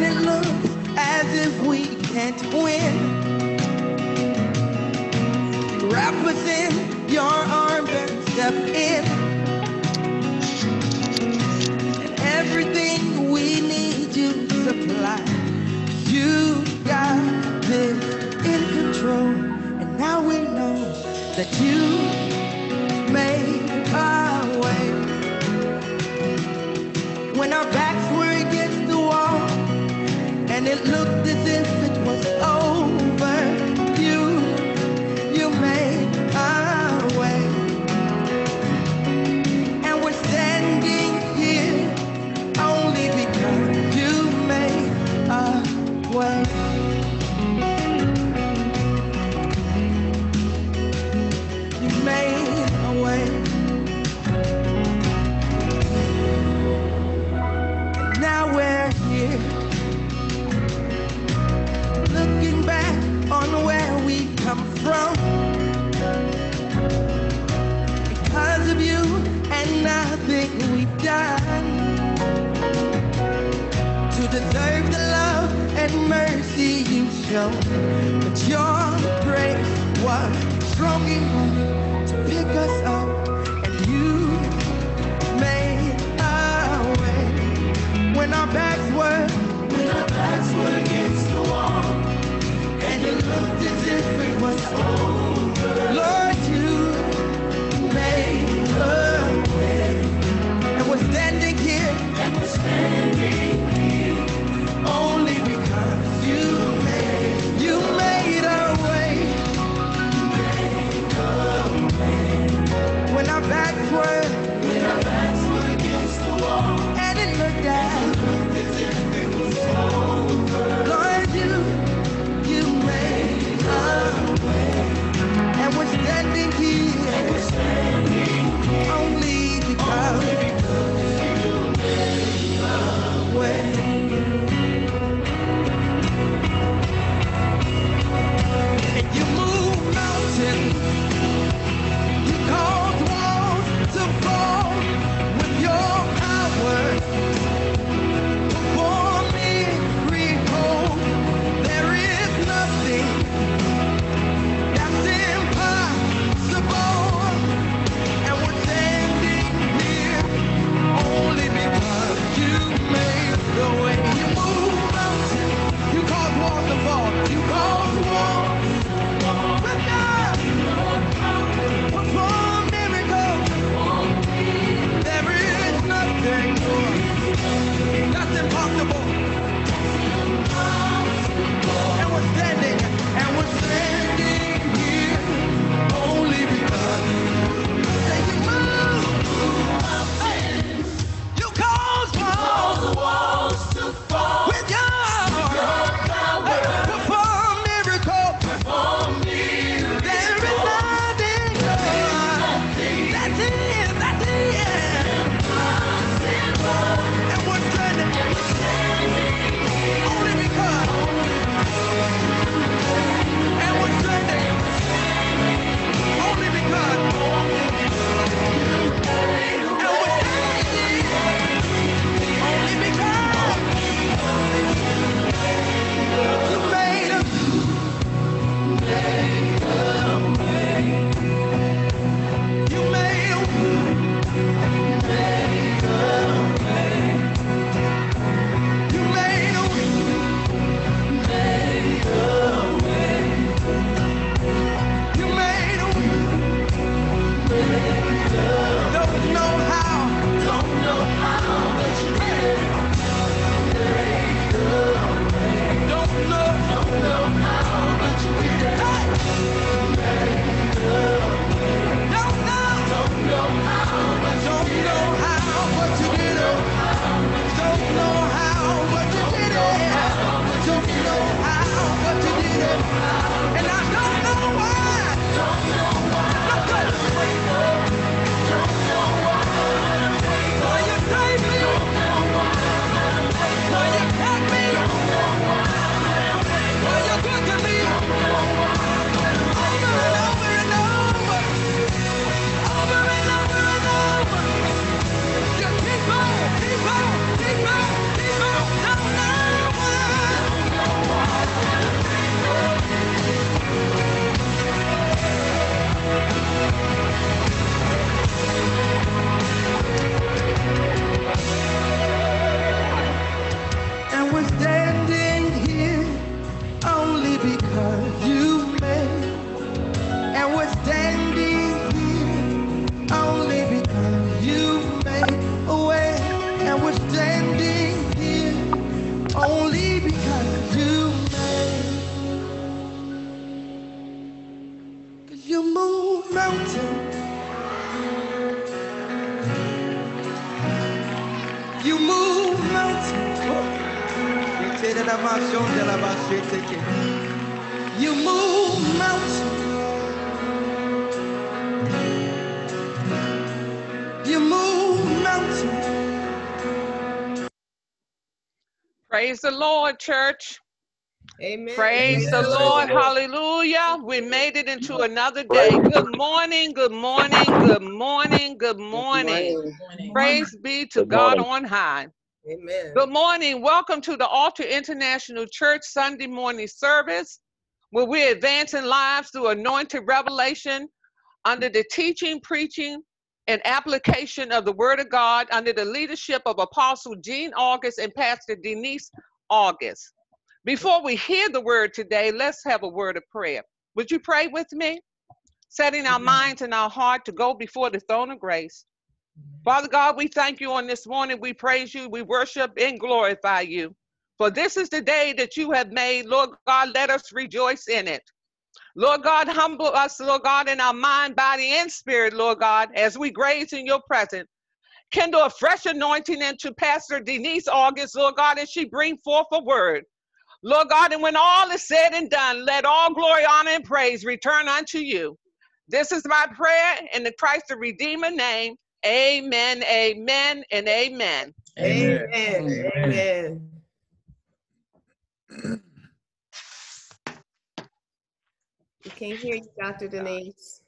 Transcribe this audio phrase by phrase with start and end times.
[0.00, 2.94] when it looks as if we can't win.
[5.90, 9.04] Wrap us in your arms and step in.
[12.04, 15.20] And everything we need you supply.
[16.06, 18.02] You got this
[18.46, 19.34] in control.
[19.80, 20.76] And now we know
[21.36, 22.19] that you
[30.70, 31.19] it looked
[74.40, 77.50] deserve the love and mercy you show.
[78.22, 78.80] But your
[79.26, 80.32] grace was
[80.72, 83.28] strong enough to pick us up,
[83.64, 84.08] and you
[85.38, 86.32] made a
[87.00, 89.26] way when our backs were
[89.74, 91.84] when our backs were against the wall,
[92.88, 95.29] and it looked as if it was over.
[359.10, 360.60] Praise the Lord, church.
[361.42, 361.74] Amen.
[361.74, 362.30] Praise Amen.
[362.30, 362.90] the Lord.
[362.90, 363.98] Hallelujah.
[364.04, 365.78] We made it into another day.
[365.78, 366.74] Good morning.
[366.74, 367.58] Good morning.
[367.58, 368.58] Good morning.
[368.58, 369.62] Good morning.
[370.12, 372.08] Praise be to God on high.
[372.50, 372.96] Amen.
[372.96, 373.62] Good morning.
[373.62, 377.40] Welcome to the Altar International Church Sunday morning service,
[377.90, 380.88] where we're advancing lives through anointed revelation
[381.44, 383.02] under the teaching, preaching,
[383.46, 388.14] and application of the Word of God under the leadership of Apostle Gene Auguste and
[388.14, 389.10] Pastor Denise
[389.48, 390.12] Auguste.
[390.64, 393.62] Before we hear the word today, let's have a word of prayer.
[393.96, 395.00] Would you pray with me?
[395.68, 398.84] Setting our minds and our heart to go before the throne of grace.
[399.64, 401.38] Father God, we thank you on this morning.
[401.40, 403.94] We praise you, we worship and glorify you.
[404.38, 406.26] For this is the day that you have made.
[406.26, 408.22] Lord God, let us rejoice in it.
[409.00, 413.16] Lord God, humble us, Lord God, in our mind, body, and spirit, Lord God, as
[413.16, 414.46] we graze in your presence.
[415.10, 419.62] Kindle a fresh anointing into Pastor Denise Auguste, Lord God, as she bring forth a
[419.64, 420.04] word.
[420.62, 424.26] Lord God, and when all is said and done, let all glory, honor, and praise
[424.26, 425.34] return unto you.
[425.88, 428.74] This is my prayer in the Christ the Redeemer name.
[429.06, 431.54] Amen, amen, and amen.
[431.78, 432.26] Amen.
[432.34, 432.84] Amen.
[433.02, 433.70] Amen.
[439.04, 440.08] We can't hear you, Dr.
[440.08, 440.82] Denise.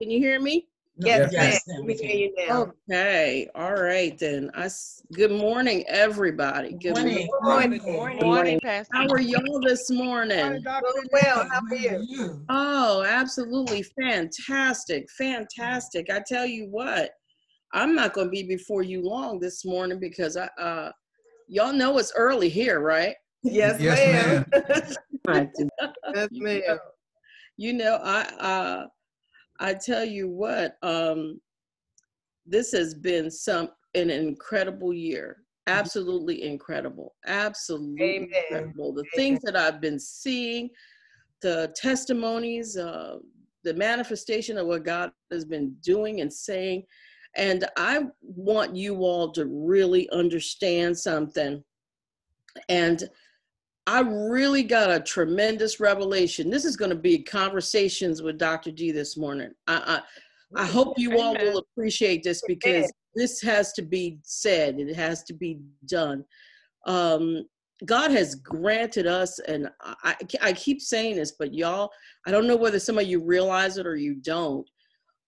[0.00, 0.66] Can you hear me?
[0.96, 1.66] Yes, Yes.
[1.68, 1.84] ma'am.
[1.86, 2.72] We can hear you now.
[2.90, 4.50] Okay, all right then.
[4.54, 6.72] I s- good morning, everybody.
[6.72, 7.28] Good Morning.
[7.42, 7.78] morning.
[7.78, 8.18] Good morning.
[8.18, 8.94] Good morning, Pastor.
[8.96, 10.62] How are y'all this morning?
[10.62, 11.46] Doing well.
[11.48, 12.44] How are you?
[12.48, 16.10] Oh, absolutely fantastic, fantastic.
[16.10, 17.10] I tell you what,
[17.72, 20.90] I'm not going to be before you long this morning because I, uh,
[21.48, 23.14] y'all know it's early here, right?
[23.42, 24.44] Yes, Yes, ma'am.
[25.26, 25.50] Right.
[26.14, 26.62] Yes, you ma'am.
[26.66, 26.78] know,
[27.56, 28.86] you know, I uh,
[29.58, 31.40] I tell you what, um,
[32.46, 35.38] this has been some an incredible year.
[35.66, 37.14] Absolutely incredible.
[37.26, 38.28] Absolutely Amen.
[38.50, 38.92] incredible.
[38.92, 40.68] The things that I've been seeing,
[41.40, 43.16] the testimonies, uh,
[43.64, 46.84] the manifestation of what God has been doing and saying.
[47.36, 51.62] And I want you all to really understand something.
[52.68, 53.08] And
[53.86, 56.48] I really got a tremendous revelation.
[56.48, 58.70] This is going to be conversations with Dr.
[58.70, 59.50] G this morning.
[59.66, 60.00] I,
[60.56, 64.78] I, I hope you all will appreciate this because this has to be said.
[64.78, 66.24] It has to be done.
[66.86, 67.44] Um,
[67.84, 71.90] God has granted us, and I, I keep saying this, but y'all,
[72.26, 74.68] I don't know whether some of you realize it or you don't.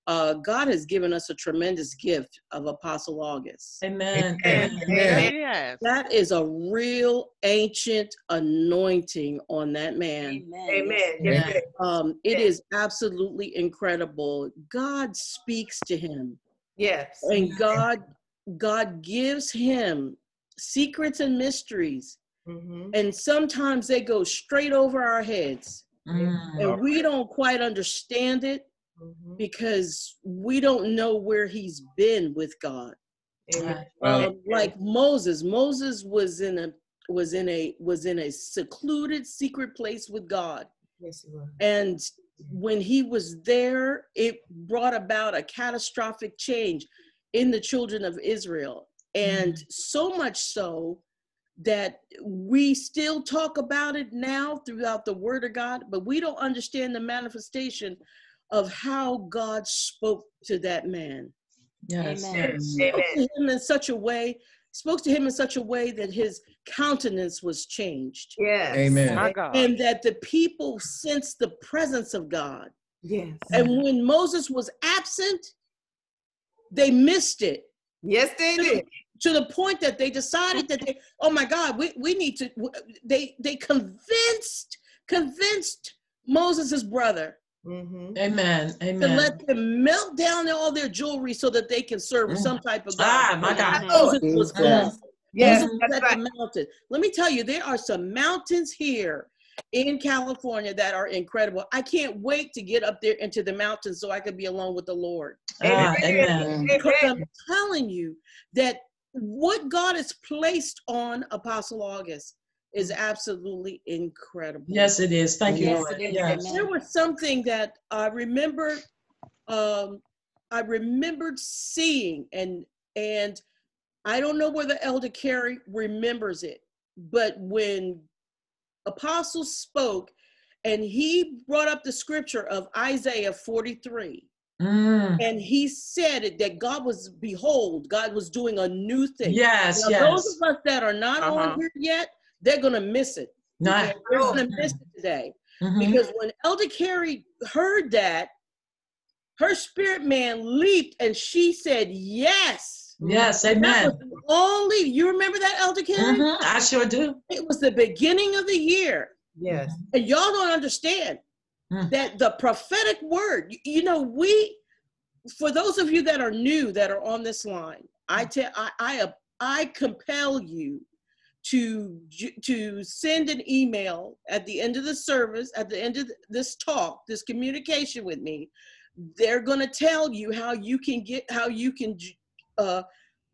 [0.08, 3.82] Uh, God has given us a tremendous gift of Apostle Auguste.
[3.82, 4.38] Amen.
[4.46, 4.80] Amen.
[4.88, 5.34] Amen.
[5.34, 5.78] Yes.
[5.82, 10.44] That is a real ancient anointing on that man.
[10.70, 11.16] Amen.
[11.22, 11.62] Yes, ma'am.
[11.80, 12.40] Um, it Yes.
[12.50, 14.50] is absolutely incredible.
[14.70, 16.38] God speaks to him,
[16.76, 17.18] Yes.
[17.24, 18.04] and God,
[18.58, 20.16] God gives him
[20.56, 22.90] secrets and mysteries, Mhm.
[22.94, 26.60] and sometimes they go straight over our heads, Mm.
[26.60, 28.68] and we don't quite understand it
[29.00, 29.36] Mhm.
[29.36, 32.94] because we don't know where he's been with God.
[33.54, 33.86] Amen.
[34.00, 34.26] Right.
[34.26, 35.42] um, like Moses.
[35.42, 36.72] Moses was in a
[37.08, 40.66] was in a was in a secluded secret place with God.
[40.98, 41.52] Yes, you are.
[41.60, 42.00] And
[42.50, 46.86] when he was there, it brought about a catastrophic change
[47.32, 48.88] in the children of Israel.
[49.14, 51.00] And so much so
[51.62, 56.36] that we still talk about it now throughout the word of God, but we don't
[56.36, 57.96] understand the manifestation
[58.50, 61.32] of how God spoke to that man
[61.88, 62.24] Yes.
[62.24, 62.34] Mm.
[62.34, 62.60] Amen.
[62.60, 64.38] spoke to him in such a way,
[64.72, 68.34] spoke to him in such a way that his countenance was changed.
[68.38, 68.76] Yes.
[68.76, 69.16] Amen.
[69.54, 72.68] And that the people sensed the presence of God.
[73.02, 73.36] Yes.
[73.52, 75.44] And when Moses was absent,
[76.72, 77.64] they missed it
[78.02, 78.84] Yes, they did.
[79.20, 82.50] to the point that they decided that they, oh my God, we, we need to,
[83.04, 85.94] they, they convinced, convinced
[86.26, 87.36] Moses' brother
[87.66, 88.16] Mhm.
[88.16, 88.68] Amen.
[88.78, 89.16] to Amen.
[89.16, 92.38] let them melt down all their jewelry so that they can serve Mm.
[92.38, 93.06] some type of God.
[93.08, 93.84] Ah, my God.
[93.84, 94.56] Moses was Mhm.
[94.62, 94.94] called.
[95.32, 96.16] Yes, Moses that's right.
[96.16, 96.66] the mountain.
[96.88, 99.28] Let me tell you, there are some mountains here
[99.72, 101.64] in California that are incredible.
[101.72, 104.74] I can't wait to get up there into the mountains so I can be alone
[104.74, 105.36] with the Lord.
[105.62, 106.04] Ah, Amen.
[106.04, 106.66] amen.
[106.66, 107.18] Because Amen.
[107.18, 108.16] I'm telling you
[108.54, 108.80] that
[109.12, 112.36] what God has placed on Apostle Auguste
[112.74, 114.66] is absolutely incredible.
[114.68, 115.36] Yes, it is.
[115.36, 116.00] Thank you, Yes, Lord.
[116.00, 116.14] it is.
[116.14, 116.40] Yes.
[116.40, 116.54] Amen.
[116.54, 118.76] There was something that I remember
[119.48, 120.00] um
[120.50, 122.64] I remembered seeing and
[122.96, 123.40] and
[124.04, 126.60] I don't know whether Elder Carey remembers it,
[126.96, 128.00] but when
[128.86, 130.10] Apostle spoke
[130.64, 134.26] and he brought up the scripture of Isaiah 43
[134.58, 135.18] Mm.
[135.20, 139.34] and he said it that God was behold, God was doing a new thing.
[139.34, 140.00] Yes, Now, yes.
[140.00, 141.34] those of us that are not Uh-huh.
[141.50, 142.08] on here yet,
[142.42, 143.34] they're gonna miss it.
[143.60, 143.82] Nah.
[143.82, 143.94] Okay?
[144.10, 145.32] They're gonna miss it today.
[145.62, 145.78] Mhm.
[145.86, 148.28] Because when Elder Carey heard that,
[149.38, 152.96] her spirit man leaped and she said, Yes.
[152.98, 153.84] Yes, That amen.
[153.84, 156.18] was the only, you remember that, Elder Carey?
[156.18, 156.36] Mhm.
[156.40, 157.20] I sure do.
[157.28, 159.16] It was the beginning of the year.
[159.38, 159.70] Yes.
[159.92, 161.18] And y'all don't understand
[161.72, 161.90] Mm.
[161.90, 164.56] that the prophetic word, you, you know, we,
[165.36, 168.70] for those of you that are new that are on this line, I tell, I,
[168.78, 170.80] I, I compel you
[171.50, 172.00] to
[172.42, 176.56] to send an email at the end of the service, at the end of this
[176.56, 178.50] talk, this communication with me.
[179.16, 181.96] They're going to tell you how you can get, how you can
[182.58, 182.82] uh,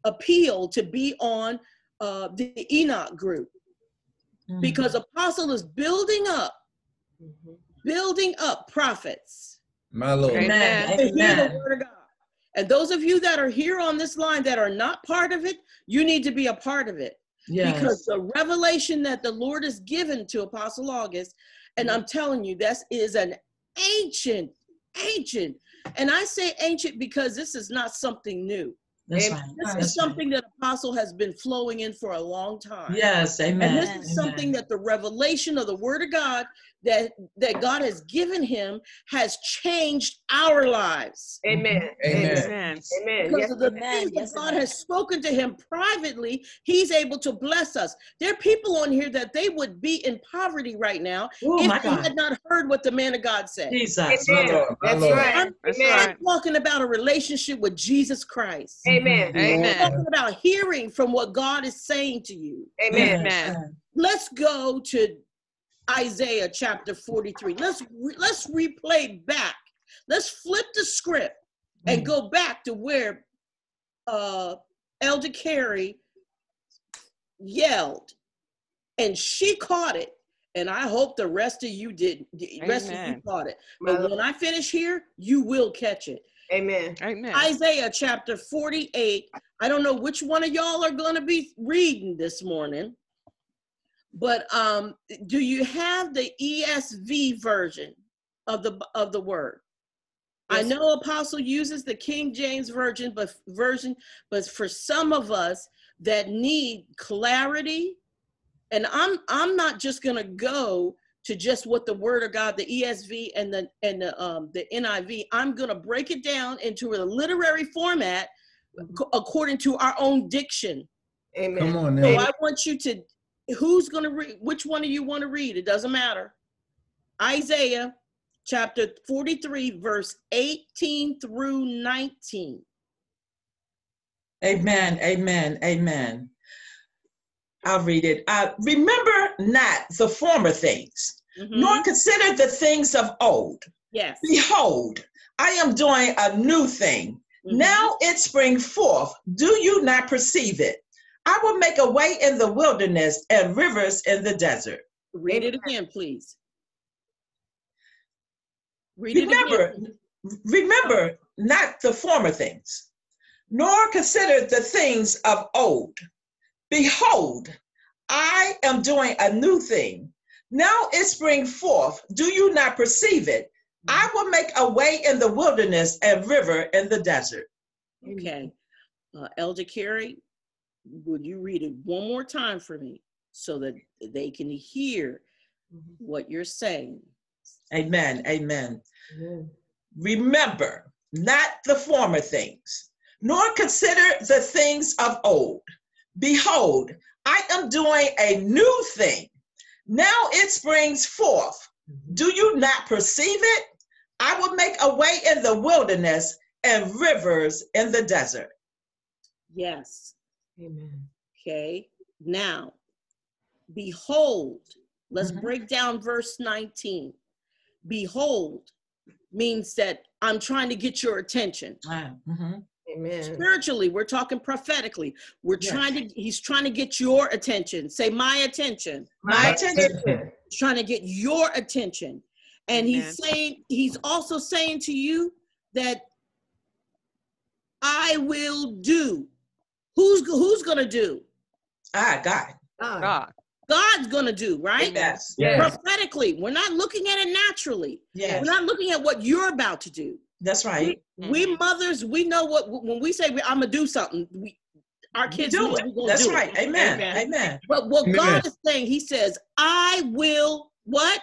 [0.04, 1.59] appeal to be on
[2.00, 3.49] uh, the Enoch group
[4.50, 4.61] Mm.
[4.61, 6.52] because Apostle is building up,
[7.23, 7.57] Mhm.
[7.85, 9.61] building up prophets
[9.92, 10.35] My Lord.
[10.37, 10.99] Amen.
[10.99, 11.54] to hear the Amen.
[11.59, 11.88] word of God.
[12.57, 15.45] And those of you that are here on this line that are not part of
[15.45, 17.14] it, you need to be a part of it
[17.49, 21.35] because the revelation that the Lord has given to Apostle Auguste,
[21.77, 23.35] and I'm telling you, this is an
[24.01, 24.51] ancient,
[25.03, 25.57] ancient,
[25.97, 28.75] and I say ancient because this is not something new.
[29.09, 29.43] That's right.
[29.59, 32.95] This That's is something that Apostle has been flowing in for a long time.
[32.95, 33.69] Yes, amen.
[33.69, 34.03] And this Amen.
[34.03, 36.47] is something that the revelation of the word of God
[36.85, 41.41] that that God has given him has changed our lives.
[41.47, 41.83] Amen.
[42.05, 42.37] Amen.
[42.37, 42.81] Amen.
[43.03, 43.27] Amen.
[43.29, 43.51] Because Yes.
[43.51, 43.81] of the Amen.
[43.81, 44.61] things that Yes, God amen.
[44.61, 47.95] has spoken to him privately, he's able to bless us.
[48.21, 51.83] There are people on here that they would be in poverty right now Oh, if
[51.83, 52.05] they God.
[52.05, 53.73] had not heard what the man of God said.
[53.73, 54.29] Jesus.
[54.29, 54.55] My Amen.
[54.55, 54.77] Lord.
[54.83, 55.17] My That's Lord.
[55.17, 55.37] right.
[55.37, 56.09] I'm, That's right.
[56.11, 58.81] I'm talking about a relationship with Jesus Christ.
[58.89, 59.33] Amen.
[59.37, 59.79] I'm Amen.
[59.79, 62.69] talking about hearing from what God is saying to you.
[62.83, 63.21] Amen.
[63.21, 63.77] Amen.
[63.95, 65.17] let's go to
[65.91, 67.55] Isaiah chapter 43.
[67.55, 69.57] Let's re- let's replay back.
[70.09, 71.37] Let's flip the script
[71.87, 72.05] and Mm.
[72.07, 73.25] go back to where
[74.07, 74.57] uh,
[75.01, 75.99] Elder Carey
[77.39, 78.12] yelled,
[78.99, 80.12] and she caught it.
[80.55, 82.27] And I hope the rest of you did.
[82.35, 83.59] The rest of you caught it.
[83.81, 86.23] But when I finish here, you will catch it.
[86.53, 86.95] Amen.
[87.01, 87.35] Amen.
[87.35, 89.31] Isaiah chapter 48.
[89.62, 92.95] I don't know which one of y'all are going to be reading this morning,
[94.14, 94.95] but um,
[95.26, 97.95] do you have the ESV version
[98.47, 99.61] of the of the word?
[100.50, 103.97] I know Apostle uses the King James version, but version,
[104.31, 105.66] but for some of us
[106.00, 107.97] that need clarity,
[108.71, 112.57] and I'm I'm not just going to go to just what the word of God,
[112.59, 115.25] the ESV and the and the um the NIV.
[115.33, 118.28] I'm going to break it down into a literary format
[118.97, 120.87] co- according to our own diction.
[121.38, 121.73] Amen.
[121.73, 122.19] Come on So.
[122.19, 123.02] I want you to
[123.59, 125.57] who's going to read which one of you want to read?
[125.57, 126.35] It doesn't matter.
[127.21, 127.95] Isaiah
[128.45, 132.63] chapter 43 verse 18 through 19.
[134.45, 134.99] Amen.
[135.01, 135.59] Amen.
[135.63, 136.29] Amen.
[137.65, 138.25] I'll read it.
[138.27, 141.59] Uh, remember not the former things, Mhm.
[141.61, 143.63] nor consider the things of old.
[143.93, 144.19] Yes.
[144.29, 145.05] Behold,
[145.39, 147.21] I am doing a new thing.
[147.47, 147.59] Mhm.
[147.59, 149.15] Now it spring forth.
[149.37, 150.82] Do you not perceive it?
[151.26, 154.81] I will make a way in the wilderness and rivers in the desert.
[155.14, 156.37] read it again, please.
[158.97, 159.99] Read it Remember, again.
[160.45, 162.88] remember not the former things,
[163.50, 165.99] nor consider the things of old.
[166.71, 167.49] Behold,
[168.09, 170.12] I am doing a new thing.
[170.50, 172.02] Now it spring forth.
[172.14, 173.50] Do you not perceive it?
[173.88, 177.47] I will make a way in the wilderness and river in the desert.
[178.09, 178.52] Okay.
[179.17, 180.19] Uh, Elder Carey,
[180.85, 183.75] would you read it one more time for me so that
[184.12, 185.21] they can hear
[185.75, 185.93] mm-hmm.
[185.99, 187.01] what you're saying?
[187.75, 188.23] Amen.
[188.27, 188.81] Amen.
[189.97, 195.62] Remember not the former things, nor consider the things of old.
[196.19, 196.91] Behold,
[197.25, 199.29] I am doing a new thing.
[199.87, 201.69] Now it springs forth.
[201.91, 202.15] Mm-hmm.
[202.15, 203.65] Do you not perceive it?
[204.21, 208.51] I will make a way in the wilderness and rivers in the desert.
[209.55, 210.15] Yes.
[210.61, 211.09] Amen.
[211.41, 211.89] Okay.
[212.21, 212.75] Now,
[213.75, 214.61] behold,
[215.11, 215.41] let's Mhm.
[215.41, 217.15] break down verse 19.
[217.87, 218.71] Behold
[219.33, 221.79] means that I'm trying to get your attention.
[221.87, 222.65] Ah, mhm.
[222.95, 223.23] Amen.
[223.23, 225.15] Spiritually, we're talking prophetically.
[225.43, 225.73] We're Yes.
[225.73, 227.89] trying to, he's trying to get your attention.
[227.89, 229.09] Say, my attention.
[229.23, 230.03] My attention.
[230.51, 232.23] He's trying to get your attention.
[232.69, 233.03] And Amen.
[233.03, 235.35] he's saying, he's also saying to you
[235.73, 236.03] that
[237.81, 239.29] I will do.
[239.97, 241.23] Who's who's gonna do?
[241.95, 242.47] Ah, God.
[242.81, 243.01] God.
[243.03, 243.33] God.
[243.69, 244.93] God's gonna do, right?
[244.93, 245.35] Yes.
[245.39, 245.77] Yes.
[245.77, 248.01] Prophetically, we're not looking at it naturally.
[248.15, 248.45] Yes.
[248.45, 250.19] We're not looking at what you're about to do.
[250.41, 251.01] That's right.
[251.17, 251.59] We Mhm.
[251.59, 254.27] mothers, we know what when we say I'm gonna do something.
[254.33, 254.59] We,
[255.15, 255.85] our You kids do know it.
[256.07, 256.35] That's do it.
[256.35, 256.59] right.
[256.59, 256.95] Amen.
[256.95, 257.17] Amen.
[257.17, 257.61] Amen.
[257.69, 258.17] But what Amen.
[258.17, 261.21] God is saying, He says, "I will what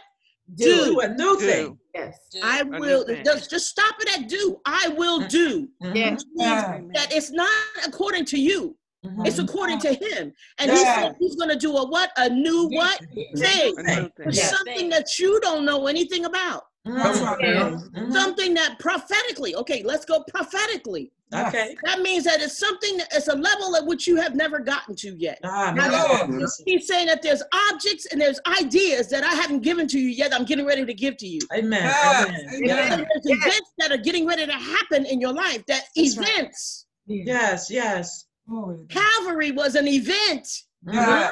[0.55, 0.65] Do.
[0.65, 0.85] do.
[0.93, 1.78] Do a new thing.
[1.93, 2.17] Yes.
[2.41, 4.57] I will just, just stop it at do.
[4.65, 5.67] I will do.
[5.83, 5.95] Mhm.
[5.95, 6.23] Yes.
[6.39, 6.91] Amen.
[6.93, 7.49] That it's not
[7.85, 8.75] according to you.
[9.05, 9.25] Mhm.
[9.27, 10.33] It's according to Him.
[10.59, 12.11] And He said He's going to do a what?
[12.17, 13.73] A new what thing?
[13.77, 14.11] A thing.
[14.31, 14.47] Yeah.
[14.47, 16.63] something that you don't know anything about.
[16.85, 17.25] That's Mhm.
[17.25, 17.37] right.
[17.41, 17.81] Yes.
[17.95, 18.13] Mhm.
[18.13, 19.55] Something that prophetically.
[19.55, 21.11] Okay, let's go prophetically.
[21.33, 21.75] Okay.
[21.83, 22.99] That means that it's something.
[23.11, 25.39] It's a level at which you have never gotten to yet.
[25.43, 26.39] Ah, My my Lord.
[26.39, 26.49] God.
[26.65, 30.33] He's saying that there's objects and there's ideas that I haven't given to you yet.
[30.33, 31.39] I'm getting ready to give to you.
[31.53, 31.83] Amen.
[31.83, 32.27] Yes.
[32.27, 32.39] Amen.
[32.47, 32.61] Amen.
[32.63, 32.93] Yeah.
[32.93, 33.37] And there's Yes.
[33.47, 35.63] events that are getting ready to happen in your life.
[35.67, 36.27] That That's right.
[36.29, 36.85] events.
[37.05, 37.69] Yes.
[37.69, 38.25] Yes.
[38.47, 38.85] Glory.
[38.89, 40.47] Calvary was an event.
[40.91, 41.31] Yeah.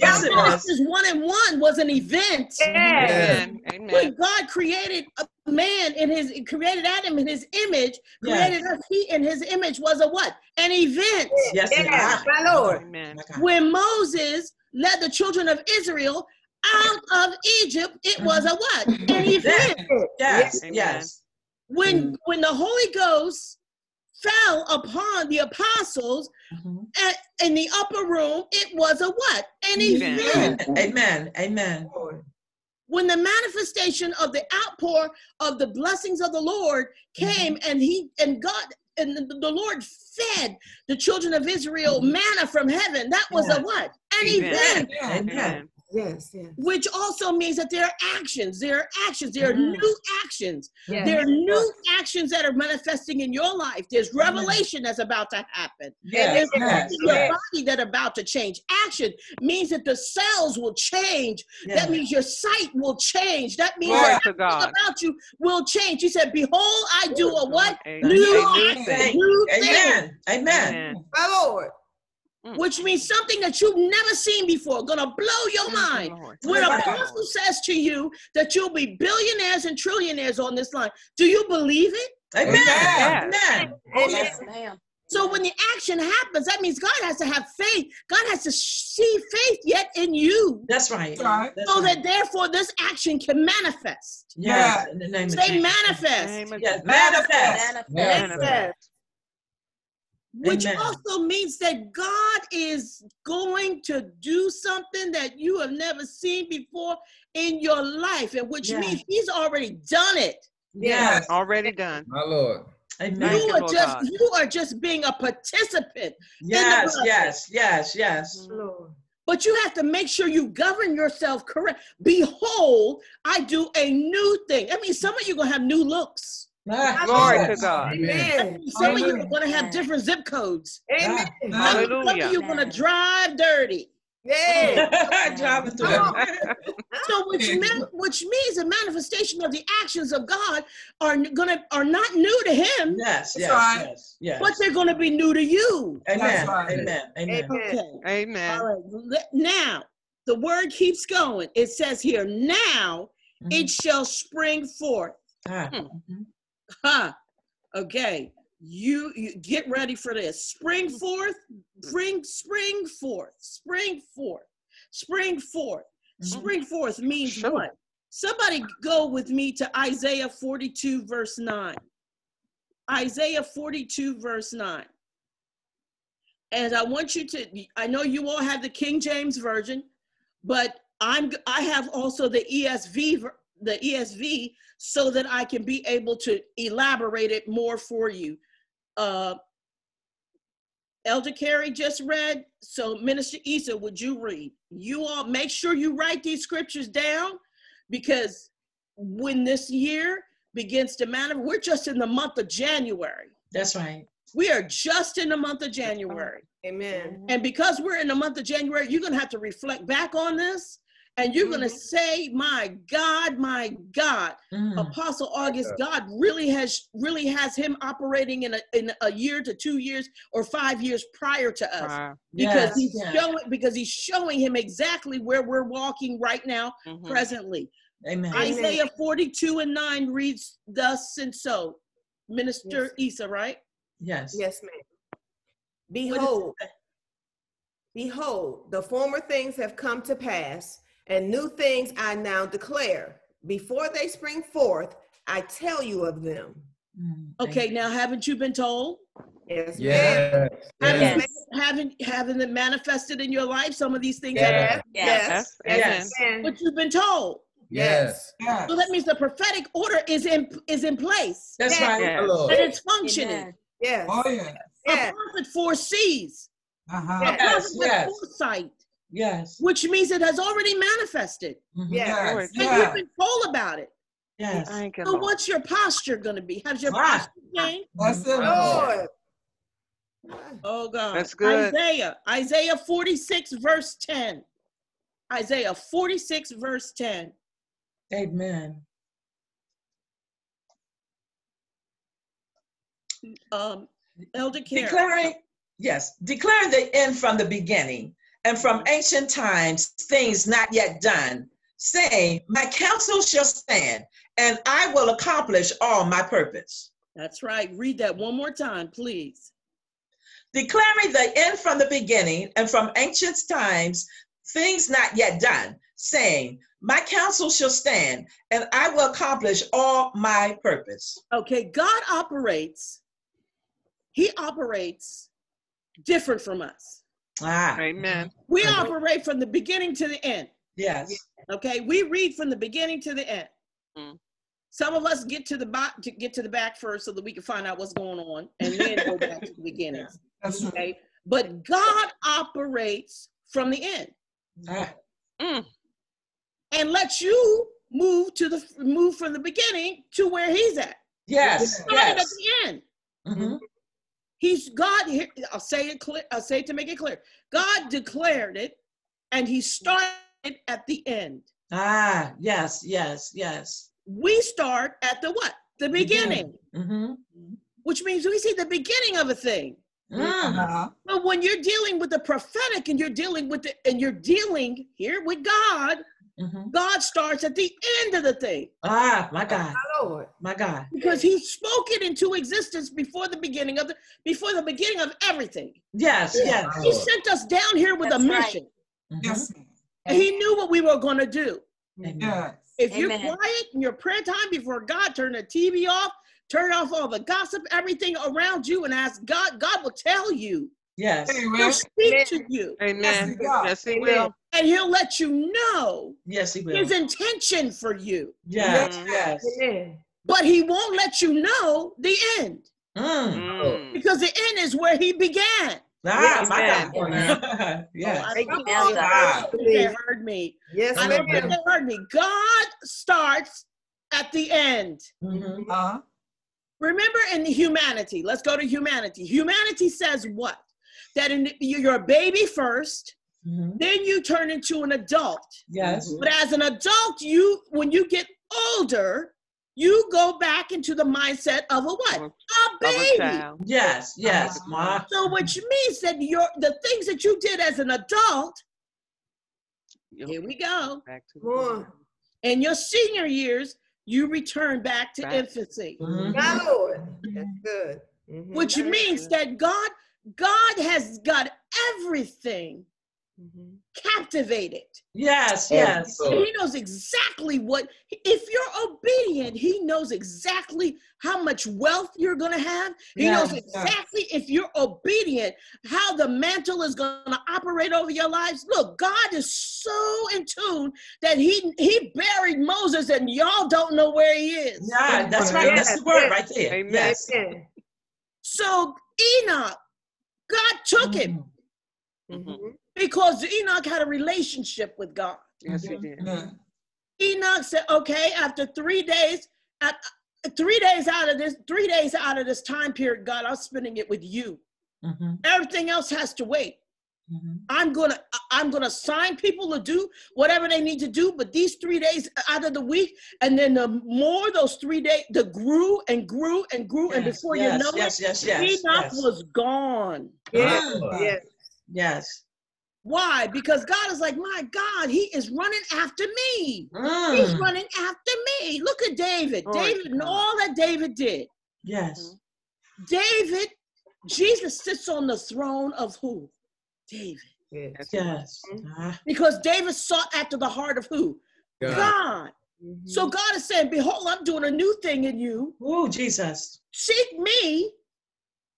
[0.00, 0.64] Yes, it was.
[0.64, 2.54] Genesis one and one was an event.
[2.60, 3.48] Yes.
[3.74, 3.88] Amen.
[3.92, 8.48] When God created a man in his created Adam in his image, Yes.
[8.48, 10.36] created us he in his image was a what?
[10.56, 11.30] An event.
[11.52, 11.70] Yes.
[11.72, 12.24] it Yes.
[12.26, 12.82] My Lord.
[12.82, 13.16] Amen.
[13.38, 16.26] When Moses led the children of Israel
[16.74, 18.86] out of Egypt, it was a what?
[18.88, 19.80] An event.
[20.18, 20.62] Yes.
[20.62, 20.74] Amen.
[20.74, 21.22] Yes.
[21.68, 23.58] When when the Holy Ghost
[24.22, 26.86] fell upon the apostles Mhm.
[27.06, 29.46] at, in the upper room, it was a what?
[29.72, 30.20] An Event.
[30.20, 30.78] event.
[30.78, 31.30] Amen.
[31.38, 31.88] Amen.
[32.90, 33.06] Lord.
[33.06, 37.70] when the manifestation of the outpour of the blessings of the Lord came Mm-hmm.
[37.70, 38.64] and he and God
[38.96, 40.56] and the, the Lord fed
[40.88, 42.12] the children of Israel Mhm.
[42.12, 43.08] manna from heaven.
[43.10, 43.92] That was a what?
[44.20, 44.90] An Event.
[44.90, 44.90] event.
[44.90, 45.18] Yeah.
[45.18, 45.68] Amen.
[45.94, 46.06] Amen.
[46.14, 46.30] Yes.
[46.34, 46.46] Yes.
[46.56, 48.60] Which also means that there are actions.
[48.60, 49.32] There are actions.
[49.34, 49.72] There are Mhm.
[49.80, 50.70] new actions.
[50.86, 51.06] Yes.
[51.06, 53.86] There are new actions that are manifesting in your life.
[53.90, 55.94] There's revelation that's about to happen.
[56.02, 56.34] Yes.
[56.34, 56.92] There's Yes.
[56.92, 57.30] in your Yes.
[57.52, 58.60] body that about to change.
[58.86, 61.44] Action means that the cells will change.
[61.66, 61.80] Yes.
[61.80, 63.56] That means your sight will change.
[63.56, 64.70] That means Glory that to God.
[64.70, 66.02] about you will change.
[66.02, 67.78] He said, Behold, I do a what?
[67.86, 69.16] A New new action, thing.
[69.16, 69.62] new thing.
[69.64, 70.18] Amen.
[70.28, 70.68] Amen.
[70.68, 71.04] Amen.
[71.14, 71.70] My Lord.
[72.48, 72.56] Mm.
[72.58, 76.14] Which means something that you've never seen before, gonna blow your mind.
[76.18, 76.38] Lord.
[76.44, 76.80] When Right.
[76.80, 81.44] apostle says to you that you'll be billionaires and trillionaires on this line, do you
[81.48, 82.10] believe it?
[82.36, 82.54] Amen.
[82.54, 83.22] Yes.
[83.24, 83.74] Amen.
[83.96, 84.10] Amen.
[84.10, 84.78] Yes, ma'am.
[85.10, 87.86] So when the action happens, that means God has to have faith.
[88.10, 91.16] God has to see faith yet in you, That's right.
[91.16, 91.50] That's right.
[91.56, 91.94] That's so right.
[91.94, 94.34] that therefore this action can manifest.
[94.36, 94.86] Yes.
[94.92, 95.62] In the name of Say Jesus.
[95.62, 96.26] manifest.
[96.26, 96.72] Name of Yes.
[96.74, 96.84] Jesus.
[96.84, 97.30] Manifest.
[97.32, 97.88] Manifest.
[97.94, 98.87] Manifest.
[100.40, 100.78] Which Amen.
[100.80, 106.96] also means that God is going to do something that you have never seen before
[107.34, 108.80] in your life, and which Yes.
[108.80, 110.44] means He's already done it.
[110.74, 111.28] Yes.
[111.28, 112.04] Already done.
[112.08, 112.62] My Lord.
[113.00, 113.36] Amen.
[113.36, 114.06] You you, are just God.
[114.10, 116.96] you are just being a participant, Yes.
[117.04, 117.48] Yes.
[117.50, 117.94] Yes.
[117.96, 118.46] Yes.
[118.50, 118.90] Lord.
[119.26, 121.80] but you have to make sure you govern yourself correct.
[122.02, 124.68] Behold, I do a new thing.
[124.72, 126.47] I mean, some of you gonna have new looks.
[126.68, 127.58] Glory yes.
[127.58, 127.92] to God.
[127.92, 128.60] That Amen.
[128.60, 130.82] means Some of you are gonna have different zip codes.
[130.92, 131.26] Amen.
[131.42, 132.04] Some, Hallelujah.
[132.06, 133.90] some of you are gonna drive dirty.
[134.24, 135.34] Yeah.
[135.36, 135.88] Driving through
[137.08, 140.64] So which mean, which means the manifestation of the actions of God
[141.00, 143.34] are gonna are not new to him, Yes.
[143.38, 143.50] Yes.
[143.50, 143.86] right.
[143.88, 144.16] Yes.
[144.20, 144.40] Yes.
[144.40, 146.02] but they're gonna be new to you.
[146.10, 146.46] Amen.
[146.46, 146.78] Right.
[146.78, 147.12] Amen.
[147.18, 147.44] Amen.
[147.44, 147.50] Amen.
[147.50, 147.90] Okay.
[148.06, 148.60] Amen.
[148.60, 149.22] All right.
[149.32, 149.84] Now
[150.26, 151.48] the word keeps going.
[151.54, 153.08] It says here, now
[153.50, 155.12] it shall spring forth.
[155.48, 156.22] Ah, Hmm.
[156.82, 157.12] Huh.
[157.74, 158.32] Okay.
[158.60, 160.44] You, you get ready for this.
[160.46, 161.36] Spring forth,
[161.90, 164.42] bring spring forth, spring forth,
[164.90, 165.84] spring forth.
[166.20, 167.52] Spring forth means Sure.
[167.52, 167.76] what?
[168.10, 171.76] Somebody go with me to Isaiah 42, verse 9.
[172.90, 174.84] Isaiah 42, verse 9.
[176.50, 179.84] And I want you to, I know you all have the King James Version,
[180.42, 185.84] but I'm I have also the ESV ver- the ESV so that I can be
[185.86, 188.38] able to elaborate it more for you.
[188.96, 189.34] Uh,
[191.04, 194.52] Elder Carey just read, so Minister Issa, would you read?
[194.70, 197.32] You all make sure you write these scriptures down
[197.88, 198.50] because
[198.96, 200.22] when this year
[200.58, 201.46] begins to manifest.
[201.46, 203.28] We're just in the month of January.
[203.52, 204.06] That's right.
[204.34, 206.42] We are just in the month of January.
[206.66, 207.24] Amen.
[207.28, 210.14] And because we're in the month of January, you're going to have to reflect back
[210.14, 210.80] on this
[211.18, 214.80] and you're going to say, My God, my God, Mm.
[214.80, 219.52] Apostle Auguste, God really has really has him operating in a in a year to
[219.52, 221.90] two years or five years prior to us.
[221.90, 222.14] Wow.
[222.34, 223.14] Because Yes, he's yes.
[223.14, 227.06] showing because he's showing him exactly where we're walking right now, Mhm.
[227.06, 227.70] presently.
[228.08, 228.32] Amen.
[228.34, 231.78] Isaiah 42 and 9 reads, Thus and so.
[232.30, 233.58] Minister Isa, right?
[234.00, 234.34] Yes.
[234.38, 234.70] Yes, ma'am.
[236.10, 236.54] What does it Behold,
[237.94, 243.16] behold, the former things have come to pass, and new things I now declare.
[243.46, 244.94] Before they spring forth,
[245.26, 246.54] I tell you of them.
[247.00, 248.98] Mm, Okay, now haven't you been told?
[249.46, 249.78] Yes.
[249.78, 250.48] Yes.
[250.80, 251.28] Haven't, Yes.
[251.54, 253.72] haven't haven't it manifested in your life?
[253.72, 255.56] Some of these things Yes, have yes, Yes.
[255.64, 256.30] yes, Amen.
[256.32, 256.42] amen.
[256.42, 257.40] but you've been told.
[257.70, 258.32] Yes.
[258.40, 258.68] yes.
[258.68, 261.88] So that means the prophetic order is in is in place That's Yes.
[261.88, 262.00] right.
[262.02, 262.40] Yes.
[262.50, 263.54] And it's functioning.
[263.80, 264.54] Yes, Oh, yeah.
[264.88, 266.50] A prophet foresees.
[266.92, 267.12] Uh-huh.
[267.12, 267.36] A Yes.
[267.38, 268.70] prophet Yes, with foresight,
[269.10, 269.56] Yes.
[269.60, 271.56] which means it has already manifested.
[271.76, 271.88] Mhm.
[271.90, 272.08] yes.
[272.08, 272.48] Yes.
[272.50, 272.84] And Yeah.
[272.84, 273.90] you've been told about it.
[274.38, 274.68] Yes.
[274.68, 276.62] So what's your posture going to be?
[276.64, 277.18] Has your Right.
[277.20, 277.88] posture changed?
[277.94, 278.38] That's it.
[278.38, 279.08] Lord.
[280.24, 280.60] Lord.
[280.62, 281.16] Oh God.
[281.16, 281.74] That's good.
[281.74, 284.44] Isaiah, Isaiah 46 verse 10.
[285.32, 287.32] Isaiah 46 verse 10.
[288.14, 288.84] Amen.
[293.52, 293.88] Um,
[294.34, 294.84] Elder Karen.
[294.84, 295.34] Declaring,
[295.78, 301.48] yes, declaring the end from the beginning and from ancient times, things not yet done,
[301.76, 304.04] saying, My counsel shall stand,
[304.36, 306.90] and I will accomplish all my purpose.
[307.16, 307.70] That's right.
[307.74, 309.52] Read that one more time, please.
[310.54, 314.08] Declaring the end from the beginning and from ancient times,
[314.52, 320.56] things not yet done, saying, My counsel shall stand, and I will accomplish all my
[320.62, 321.18] purpose.
[321.32, 323.02] Okay, God operates,
[324.12, 325.28] He operates
[326.04, 326.97] different from us.
[327.42, 328.30] Ah, Amen.
[328.48, 328.70] We Okay.
[328.70, 330.48] operate from the beginning to the end.
[330.76, 331.14] yes.
[331.50, 333.48] Okay, we read from the beginning to the end.
[333.96, 334.18] Mm.
[334.70, 337.24] Some of us get to the back to get to the back first so that
[337.24, 340.06] we can find out what's going on and then go back to the beginning.
[340.42, 340.68] That's true.
[340.68, 344.12] Okay, but God operates from the end
[344.68, 344.92] Ah,
[345.40, 345.64] Mm.
[346.72, 350.96] and lets you move to the move from the beginning to where He's at.
[351.26, 352.82] yes, Started at the end.
[353.26, 353.58] Mhm.
[354.38, 355.06] He's God.
[355.08, 356.22] Here, I'll say it clear.
[356.32, 357.20] I'll say it to make it clear.
[357.52, 358.78] God declared it,
[359.32, 360.06] and He started
[360.68, 361.42] at the end.
[361.72, 363.90] Ah, yes, yes, yes.
[364.06, 365.54] We start at the what?
[365.78, 367.14] The beginning, Mm-hmm.
[367.82, 369.76] which means we see the beginning of a thing.
[370.12, 370.20] Mm.
[370.58, 370.88] Uh-huh.
[371.04, 374.86] But when you're dealing with the prophetic and you're dealing with the and you're dealing
[374.94, 375.98] here with God,
[376.38, 376.70] Mhm.
[376.70, 377.70] God starts at the
[378.02, 380.26] end of the thing Ah, my God, My Lord.
[380.40, 380.86] my God.
[380.92, 385.14] because He spoke it into existence before the beginning of the before the beginning of
[385.22, 385.74] everything.
[385.92, 386.66] Yes, yes.
[386.82, 388.44] He sent us down here with a That's right.
[388.44, 388.66] mission,
[389.12, 389.20] Mhm.
[389.24, 389.66] Yes, ma'am.
[390.06, 391.60] and He knew what we were going to do.
[392.00, 392.18] Amen.
[392.20, 392.54] Yes.
[392.78, 393.36] If you're Amen.
[393.36, 396.12] quiet in your prayer time before God, turn the TV off,
[396.48, 399.58] turn off all the gossip, everything around you, and ask God.
[399.58, 400.70] God will tell you.
[400.96, 401.72] Yes, He'll Amen.
[401.72, 403.36] speak to you, Amen.
[403.40, 403.66] God.
[403.66, 404.00] Yes, he Amen.
[404.02, 404.34] will.
[404.58, 406.76] And He'll let you know yes, he will.
[406.76, 408.34] His intention for you.
[408.46, 409.06] Yes, Mhm.
[409.06, 409.96] yes.
[410.26, 413.34] But He won't let you know the end Mm.
[413.34, 413.92] Mm.
[413.92, 415.80] because the end is where He began.
[416.06, 417.40] Ah, my Amen.
[417.40, 417.88] God.
[417.94, 418.22] yes.
[418.24, 419.50] Oh, I Break don't it down, know Doc.
[419.52, 420.56] if they heard me.
[420.74, 421.98] Yes, I don't think they heard me.
[422.10, 423.66] God starts
[424.12, 425.00] at the end.
[425.22, 425.64] Mhm.
[425.68, 426.00] Uh-huh.
[426.80, 429.24] Remember in humanity, let's go to humanity.
[429.26, 430.58] Humanity says what?
[431.16, 433.78] That in, you're a baby first, Mhm.
[433.78, 435.46] then you turn into an adult.
[435.68, 436.12] Yes.
[436.18, 438.26] But as an adult, you when you get
[438.76, 439.34] older,
[439.76, 442.20] you go back into the mindset of a what?
[442.20, 443.16] A Of a baby.
[443.16, 443.60] child.
[443.64, 444.58] Yes, yes.
[444.66, 445.04] Ma.
[445.08, 448.54] So which means that your the things that you did as an adult,
[450.10, 451.02] here we go.
[451.06, 451.86] Back to Come on.
[452.42, 455.34] In your senior years, you return back to Back.
[455.34, 455.96] infancy.
[456.00, 456.34] Mhm.
[456.34, 457.06] My Lord.
[457.34, 458.00] That's good.
[458.28, 458.54] Mhm.
[458.54, 459.30] Which That is means good.
[459.30, 459.90] that God,
[460.36, 461.52] God has got
[461.90, 462.84] everything
[463.40, 463.78] Mhm.
[463.94, 464.82] captivated.
[465.14, 466.18] Yes, yes.
[466.20, 472.52] He knows exactly what, if you're obedient, he knows exactly how much wealth you're going
[472.52, 472.94] to have.
[473.16, 473.84] He knows Yes, yes.
[473.84, 475.54] exactly if you're obedient,
[475.86, 478.66] how the mantle is going to operate over your lives.
[478.68, 484.10] Look, God is so in tune that he, he buried Moses and y'all don't know
[484.10, 484.88] where he is.
[484.88, 485.74] Yeah, that's right.
[485.74, 486.74] That's the word right there.
[486.74, 486.92] Amen.
[486.92, 487.30] Yes.
[488.42, 488.94] So
[489.42, 489.78] Enoch,
[490.50, 491.44] God took him
[492.30, 492.76] Mhm.
[492.98, 495.36] Because Enoch had a relationship with God.
[495.62, 496.20] Yes, he did.
[496.24, 496.46] Yeah.
[497.20, 499.48] Enoch said, okay, after three days,
[499.80, 499.92] uh,
[500.56, 503.96] three days out of this, three days out of this time period, God, I'm spending
[503.96, 504.58] it with you.
[505.04, 506.76] Mhm, Everything else has to wait.
[507.32, 507.58] mhm.
[507.68, 508.18] I'm gonna
[508.50, 512.28] I'm gonna assign people to do whatever they need to do, but these three days
[512.48, 516.64] out of the week, and then the more those three days, the grew and grew
[516.72, 519.22] and grew, and Yes, before you know yes, it, yes, yes, Enoch yes.
[519.22, 520.30] was gone.
[520.52, 521.44] Yes, yes.
[521.90, 522.44] Yes.
[523.02, 523.46] Why?
[523.46, 526.88] Because God is like, my God, He is running after me.
[527.32, 528.82] He's Mm, running after me.
[528.82, 529.64] Look at David.
[529.64, 531.48] Glory David to and all that David did.
[531.84, 532.36] Yes.
[533.06, 533.68] David,
[534.26, 536.50] Jesus sits on the throne of who?
[537.10, 537.38] David.
[537.70, 538.08] yes.
[538.12, 538.62] Yes.
[538.98, 541.40] Ah, Because David sought after the heart of who?
[541.80, 541.96] God.
[541.96, 542.52] God.
[542.84, 543.08] Mhm.
[543.08, 545.74] So God is saying, Behold, I'm doing a new thing in you.
[545.82, 546.80] Ooh, Jesus.
[546.92, 547.92] Seek me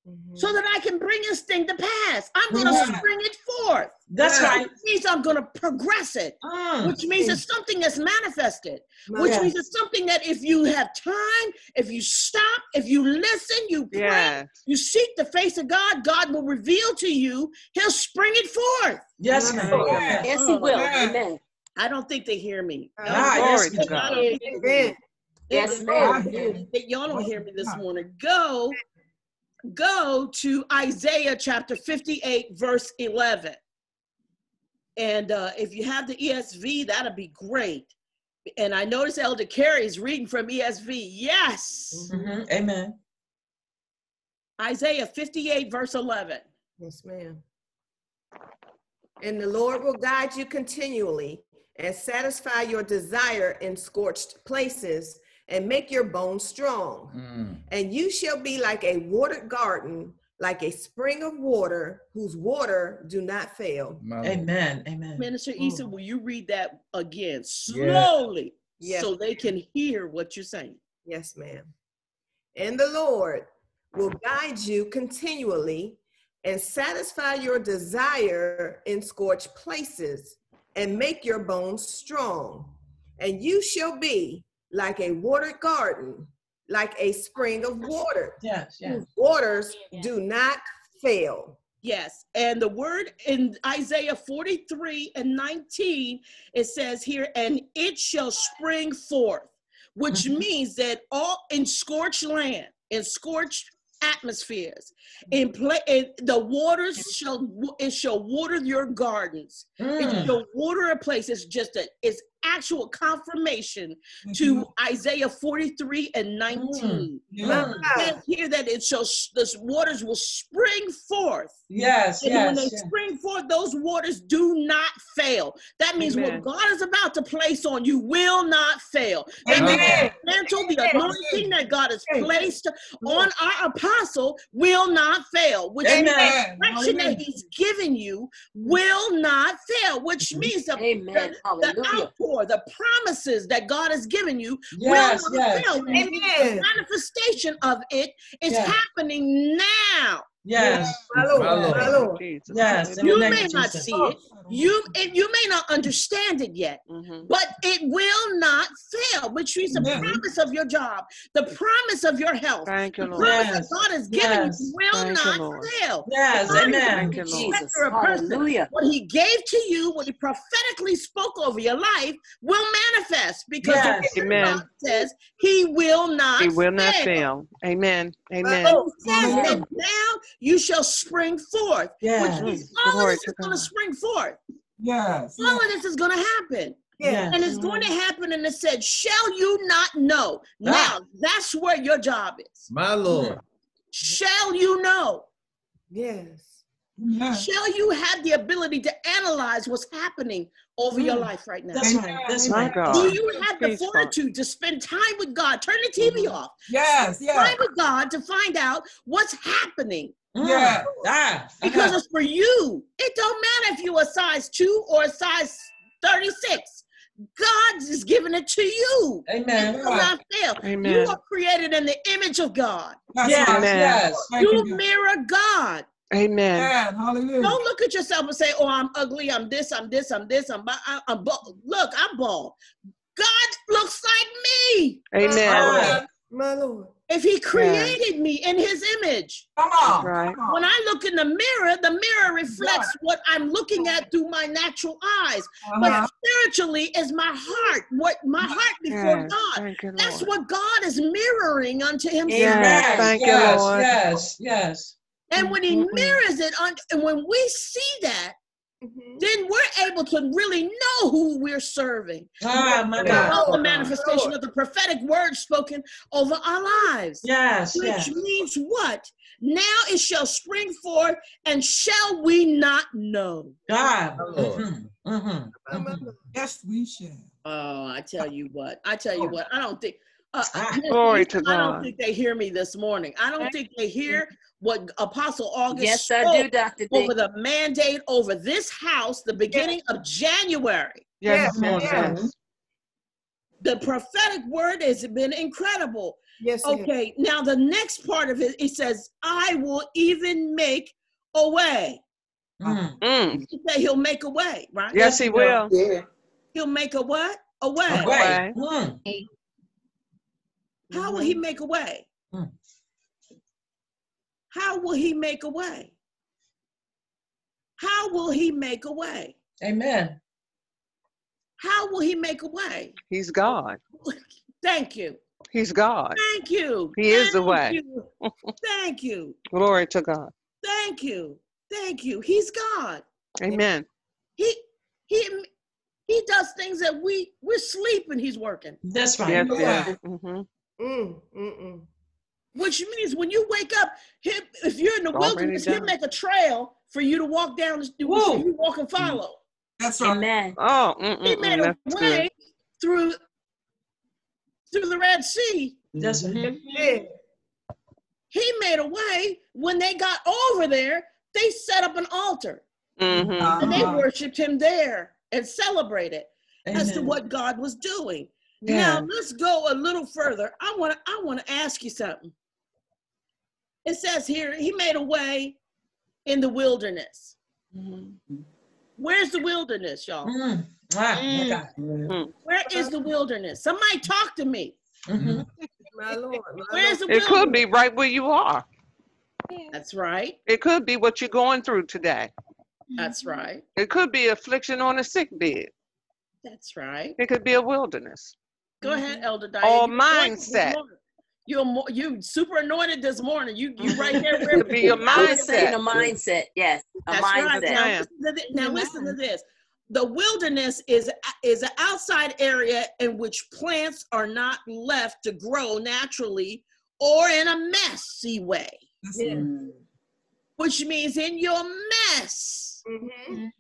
[0.09, 0.39] Mhm.
[0.39, 2.31] so that I can bring this thing to pass.
[2.35, 2.99] I'm going to Yeah.
[2.99, 3.91] spring it forth.
[4.09, 4.49] That's Yeah.
[4.49, 4.63] right.
[4.71, 9.21] Which means I'm going to progress it, Mm, which means it's something that's manifested, My
[9.21, 9.43] which Yes.
[9.43, 13.87] means it's something that if you have time, if you stop, if you listen, you
[13.89, 14.49] pray, Yes.
[14.67, 19.01] you seek the face of God, God will reveal to you, He'll spring it forth.
[19.19, 19.69] Yes, Yeah.
[19.71, 20.25] ma'am.
[20.25, 20.79] Yes, he will.
[20.79, 21.09] Yeah.
[21.11, 21.39] Amen.
[21.77, 22.91] I don't think they hear me.
[22.99, 23.87] Ah, Glory yes.
[23.89, 24.17] God.
[24.19, 24.97] Amen.
[25.51, 26.25] Yes, They- ma'am.
[26.25, 28.15] they- they- Y'all don't hear me this morning.
[28.23, 28.73] Go,
[29.75, 33.55] go to Isaiah chapter 58, verse 11.
[34.97, 37.87] And uh, if you have the ESV, that'd be great.
[38.57, 41.09] And I notice Elder Carey is reading from ESV.
[41.13, 42.11] Yes.
[42.13, 42.99] Mhm, Amen.
[44.61, 46.39] Isaiah 58, verse 11.
[46.79, 47.43] Yes, ma'am.
[49.23, 51.43] And the Lord will guide you continually
[51.77, 55.19] and satisfy your desire in scorched places
[55.51, 57.11] and make your bones strong.
[57.15, 57.57] Mm.
[57.73, 63.05] And you shall be like a watered garden, like a spring of water whose water
[63.09, 63.99] do not fail.
[64.03, 64.85] My Amen.
[64.89, 65.19] Amen.
[65.19, 65.61] Minister Mm.
[65.61, 69.03] Eason, will you read that again slowly Yes.
[69.03, 70.77] so they can hear what you're saying?
[71.05, 71.65] Yes, ma'am.
[72.57, 73.47] And the Lord
[73.95, 75.97] will guide you continually
[76.45, 80.37] and satisfy your desire in scorched places
[80.77, 82.65] and make your bones strong.
[83.19, 86.27] And you shall be like a watered garden,
[86.69, 88.93] like a spring of water, Yes, yes.
[88.93, 90.59] whose waters do not
[91.03, 91.59] fail.
[91.83, 96.21] Yes, and the word in Isaiah 43 and 19,
[96.55, 99.49] it says here, and it shall spring forth,
[99.95, 100.39] which Mhm.
[100.39, 103.71] means that all in scorched land, in scorched
[104.03, 104.93] atmospheres,
[105.31, 109.67] in play, in the waters shall it shall water your gardens.
[109.79, 111.29] It Mm, shall water a place.
[111.31, 114.33] It's just a it's actual confirmation mm-hmm.
[114.33, 116.71] to Isaiah 43 and 19.
[116.83, 117.21] mm.
[117.33, 121.51] It says here that it shall the waters will spring forth.
[121.69, 122.83] Yes, And when they yes.
[122.85, 125.55] spring forth, those waters do not fail.
[125.79, 126.43] That means Amen.
[126.43, 129.25] what God is about to place on you will not fail.
[129.47, 130.11] That Amen.
[130.25, 133.11] the mantle, the anointing that God has placed mm.
[133.11, 135.73] on our apostle will not fail.
[135.73, 136.59] Which means Amen.
[136.61, 140.03] the direction that He's given you will not fail.
[140.03, 140.41] Which mm-hmm.
[140.41, 141.15] means the, Amen.
[141.15, 142.11] the Hallelujah.
[142.31, 145.65] Outpour, the promises that God has given you Yes, will yes.
[145.65, 145.83] fail.
[145.83, 148.67] Which The manifestation of it is Yes.
[148.69, 150.23] happening now.
[150.45, 151.77] Yes, My Lord, My Lord.
[151.77, 152.19] my Lord.
[152.19, 152.57] Jesus.
[152.57, 152.97] yes.
[153.03, 154.19] You may of not see it.
[154.49, 157.29] You and you may not understand it yet, Mhm.
[157.29, 160.01] but it will not fail, which means the Amen.
[160.01, 163.23] promise of your job, the promise of your health, Thank you, the Lord.
[163.23, 163.69] promise Yes.
[163.69, 164.61] that God has given Yes.
[164.61, 165.69] you will Thank not Lord.
[165.81, 166.09] fail.
[166.11, 166.97] Yes, God amen.
[166.97, 167.55] Thank you, a Lord.
[167.55, 167.73] Jesus.
[167.75, 168.31] person.
[168.31, 168.69] Hallelujah.
[168.73, 173.75] What he gave to you, what he prophetically spoke over your life, will manifest because
[173.75, 174.15] Yes.
[174.15, 174.57] the word Amen.
[174.57, 177.05] God says he will not He will not fail.
[177.05, 177.49] fail.
[177.65, 178.13] Amen.
[178.35, 178.67] Amen.
[178.67, 179.61] And he says Amen.
[179.61, 183.35] that now you shall spring forth, which Yes, means Mm, all of this to is
[183.41, 184.37] going to spring forth.
[184.79, 185.37] Yes.
[185.39, 186.75] All of this is going to happen.
[186.99, 187.31] Yeah.
[187.33, 188.33] And it's going to happen.
[188.33, 190.41] And it said, Shall you not know?
[190.61, 192.67] Now, that's where your job is.
[192.71, 193.39] My Lord.
[193.91, 195.25] Shall you know?
[195.91, 196.50] Yes.
[197.03, 197.35] Amen.
[197.35, 201.21] Shall you have the ability to analyze what's happening over your Mm.
[201.21, 201.75] life right now?
[201.75, 202.19] That's right.
[202.29, 202.75] That's My right.
[202.75, 202.93] God.
[202.95, 205.63] Do you have the fortitude to spend time with God?
[205.63, 206.33] Turn the TV Mhm.
[206.33, 206.51] off.
[206.69, 207.19] Yes.
[207.21, 207.37] Yes.
[207.37, 210.47] Time with God to find out what's happening Mm.
[210.47, 210.87] Yes.
[211.07, 212.85] Ah, because it's for you.
[212.99, 215.59] It don't matter if you're a size two or a size
[216.03, 216.85] 36.
[217.37, 219.25] God is giving it to you.
[219.29, 219.75] Amen.
[219.75, 220.55] It will not fail.
[220.65, 220.93] Amen.
[220.93, 222.95] You are created in the image of God.
[223.15, 224.17] That's Yes, yes.
[224.41, 225.85] You, You mirror God.
[226.13, 226.61] Amen.
[226.61, 226.95] Amen.
[226.97, 227.43] Hallelujah.
[227.43, 229.31] Don't look at yourself and say, "Oh, I'm ugly.
[229.31, 229.71] I'm this.
[229.73, 230.11] I'm this.
[230.11, 230.51] I'm this.
[230.51, 230.65] I'm.
[230.87, 232.55] I'm, I'm bald." Look, I'm bald.
[233.17, 233.27] God
[233.69, 234.29] looks like
[234.79, 235.01] me.
[235.15, 235.53] Amen.
[235.55, 236.87] Ah, My Lord.
[237.11, 239.49] if he created me in his image?
[239.59, 240.05] Come on.
[240.07, 240.35] Right.
[240.35, 240.53] Come on.
[240.55, 244.47] When I look in the mirror, the mirror reflects what I'm looking at through my
[244.47, 244.97] natural
[245.29, 245.43] eyes.
[245.67, 245.81] Uh-huh.
[245.81, 249.33] But spiritually is my heart, what my heart before Yes.
[249.33, 249.77] God.
[249.83, 250.29] You, That's Lord.
[250.29, 252.31] what God is mirroring unto himself.
[252.31, 252.65] Yes.
[252.65, 253.81] Yes, Thank you, yes, Lord.
[253.81, 254.97] Yes, yes.
[255.31, 255.87] And when he Mhm.
[255.93, 258.35] mirrors it on, and when we see that,
[258.83, 259.21] Mhm.
[259.21, 262.29] then we're able to really know who we're serving.
[262.43, 263.27] Ah, my God.
[263.29, 264.35] About the manifestation Lord.
[264.35, 266.63] of the prophetic word spoken over our
[266.95, 267.21] lives.
[267.23, 268.11] Yes, Which yes.
[268.11, 269.05] means what?
[269.41, 273.55] Now it shall spring forth, and shall we not know?
[273.69, 274.19] God.
[274.19, 274.63] Lord.
[274.63, 276.17] Mhm, mhm, mhm.
[276.35, 277.17] Yes, we shall.
[277.45, 278.81] Oh, I tell you what.
[278.85, 279.47] I tell you what.
[279.53, 279.97] I don't think.
[280.33, 280.45] Uh.
[280.89, 283.13] Glory to I don't think they hear me this morning.
[283.21, 284.29] I don't think they hear
[284.61, 286.87] what Apostle Auguste Yes, I do, Dr.
[286.93, 291.07] Over the mandate over this house the beginning of January.
[291.21, 292.19] Yes, Yes, yes, yes.
[292.21, 292.33] yes.
[293.63, 296.17] The prophetic word has been incredible.
[296.41, 296.63] Yes.
[296.67, 296.81] it is.
[296.81, 300.95] Okay, now the next part of it, it says, I will even make
[301.35, 302.01] a way.
[302.63, 302.99] Mm.
[303.01, 303.47] Mm.
[303.49, 304.95] He said he'll make a way, right?
[304.95, 305.69] Yes, he will.
[305.71, 306.03] Yeah.
[306.53, 307.39] He'll make a what?
[307.63, 307.87] A way.
[308.05, 308.53] Away.
[308.57, 309.01] Away.
[309.07, 309.27] Mm.
[310.93, 312.07] How will he make a way?
[312.33, 312.45] Hmm.
[314.51, 315.93] How will he make a way?
[317.77, 319.37] How will he make a way?
[319.65, 320.21] Amen.
[321.59, 322.95] How will he make a way?
[323.11, 323.79] He's God.
[324.63, 325.17] Thank you.
[325.51, 326.15] He's God.
[326.33, 326.93] Thank you.
[326.97, 327.81] He is the way.
[327.83, 328.05] you.
[328.65, 329.35] Thank you.
[329.51, 330.31] Glory to God.
[330.65, 331.39] Thank you.
[331.73, 332.21] Thank you.
[332.21, 333.03] He's God.
[333.43, 333.87] Amen.
[334.37, 334.55] He
[335.07, 335.29] he
[336.07, 338.77] he does things that we we're sleeping, he's working.
[338.83, 339.47] That's right.
[339.47, 339.95] Yes, Yeah.
[340.23, 340.45] yes.
[340.81, 341.81] Mm, mm, mm.
[342.55, 344.33] Which means when you wake up, he,
[344.65, 347.81] if you're in the Already wilderness, he'll make a trail for you to walk down,
[347.81, 348.21] the- Woo.
[348.21, 349.37] so you walk and follow.
[349.79, 350.11] That's right.
[350.11, 350.55] Amen.
[350.59, 352.31] Oh, He mm-mm-mm, made a way good.
[352.81, 353.13] through
[354.73, 355.77] through the Red Sea.
[355.95, 356.35] That's right.
[356.35, 356.61] Mhm.
[356.63, 356.99] Yeah.
[358.29, 361.05] He made a way when they got over there.
[361.35, 362.63] They set up an altar
[362.99, 363.97] hmm and they Uh-huh.
[363.97, 366.25] worshipped him there and celebrated
[366.67, 368.29] as to what God was doing.
[368.61, 369.01] Yeah.
[369.01, 370.53] Now let's go a little further.
[370.61, 372.33] I want to I want to ask you something.
[373.87, 375.57] It says here he made a way
[376.27, 377.37] in the wilderness.
[377.77, 378.17] Mhm.
[378.97, 380.27] Where's the wilderness, y'all?
[380.27, 380.67] Mm.
[380.95, 382.33] Ah, my Mm.
[382.43, 383.63] Where is the wilderness?
[383.63, 384.77] Somebody talk to me.
[385.07, 385.47] Mhm.
[385.95, 386.41] My Lord.
[386.55, 388.65] My Where's the It could be right where you are.
[389.73, 390.39] That's right.
[390.47, 392.33] It could be what you're going through today.
[392.97, 393.65] That's right.
[393.77, 395.69] It could be affliction on a sick bed.
[396.45, 397.15] That's right.
[397.19, 398.37] It could be a wilderness.
[398.83, 399.67] Go ahead, Elder Diane.
[399.67, 400.75] Or You're mindset.
[401.47, 403.57] You're mo- you super anointed this morning.
[403.57, 404.41] You you right there.
[404.61, 405.75] It be your I was saying mindset.
[405.75, 406.43] a mindset.
[406.55, 407.63] Yes, a That's right.
[407.63, 409.43] Now, listen to now listen to this.
[409.91, 411.11] The wilderness is
[411.43, 416.63] is an outside area in which plants are not left to grow naturally
[417.01, 418.69] or in a messy way,
[419.03, 419.33] That's Yeah.
[419.35, 419.73] Mm.
[420.57, 422.83] which means in your mess.
[422.89, 423.51] Mhm.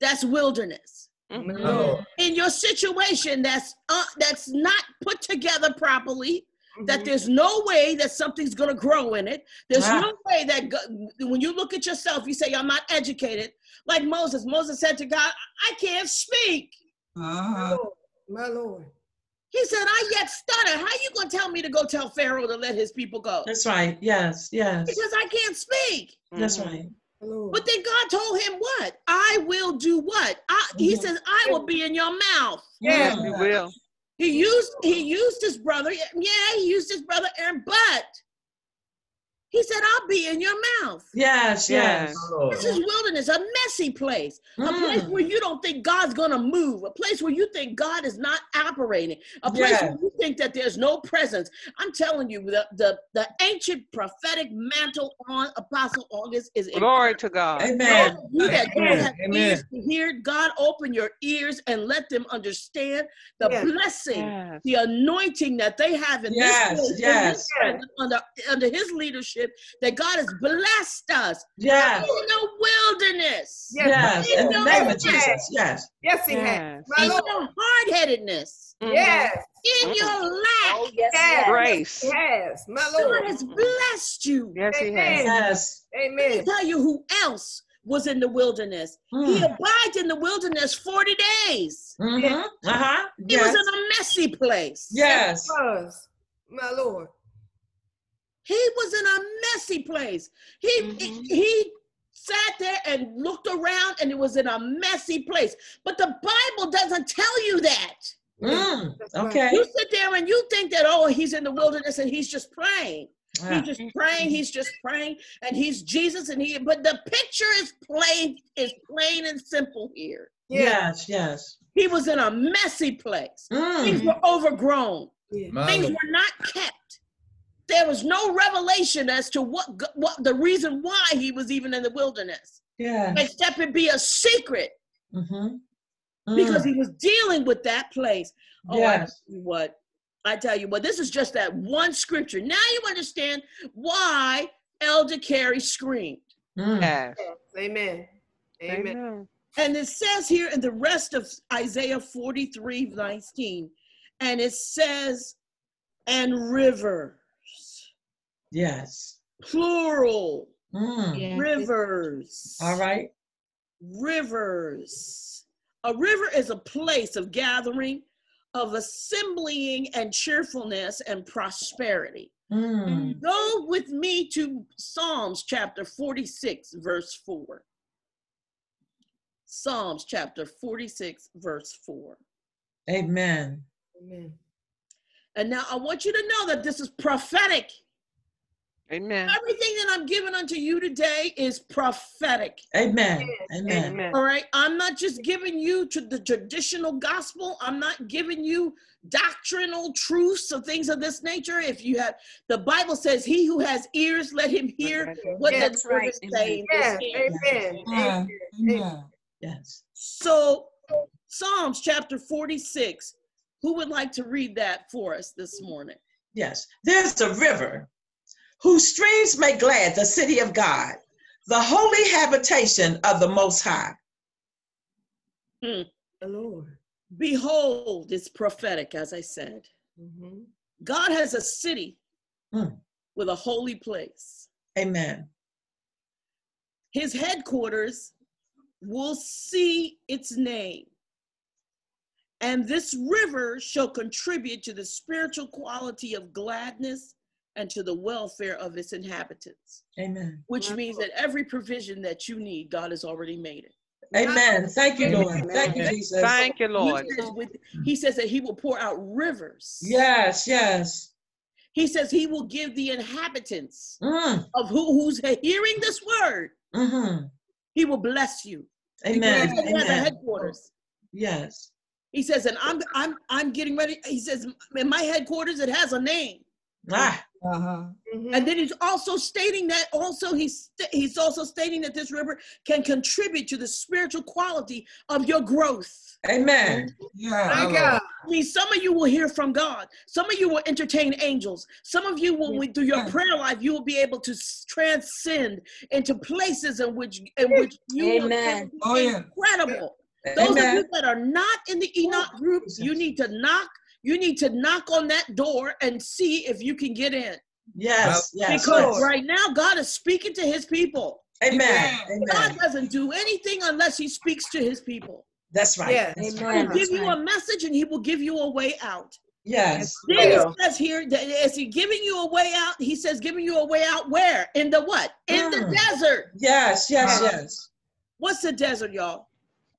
[0.00, 1.10] That's wilderness.
[1.32, 1.58] Mhm.
[1.58, 2.06] Lord.
[2.18, 6.46] In your situation that's uh, that's not put together properly,
[6.86, 7.04] that Mhm.
[7.04, 9.44] there's no way that something's going to grow in it.
[9.68, 10.00] There's Ah.
[10.00, 13.52] no way that go- when you look at yourself, you say, I'm not educated.
[13.86, 15.32] Like Moses, Moses said to God,
[15.70, 16.70] I can't speak.
[17.14, 17.76] My Uh-huh.
[17.76, 17.88] Lord.
[18.28, 18.86] My Lord.
[19.50, 20.78] He said, I yet stutter.
[20.78, 23.44] How you going to tell me to go tell Pharaoh to let his people go?
[23.46, 23.96] That's right.
[24.00, 24.84] Yes, yes.
[24.88, 26.16] Because I can't speak.
[26.32, 26.88] That's right.
[27.24, 27.52] My Lord.
[27.52, 29.00] But then God told him what?
[29.06, 30.42] I will do what?
[30.48, 32.62] I, He says, I will be in your mouth.
[32.80, 33.14] Yeah.
[33.14, 33.72] Yes, you will.
[34.18, 35.90] He used he used his brother.
[35.92, 38.06] Yeah, he used his brother Aaron, but
[39.54, 41.04] he said, I'll be in your mouth.
[41.14, 42.12] Yes, yes.
[42.12, 42.60] Yes.
[42.60, 45.10] This is wilderness, a messy place, a place Mm.
[45.10, 48.40] where you don't think God's gonna move, a place where you think God is not
[48.56, 49.82] operating, a place Yes.
[49.82, 51.48] where you think that there's no presence.
[51.78, 57.28] I'm telling you, the the, the ancient prophetic mantle on Apostle Auguste is Glory to
[57.28, 57.62] God.
[57.62, 58.18] Amen.
[58.32, 58.98] you that don't Amen.
[59.04, 59.34] have Amen.
[59.50, 63.06] ears to hear, God open your ears and let them understand
[63.38, 63.64] the Yes.
[63.64, 64.60] blessing, Yes.
[64.64, 67.36] the anointing that they have in Yes, this place, yes.
[67.36, 67.48] this
[68.00, 69.43] under under His leadership.
[69.82, 74.26] That God has blessed us Yes, in the wilderness, Yes.
[74.28, 74.38] yes.
[74.40, 75.48] In the name of Jesus.
[75.50, 75.86] Yes.
[76.02, 76.46] Yes, he has.
[76.46, 76.84] Yes.
[76.88, 78.92] My in your hard headedness, Mhm.
[78.94, 79.38] Yes.
[79.82, 79.96] in Mhm.
[79.96, 80.74] your lack.
[80.76, 81.12] Oh, yes, Yes.
[81.14, 81.48] yes.
[81.48, 82.00] Grace.
[82.02, 82.64] He has.
[82.68, 83.26] My God Lord.
[83.26, 84.52] has blessed you.
[84.56, 85.24] Yes, he has.
[85.24, 85.82] Yes.
[85.94, 86.44] Let me Amen.
[86.44, 88.96] tell you who else was in the wilderness.
[89.10, 89.44] He Mm.
[89.54, 91.14] abided in the wilderness 40
[91.46, 91.94] days.
[92.00, 92.42] Mm-hmm.
[92.66, 93.08] Uh-huh.
[93.28, 94.88] He was in a messy place.
[94.90, 95.46] Yes.
[95.50, 96.08] Was.
[96.50, 97.08] My Lord.
[98.44, 99.18] He was in a
[99.52, 100.30] messy place.
[100.60, 101.00] He, Mhm.
[101.28, 101.72] he he
[102.12, 105.54] sat there and looked around and it was in a messy place.
[105.84, 107.96] But the Bible doesn't tell you that.
[108.42, 109.50] Mm, okay.
[109.52, 112.50] You sit there and you think that, oh, he's in the wilderness and he's just
[112.52, 113.08] praying.
[113.42, 117.52] Ah, He's just praying, he's just praying, and he's Jesus, and he but the picture
[117.56, 120.30] is plain, is plain and simple here.
[120.48, 121.56] yes, yes.
[121.74, 123.48] He was in a messy place.
[123.50, 125.10] Things Mm, were overgrown.
[125.32, 125.66] Yeah.
[125.66, 126.72] Things were not kept.
[127.68, 131.82] There was no revelation as to what what the reason why he was even in
[131.82, 133.14] the wilderness, yeah.
[133.16, 134.70] except it be a secret
[135.14, 136.34] Mm-hmm.
[136.34, 138.32] because he was dealing with that place.
[138.68, 139.22] Oh, I Yes.
[139.26, 139.76] tell you what,
[140.24, 142.40] I tell you what, this is just that one scripture.
[142.40, 143.42] Now you understand
[143.74, 144.48] why
[144.80, 146.18] Elder Carey screamed.
[146.58, 146.80] Mm.
[146.80, 147.16] Yes.
[147.56, 148.08] Amen.
[148.62, 148.86] Amen.
[148.88, 149.28] Amen.
[149.56, 153.70] And it says here in the rest of Isaiah 43 19,
[154.20, 155.36] and it says,
[156.08, 157.12] and rivers,
[158.54, 159.18] Yes.
[159.42, 161.38] plural, Mm.
[161.38, 162.56] rivers.
[162.62, 163.12] All right.
[163.80, 165.44] Rivers.
[165.82, 168.02] A river is a place of gathering,
[168.54, 172.32] of assembling and cheerfulness and prosperity.
[172.52, 173.20] Mm.
[173.20, 177.64] Go with me to Psalms chapter 46, verse 4.
[179.46, 182.16] Psalms chapter 46, verse 4.
[182.90, 183.64] Amen.
[184.00, 184.32] Amen.
[185.36, 187.70] And now I want you to know that this is prophetic.
[188.94, 189.28] Amen.
[189.28, 192.60] Everything that I'm giving unto you today is prophetic.
[192.76, 193.28] Amen.
[193.52, 193.92] Amen.
[193.92, 194.14] Amen.
[194.14, 194.44] All right.
[194.52, 197.56] I'm not just giving you to the traditional gospel.
[197.60, 198.74] I'm not giving you
[199.08, 201.58] doctrinal truths or things of this nature.
[201.58, 202.14] If you have,
[202.48, 205.98] the Bible says, He who has ears, let him hear what Yes, the that's Lord
[206.02, 206.08] right.
[206.10, 206.66] is saying.
[206.70, 206.98] Yes.
[207.00, 207.30] this year.
[207.52, 207.84] Amen.
[207.88, 208.28] Amen.
[208.60, 208.80] Amen.
[208.80, 209.04] Amen.
[209.40, 209.82] Yes.
[209.92, 210.66] So,
[211.26, 213.14] Psalms chapter 46.
[213.62, 215.96] Who would like to read that for us this morning?
[216.34, 216.66] Yes.
[216.84, 217.88] There's a river
[218.64, 220.94] whose streams make glad the city of God,
[221.48, 223.92] the holy habitation of the Most High.
[225.60, 225.86] The
[226.22, 226.78] Lord.
[227.18, 229.68] Behold, it's prophetic, as I said.
[230.00, 230.46] Mhm.
[230.82, 231.98] God has a city
[232.54, 232.80] Mm.
[233.14, 234.48] with a holy place.
[234.78, 235.28] Amen.
[236.92, 238.14] His headquarters
[238.80, 240.86] will see its name.
[242.40, 247.14] And this river shall contribute to the spiritual quality of gladness
[247.56, 250.42] and to the welfare of its inhabitants, Amen.
[250.48, 253.74] which means that every provision that you need, God has already made it.
[254.16, 254.68] Amen.
[254.68, 255.38] Thank you, Lord.
[255.38, 255.48] Amen.
[255.56, 256.20] Thank you, Jesus.
[256.20, 257.04] Thank you, Lord.
[257.04, 259.80] He says, with- he says that he will pour out rivers.
[259.82, 261.12] Yes, yes.
[261.72, 267.26] He says he will give the inhabitants Mm, of who, who's hearing this word, hmm
[267.74, 268.64] he will bless you.
[269.04, 269.48] Amen.
[269.48, 270.70] He says he has a headquarters.
[271.12, 271.72] Yes.
[272.12, 273.98] He says, and I'm I'm I'm getting ready.
[274.06, 274.46] He says,
[274.76, 276.44] in my headquarters, it has a name.
[276.92, 277.84] Ah, Uh-huh.
[278.14, 278.34] Mhm.
[278.34, 282.38] And then he's also stating that also he's st- he's also stating that this river
[282.64, 285.92] can contribute to the spiritual quality of your growth.
[286.30, 286.96] amen.
[287.14, 287.30] Yeah.
[287.54, 288.00] My my God.
[288.24, 289.88] I mean, some of you will hear from God.
[290.06, 291.66] Some of you will entertain angels.
[291.82, 293.10] Some of you will, through your Yeah.
[293.10, 294.34] prayer life, you will be able to
[294.66, 299.18] transcend into places in which in which you will be Oh, yeah.
[299.18, 299.96] incredible.
[300.36, 303.68] Those of you that are not in the Enoch group, you need to knock.
[304.04, 307.36] You need to knock on that door and see if you can get in.
[307.74, 309.02] Yes, yes, Because yes.
[309.02, 311.22] right now, God is speaking to His people.
[311.42, 311.98] Amen.
[312.30, 312.58] God Amen.
[312.62, 315.24] doesn't do anything unless He speaks to His people.
[315.52, 315.92] That's right.
[315.92, 316.14] Yes.
[316.16, 316.44] That's Amen.
[316.44, 316.56] right.
[316.58, 319.16] He'll give That's you a message and He will give you a way out.
[319.44, 319.94] Yes.
[320.08, 320.48] Then Yeah.
[320.50, 322.74] it says here that is He giving you a way out?
[322.78, 324.48] He says, giving you a way out where?
[324.54, 325.12] In the what?
[325.28, 325.72] In the Mm.
[325.74, 326.32] desert.
[326.36, 327.70] Yes, yes, yes.
[328.18, 329.28] What's the desert, y'all?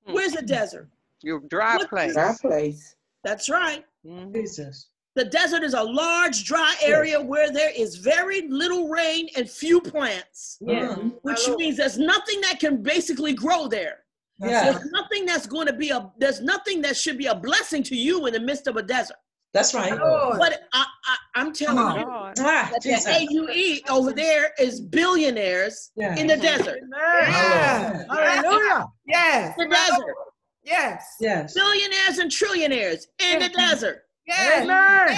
[0.07, 0.13] Hmm.
[0.13, 0.89] Where's the desert?
[1.21, 2.15] Your dry What- place.
[2.15, 2.95] That place.
[3.23, 3.83] That's right.
[4.05, 4.33] Mhm.
[4.33, 4.87] Jesus.
[5.15, 9.79] The desert is a large, dry area where there is very little rain and few
[9.79, 10.97] plants, Yes.
[10.97, 11.13] Mm.
[11.21, 13.99] which My means there's nothing that can basically grow there.
[14.39, 14.71] Yeah.
[14.73, 16.11] There's nothing that's going to be a.
[16.17, 19.15] There's nothing that should be a blessing to you in the midst of a desert.
[19.53, 19.97] That's right.
[19.97, 20.37] Lord.
[20.37, 22.33] But I, I, I'm telling Come you God.
[22.39, 26.17] Ah, that the AUE over there is billionaires Yeah.
[26.17, 26.81] in the desert.
[26.93, 28.05] Yes.
[28.09, 28.85] Hallelujah.
[29.07, 29.55] Yes.
[29.57, 30.15] The desert.
[30.65, 30.79] Lord.
[30.79, 31.15] Yes.
[31.19, 31.53] Yes.
[31.53, 34.03] Billionaires and trillionaires in the desert.
[34.27, 34.65] Yes.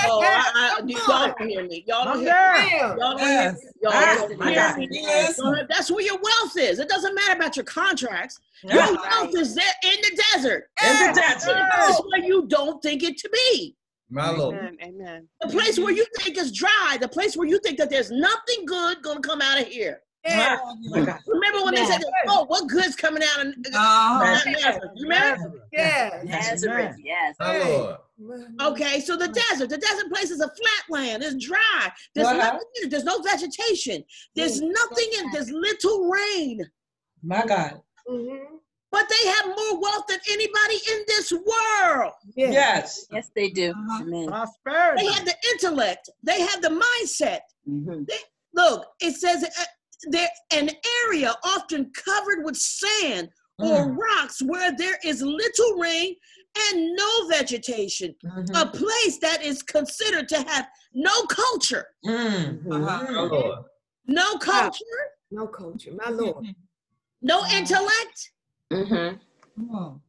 [0.06, 0.52] Oh, Yes.
[0.54, 1.86] I, I, y'all don't hear me.
[1.88, 2.78] Y'all don't hear me.
[2.78, 3.60] Y'all don't hear me.
[3.82, 4.88] Y'all Ah, don't hear me.
[4.92, 5.40] Yes.
[5.70, 6.80] That's where your wealth is.
[6.80, 8.38] It doesn't matter about your contracts.
[8.64, 8.92] Your Yeah.
[8.92, 10.70] wealth is there in the desert.
[10.84, 11.46] In the Yes.
[11.46, 11.58] desert.
[11.78, 13.78] This is where you don't think it to be.
[14.10, 14.56] My Lord.
[14.58, 14.78] Amen.
[14.82, 15.28] Amen.
[15.42, 18.66] The place where you think is dry, the place where you think that there's nothing
[18.66, 20.02] good gonna come out of here.
[20.28, 20.60] Yes.
[20.64, 21.20] Ah.
[21.28, 24.24] Remember when they said, "Oh, what good's coming out of Uh-huh.
[24.46, 25.62] Nazareth?" You remember?
[25.72, 26.24] Yes.
[26.26, 27.36] Nazareth, yes.
[27.40, 27.98] My
[28.62, 31.24] Okay, so the desert, the desert place is a flat land.
[31.24, 31.92] It's dry.
[32.16, 32.38] There's Uh-huh.
[32.38, 32.90] nothing in it.
[32.90, 34.04] There's no vegetation.
[34.36, 35.32] There's nothing in.
[35.32, 36.70] There's little rain.
[37.24, 37.82] My God.
[38.10, 38.40] Mhm.
[38.90, 42.14] But but they have more wealth than anybody in this world.
[42.36, 42.54] Yes.
[42.54, 43.06] Yes.
[43.12, 43.72] Yes, they do.
[43.72, 44.02] Uh-huh.
[44.04, 44.28] Amen.
[44.28, 45.06] Prosperity.
[45.06, 47.42] They have the intellect, they have the mindset.
[47.70, 48.10] Mhm.
[48.54, 49.64] Look, it says uh,
[50.04, 50.70] there an
[51.06, 53.30] area often covered with sand
[53.60, 56.16] or rocks where there is little rain
[56.70, 58.16] and no vegetation.
[58.24, 58.62] Mhm.
[58.62, 61.88] A place that is considered to have no culture.
[62.06, 62.66] Mm.
[62.72, 63.06] Uh-huh.
[63.06, 63.10] Mhm.
[63.10, 63.66] My Lord.
[64.06, 64.86] No culture,
[65.32, 66.46] No culture, my Lord.
[67.22, 68.32] no intellect,
[68.72, 69.20] Mhm.
[69.56, 70.02] Come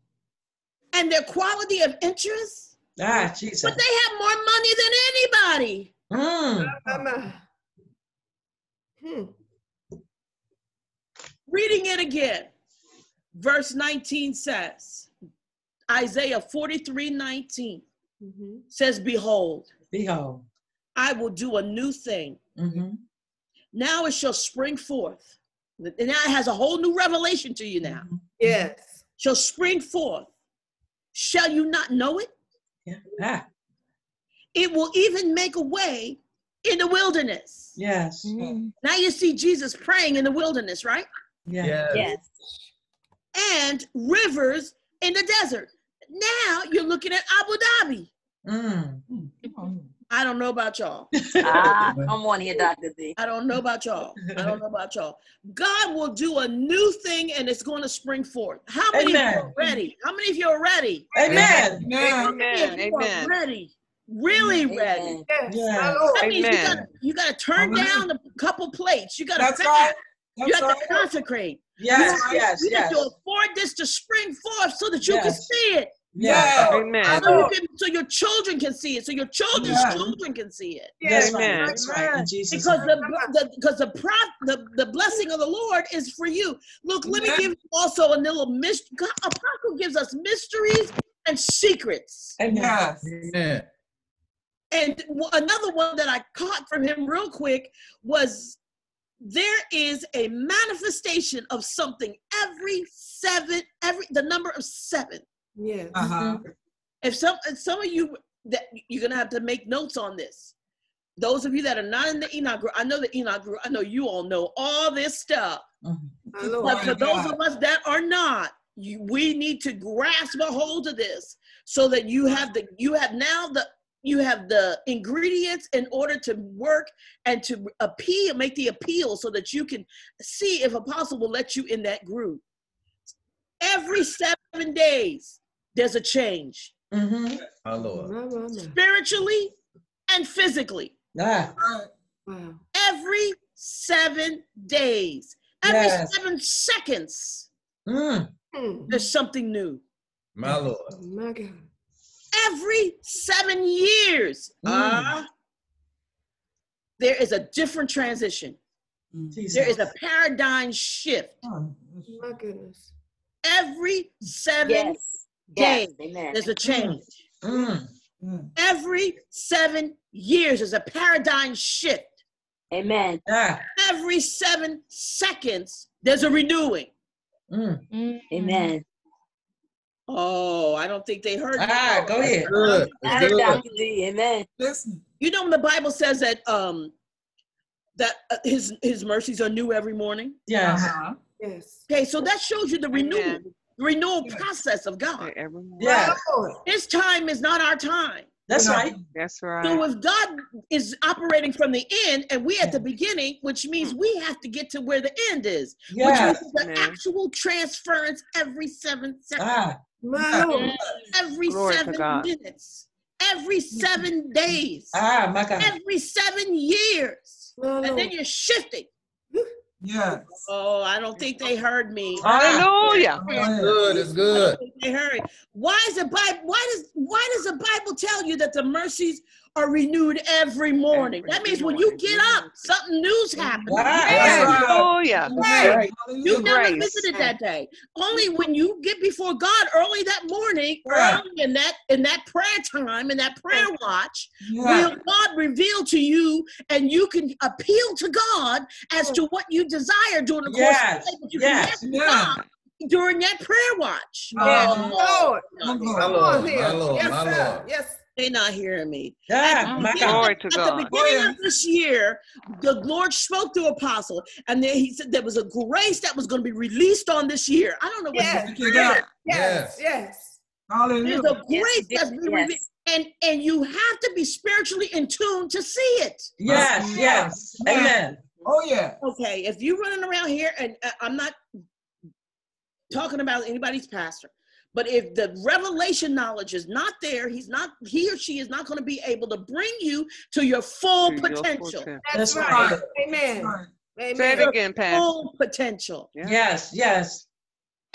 [0.93, 2.76] and their quality of interest.
[3.01, 3.62] Ah, Jesus.
[3.62, 5.95] But they have more money than anybody.
[6.12, 6.82] Mm.
[6.86, 7.32] My, my.
[9.01, 9.24] Hmm.
[11.59, 12.44] Reading it again,
[13.34, 15.09] verse 19 says,
[15.90, 17.82] Isaiah 43 19
[18.22, 18.61] Mhm.
[18.68, 20.44] says, Behold, Behold.
[20.94, 22.38] I will do a new thing.
[22.56, 22.90] Mm-hmm.
[23.72, 25.38] Now it shall spring forth.
[25.80, 28.02] And now it has a whole new revelation to you now.
[28.40, 29.04] Yes.
[29.16, 30.26] Shall spring forth.
[31.12, 32.30] Shall you not know it?
[32.84, 33.00] Yeah.
[33.20, 33.46] Ah,
[34.54, 36.20] It will even make a way
[36.70, 37.72] in the wilderness.
[37.76, 38.24] yes.
[38.24, 41.06] Now you see Jesus praying in the wilderness, right?
[41.49, 41.66] Yeah.
[41.66, 41.92] Yes.
[41.94, 42.18] Yes.
[43.62, 45.68] And rivers in the desert.
[46.11, 48.09] Now you're looking at Abu Dhabi.
[48.46, 49.01] Mm.
[49.55, 49.80] Come.
[50.11, 51.09] I don't know about y'all.
[51.36, 52.92] Ah, come on here, Dr.
[52.96, 53.14] D.
[53.18, 54.14] I don't know about y'all.
[54.30, 55.18] I don't know about y'all.
[55.53, 58.61] God will do a new thing and it's going to spring forth.
[58.68, 59.96] How many of you are ready?
[60.03, 61.07] How many of you are ready?
[61.18, 61.84] Amen.
[61.84, 62.11] Amen.
[62.11, 62.80] How Amen.
[62.80, 63.28] Amen.
[63.28, 63.70] Ready.
[64.11, 65.01] Really ready.
[65.03, 65.24] Amen.
[65.28, 65.55] Yes.
[65.55, 65.99] Yes.
[66.20, 67.84] That means you gotta you gotta turn Amen.
[67.84, 69.18] down a couple plates.
[69.18, 69.94] You gotta That's fast.
[70.39, 70.49] Right.
[70.49, 70.80] You have right.
[70.80, 71.61] to consecrate.
[71.78, 72.20] Yes.
[72.32, 72.61] you Yes.
[72.62, 72.93] you have Yes.
[72.93, 75.89] to afford this to spring forth so that you can see it.
[76.14, 76.72] Yes.
[76.72, 77.22] Amen.
[77.22, 79.07] So, you can, so your children can see it.
[79.07, 79.93] So your children's Yeah.
[79.95, 80.91] children can see it.
[81.01, 81.32] That's Yes.
[81.34, 81.45] right.
[81.45, 81.66] Amen.
[81.66, 82.18] That's right.
[82.18, 82.97] In Jesus' Because the,
[83.32, 86.59] the because the prop the, the blessing of the Lord is for you.
[86.84, 88.97] Look, let me give you also a little mystery.
[89.22, 90.91] Apostle gives us mysteries
[91.28, 92.34] and secrets.
[92.43, 92.57] Amen.
[92.64, 93.05] Yes.
[93.07, 93.62] Amen.
[94.72, 97.70] And w- another one that I caught from him real quick
[98.03, 98.59] was
[99.21, 102.14] there is a manifestation of something
[102.45, 105.21] every seven, every the number of seven.
[105.57, 105.91] Yes.
[105.95, 106.39] Uh-huh.
[107.03, 108.16] If some if some of you
[108.47, 110.55] that you're gonna have to make notes on this.
[111.21, 113.59] Those of you that are not in the Enoch group, I know the Enoch group,
[113.64, 115.62] I know you all know all this stuff.
[115.85, 115.99] Mhm.
[116.33, 116.79] My But Lord.
[116.79, 120.97] for those of us that are not, you, we need to grasp a hold of
[120.97, 123.69] this so that you have the you have now the
[124.03, 126.88] you have the ingredients in order to work
[127.24, 129.84] and to appeal, make the appeal so that you can
[130.22, 132.40] see if apostle will let you in that group.
[133.61, 135.40] Every seven days,
[135.74, 137.38] there's a change Mhm.
[137.64, 138.51] My Lord.
[138.53, 139.55] Spiritually
[140.11, 140.96] and physically.
[141.20, 141.55] Ah,
[142.26, 142.59] Wow.
[142.74, 146.14] Every seven days, every Yes.
[146.14, 147.51] seven seconds,
[147.86, 148.32] mm.
[148.55, 148.86] Hmm.
[148.88, 149.80] there's something new.
[150.34, 151.05] My Lord.
[151.05, 151.68] My God.
[152.47, 154.70] Every seven years, Mm.
[154.70, 155.24] uh,
[156.99, 158.57] there is a different transition.
[159.31, 159.55] Jesus.
[159.55, 161.37] There is a paradigm shift.
[161.43, 162.93] My goodness.
[163.45, 165.26] Every seven Yes.
[165.57, 165.87] Yes.
[165.89, 166.33] days, Amen.
[166.35, 167.05] there's a change.
[167.43, 167.89] Mm.
[168.57, 172.24] Every seven years, there's a paradigm shift.
[172.74, 173.20] Amen.
[173.89, 176.91] Every seven seconds, there's a renewing.
[177.51, 178.20] mm.
[178.33, 178.85] Amen.
[180.09, 181.66] Oh, I don't think they heard me.
[181.68, 182.46] ah, go ahead.
[182.50, 182.88] Good.
[183.02, 183.38] That's That's good.
[183.38, 183.68] Dr.
[183.76, 184.06] D.
[184.09, 184.44] Amen.
[184.59, 185.02] Listen.
[185.20, 186.92] You know, when the Bible says that um
[187.96, 190.34] that uh, his his mercies are new every morning.
[190.46, 190.82] Yes.
[190.82, 191.14] Uh-huh.
[191.40, 191.84] Yes.
[191.90, 193.54] Okay, so that shows you the renewal, Amen.
[193.78, 194.40] renewal Yes.
[194.40, 195.32] process of God.
[195.36, 195.78] Everyone.
[195.80, 196.14] Yeah.
[196.36, 198.24] My His time is not our time.
[198.49, 198.74] That's Yeah.
[198.76, 198.94] right.
[199.14, 199.64] That's right.
[199.64, 200.28] So if God
[200.70, 204.49] is operating from the end and we at the beginning, which means we have to
[204.49, 206.20] get to where the end is, Yes.
[206.20, 206.88] which means the Amen.
[206.90, 210.76] actual transference every seven seconds, Ah, My
[211.16, 212.88] every Glory seven minutes,
[213.20, 215.62] every seven days, ah, my God.
[215.62, 217.55] every seven years.
[217.59, 218.84] My And then you're shifting.
[219.81, 220.24] Yes.
[220.49, 222.18] Oh, I don't think they heard me.
[222.24, 223.22] Hallelujah.
[223.29, 223.97] It's good.
[223.97, 224.59] It's good.
[224.83, 225.20] they heard.
[225.53, 226.41] Why is the Bible?
[226.45, 229.22] Why does why does the Bible tell you that the mercies
[229.59, 231.20] are renewed every morning?
[231.24, 233.74] Every that means when you get up, something new's happening.
[233.78, 235.28] Oh yeah!
[235.36, 235.90] Right.
[236.09, 236.84] You never grace.
[236.94, 237.68] visited that day.
[237.96, 241.14] Only when you get before God early that morning, Right.
[241.20, 242.44] early in that in that prayer
[242.86, 244.88] time, in that prayer watch, Yeah.
[244.88, 249.68] will God reveal to you, and you can appeal to God as to what you
[249.68, 250.98] desire during the course Yes.
[250.98, 251.16] of the day.
[251.20, 251.80] But you Yes.
[251.80, 252.06] can Yeah.
[252.06, 252.44] God
[252.88, 254.30] during that prayer watch.
[254.32, 254.76] Yes.
[254.78, 255.42] My Lord.
[255.61, 255.98] My Lord.
[255.98, 256.06] My.
[256.72, 256.96] Lord.
[256.96, 257.64] Yes, sir.
[257.68, 257.96] Yes.
[258.19, 259.14] They're not hearing me.
[259.29, 260.11] Yeah, At my the God.
[260.11, 261.31] Glory to At the beginning yeah.
[261.31, 262.19] of this year,
[262.62, 266.27] the Lord spoke to Apostle, and then he said there was a grace that was
[266.27, 267.77] going to be released on this year.
[267.81, 268.45] I don't know what Yes.
[268.45, 269.05] Thank you, God.
[269.25, 270.41] Yes, yes.
[270.69, 271.21] there's Hallelujah.
[271.21, 272.49] a grace yes, that's been yes.
[272.49, 276.21] released, and and you have to be spiritually in tune to see it.
[276.41, 277.55] Yes, yes.
[277.69, 278.19] Amen.
[278.45, 278.95] Oh, yeah.
[279.05, 281.35] Okay, if you're running around here, and uh, I'm not
[282.93, 284.31] talking about anybody's pastor,
[284.75, 288.66] but if the revelation knowledge is not there, he's not, he or she is not
[288.66, 291.64] going to be able to bring you to your full To your full potential.
[291.81, 291.99] potential.
[292.14, 292.71] That's That's right.
[292.73, 292.81] right.
[293.07, 293.45] Amen.
[293.45, 293.66] Right.
[293.99, 294.49] Say it Amen.
[294.49, 294.99] again, Pastor.
[294.99, 296.11] Full potential.
[296.14, 296.27] Yeah.
[296.29, 297.27] Yes, yes.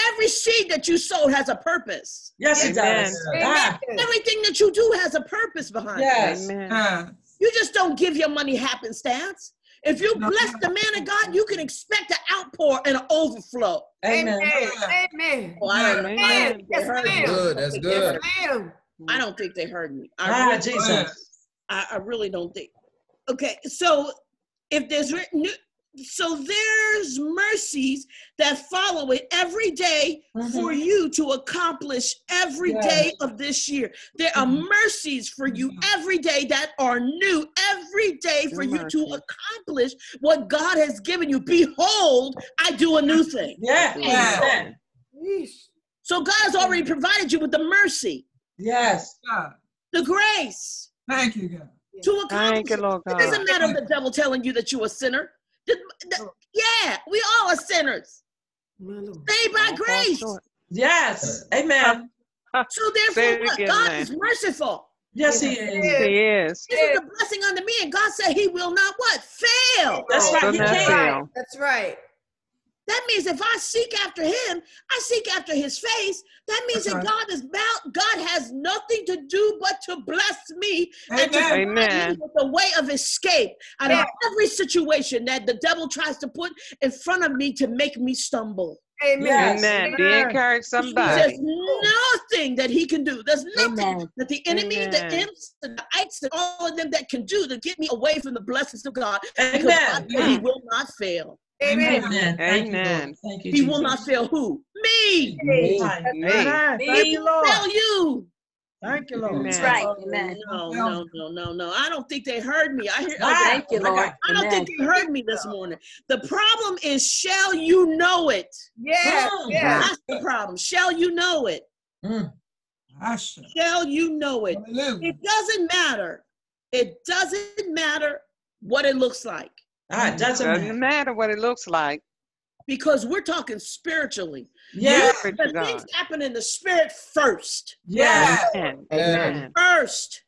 [0.02, 2.34] Every seed that you sow has a purpose.
[2.40, 3.04] Yes, it Amen.
[3.06, 3.28] does.
[3.38, 6.04] Ah, Everything that you do has a purpose behind it.
[6.04, 6.50] yes.
[6.50, 7.16] Amen.
[7.40, 9.54] You just don't give your money happenstance.
[9.84, 13.82] If you bless the man of God, you can expect an outpour and an overflow.
[14.06, 14.40] Amen.
[14.42, 14.72] Amen.
[15.14, 15.58] Amen.
[15.62, 16.50] Oh, I don't, I Amen.
[16.50, 17.10] don't think Yes, they heard me.
[17.10, 17.26] ma'am.
[17.26, 17.58] Good.
[17.58, 18.20] That's good.
[18.42, 18.74] Ma'am.
[19.10, 20.10] I don't think they heard me.
[20.18, 21.30] I Ah, really, Jesus.
[21.70, 22.70] I, I really don't think.
[23.30, 24.12] Okay, so
[24.70, 25.52] if there's re- new,
[26.02, 30.84] so there's mercies that follow it every day for Mhm.
[30.86, 32.86] you to accomplish every Yes.
[32.86, 33.94] day of this year.
[34.16, 34.68] There are Mhm.
[34.70, 35.80] mercies for you Mhm.
[35.94, 41.30] every day that are new every day for you to accomplish what God has given
[41.30, 41.40] you.
[41.40, 43.58] Behold, I do a new thing.
[43.60, 43.96] Yeah.
[43.98, 44.40] Yeah.
[44.42, 44.80] Amen.
[46.02, 48.28] So God has already provided you with the mercy,
[48.58, 49.20] Yes.
[49.30, 49.54] God.
[49.92, 51.70] the grace Thank you, God.
[52.04, 52.40] to accomplish.
[52.52, 52.82] Thank you, it.
[52.82, 55.32] Lord It doesn't matter the devil telling you that you're a sinner.
[55.68, 58.24] The- the- yeah, we all are sinners.
[58.80, 60.24] My Saved by All grace.
[60.70, 61.46] Yes.
[61.54, 62.10] Amen.
[62.70, 63.54] So therefore, what?
[63.54, 64.02] again, God man.
[64.02, 64.90] is merciful.
[65.14, 65.98] Yes, he is.
[66.06, 66.66] He is.
[66.70, 70.04] This is a blessing unto me, and God said He will not what fail.
[70.10, 70.52] That's right.
[70.54, 70.88] He can't.
[70.88, 71.30] fail.
[71.36, 71.98] That's right.
[72.88, 74.62] That means if I seek after Him,
[74.92, 76.24] I seek after His face.
[76.48, 77.28] That means That's that right.
[77.28, 77.94] God is bound.
[77.94, 81.66] God has nothing to do but to bless me and to Amen.
[81.66, 86.18] provide me with a way of escape out of every situation that the devil tries
[86.18, 88.78] to put in front of me to make me stumble.
[89.04, 89.26] Amen.
[89.26, 89.60] Yes.
[89.60, 89.94] Amen.
[89.98, 90.28] Be Amen.
[90.28, 93.22] encouraged, There's nothing that he can do.
[93.26, 94.10] There's nothing Amen.
[94.18, 95.20] that the enemy, the Amen.
[95.28, 98.20] imps, and the ites, and all of them that can do to get me away
[98.20, 99.20] from the blessings of God.
[99.36, 99.92] Because Amen.
[99.92, 100.42] God he mm.
[100.42, 101.40] will not fail.
[101.64, 102.04] Amen.
[102.04, 102.38] Amen.
[102.38, 102.86] Thank you, Lord.
[102.86, 103.16] Amen.
[103.24, 104.64] Thank you, He will not fail who?
[104.76, 105.40] Me.
[105.82, 106.04] Right.
[106.14, 106.86] Me.
[106.86, 108.28] He will fail you.
[108.84, 109.46] Thank you, Lord.
[109.46, 109.86] That's right.
[110.04, 110.38] Amen.
[110.52, 111.72] No, no, no, no, no.
[111.74, 112.90] I don't think they heard me.
[112.90, 113.18] I hear.
[113.18, 113.96] Thank you, Lord.
[113.96, 114.14] God.
[114.26, 114.66] I don't Amen.
[114.66, 115.80] think they heard me this morning.
[116.10, 118.54] The problem is, shall you know it?
[118.78, 119.30] Yeah.
[119.48, 119.90] Yes.
[119.90, 120.58] That's the problem.
[120.58, 121.64] Shall you know it?
[122.06, 122.34] Mm.
[123.56, 124.58] Shall you know it?
[124.66, 125.10] Hallelujah.
[125.10, 126.26] It doesn't matter.
[126.74, 128.20] It doesn't matter
[128.62, 129.52] what it looks like
[129.92, 130.74] Ah, it doesn't Doesn't matter.
[130.74, 132.02] matter what it looks like.
[132.66, 134.48] because we're talking spiritually.
[134.74, 135.12] Yeah.
[135.22, 137.78] Glory The things happen in the spirit first.
[137.86, 138.42] Yes.
[138.56, 138.74] Yeah.
[138.92, 139.52] Amen.
[139.58, 140.24] First.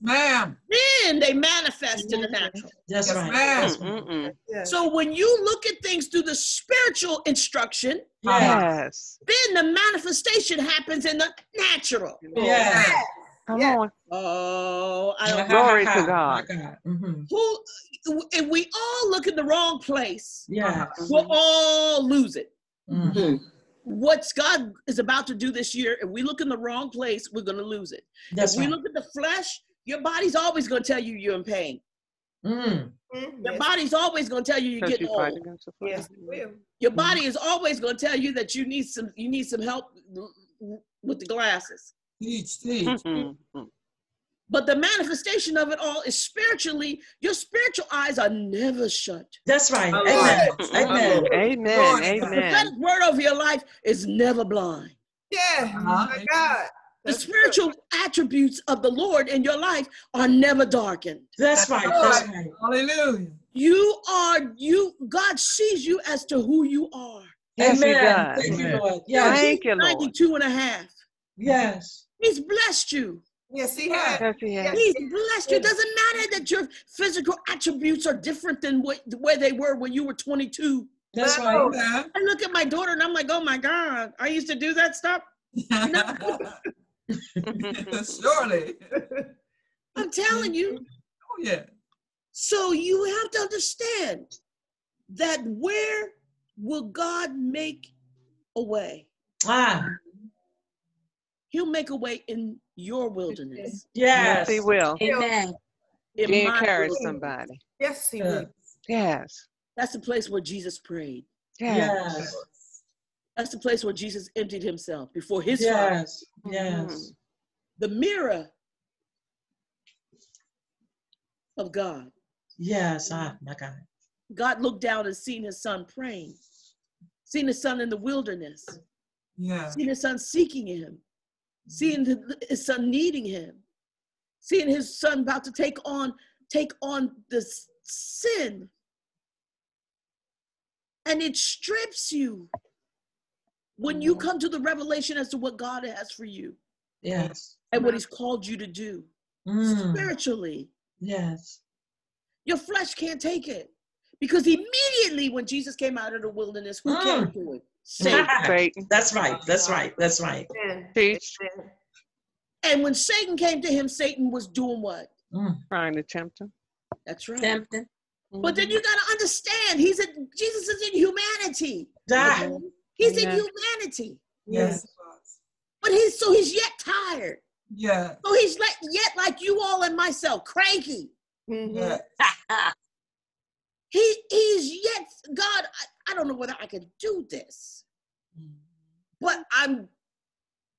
[0.00, 0.56] Ma'am.
[1.04, 2.70] Then they manifest in the natural.
[2.88, 3.32] That's Yes, right.
[3.32, 3.68] ma'am.
[3.70, 4.06] Mm, mm, mm.
[4.06, 4.34] That's right.
[4.48, 4.70] Yes.
[4.70, 9.18] So when you look at things through the spiritual instruction, Yes.
[9.26, 12.18] then the manifestation happens in the natural.
[12.36, 12.90] Yes.
[13.52, 13.76] Come Yeah.
[13.76, 13.92] on.
[14.10, 16.46] Oh, I don't Glory to My God.
[16.48, 16.78] God.
[16.86, 17.26] Mhm.
[17.30, 17.64] who
[18.32, 20.88] if we all look in the wrong place, Yes.
[21.10, 22.52] we'll all lose it.
[22.90, 23.40] Mhm.
[23.84, 27.30] What's God is about to do this year, if we look in the wrong place,
[27.32, 28.04] we're gonna lose it.
[28.32, 28.70] That's if we right.
[28.76, 31.80] look at the flesh, your body's always gonna tell you you're in pain.
[32.44, 32.92] Mm.
[33.14, 33.58] Mm, Your yes.
[33.58, 35.38] body's always gonna tell you you're getting you old.
[35.82, 36.52] Yes, will.
[36.80, 39.92] Your body is always gonna tell you that you need some you need some help
[41.02, 41.94] with the glasses.
[42.22, 42.86] Teach, teach.
[42.86, 43.36] Mhm.
[44.48, 49.26] But the manifestation of it all is spiritually, your spiritual eyes are never shut.
[49.46, 49.90] That's right.
[49.90, 51.24] My Amen.
[51.32, 52.04] Amen.
[52.04, 52.20] Amen.
[52.20, 54.94] The prophetic word over your life is never blind.
[55.30, 55.72] Yeah.
[55.74, 55.80] Uh-huh.
[55.80, 56.68] My God.
[57.04, 57.72] The That's spiritual
[58.04, 61.22] attributes of the Lord in your life are never darkened.
[61.38, 61.88] That's right.
[61.88, 62.46] That's right.
[62.60, 63.32] Hallelujah.
[63.54, 64.94] You are you.
[65.08, 67.24] God sees you as to who you are.
[67.56, 68.04] Yes, he Amen.
[68.04, 68.44] does.
[68.44, 69.02] Thank you, Lord.
[69.06, 69.40] Yes.
[69.40, 69.98] Thank you, Lord.
[69.98, 70.86] 92 and a half.
[71.36, 72.06] Yes.
[72.22, 73.20] He's blessed you.
[73.52, 74.20] Yes, he has.
[74.20, 74.78] Yes, he has.
[74.78, 75.56] He's blessed you.
[75.58, 79.92] It doesn't matter that your physical attributes are different than what where they were when
[79.92, 80.88] you were 22.
[81.14, 81.68] That's Wow.
[81.68, 82.06] right.
[82.14, 84.72] I look at my daughter and I'm like, oh my God, I used to do
[84.74, 85.22] that stuff.
[88.20, 88.74] Surely.
[89.96, 90.78] I'm telling you.
[90.78, 91.64] Oh, yeah.
[92.30, 94.38] So you have to understand
[95.10, 96.12] that where
[96.56, 97.92] will God make
[98.56, 99.06] a way?
[99.44, 99.86] Ah.
[101.52, 103.86] He'll make a way in your wilderness.
[103.92, 104.48] Yes, Yes.
[104.48, 104.96] he will.
[105.02, 105.52] Amen.
[106.14, 107.02] In Be my encouraged, wilderness.
[107.02, 107.60] somebody.
[107.78, 108.24] Yes, he Yeah.
[108.24, 108.46] will.
[108.88, 109.48] Yes.
[109.76, 111.26] That's the place where Jesus prayed.
[111.60, 112.16] Yes.
[112.18, 112.82] Yes.
[113.36, 115.96] That's the place where Jesus emptied himself before his father.
[115.96, 116.24] Yes.
[116.50, 117.12] Yes.
[117.78, 118.50] The mirror
[121.58, 122.10] of God.
[122.56, 123.76] Yes, ah, my God.
[124.32, 126.34] God looked down and seen his son praying,
[127.24, 128.64] seen his son in the wilderness,
[129.36, 129.68] Yeah.
[129.70, 130.98] seeing his son seeking him,
[131.68, 132.04] seeing
[132.48, 133.56] his son needing him,
[134.40, 136.14] seeing his son about to take on
[136.50, 137.42] take on the
[137.82, 138.68] sin.
[141.06, 142.48] And it strips you
[143.76, 144.20] when you Mhm.
[144.20, 146.56] come to the revelation as to what God has for you
[147.00, 147.56] Yes.
[147.72, 149.08] and what he's called you to do
[149.48, 150.70] Mm, spiritually.
[151.00, 151.62] yes.
[152.44, 153.74] Your flesh can't take it.
[154.20, 157.32] Because immediately when Jesus came out of the wilderness, who came Mm.
[157.32, 157.62] to him?
[157.84, 158.26] Satan.
[158.46, 159.38] Satan, That's right.
[159.46, 159.94] That's right.
[159.98, 160.46] That's right.
[160.64, 160.88] Amen.
[162.64, 165.08] And when Satan came to him, Satan was doing what?
[165.34, 166.52] Mm, trying to tempt him.
[167.06, 167.40] That's right.
[167.40, 167.86] Tempting.
[168.32, 171.88] But then you got to understand, he's in Jesus is in humanity.
[172.06, 172.50] that-
[172.94, 174.18] He's in humanity.
[174.46, 174.86] Yes.
[175.82, 177.38] But he's so he's yet tired.
[177.74, 178.14] Yeah.
[178.24, 181.10] So he's like yet like you all and myself, cranky.
[181.50, 181.74] Mhm.
[181.74, 181.98] Yeah.
[183.90, 185.64] He he's yet God.
[186.08, 187.84] I, I don't know whether I can do this,
[189.20, 189.88] but I'm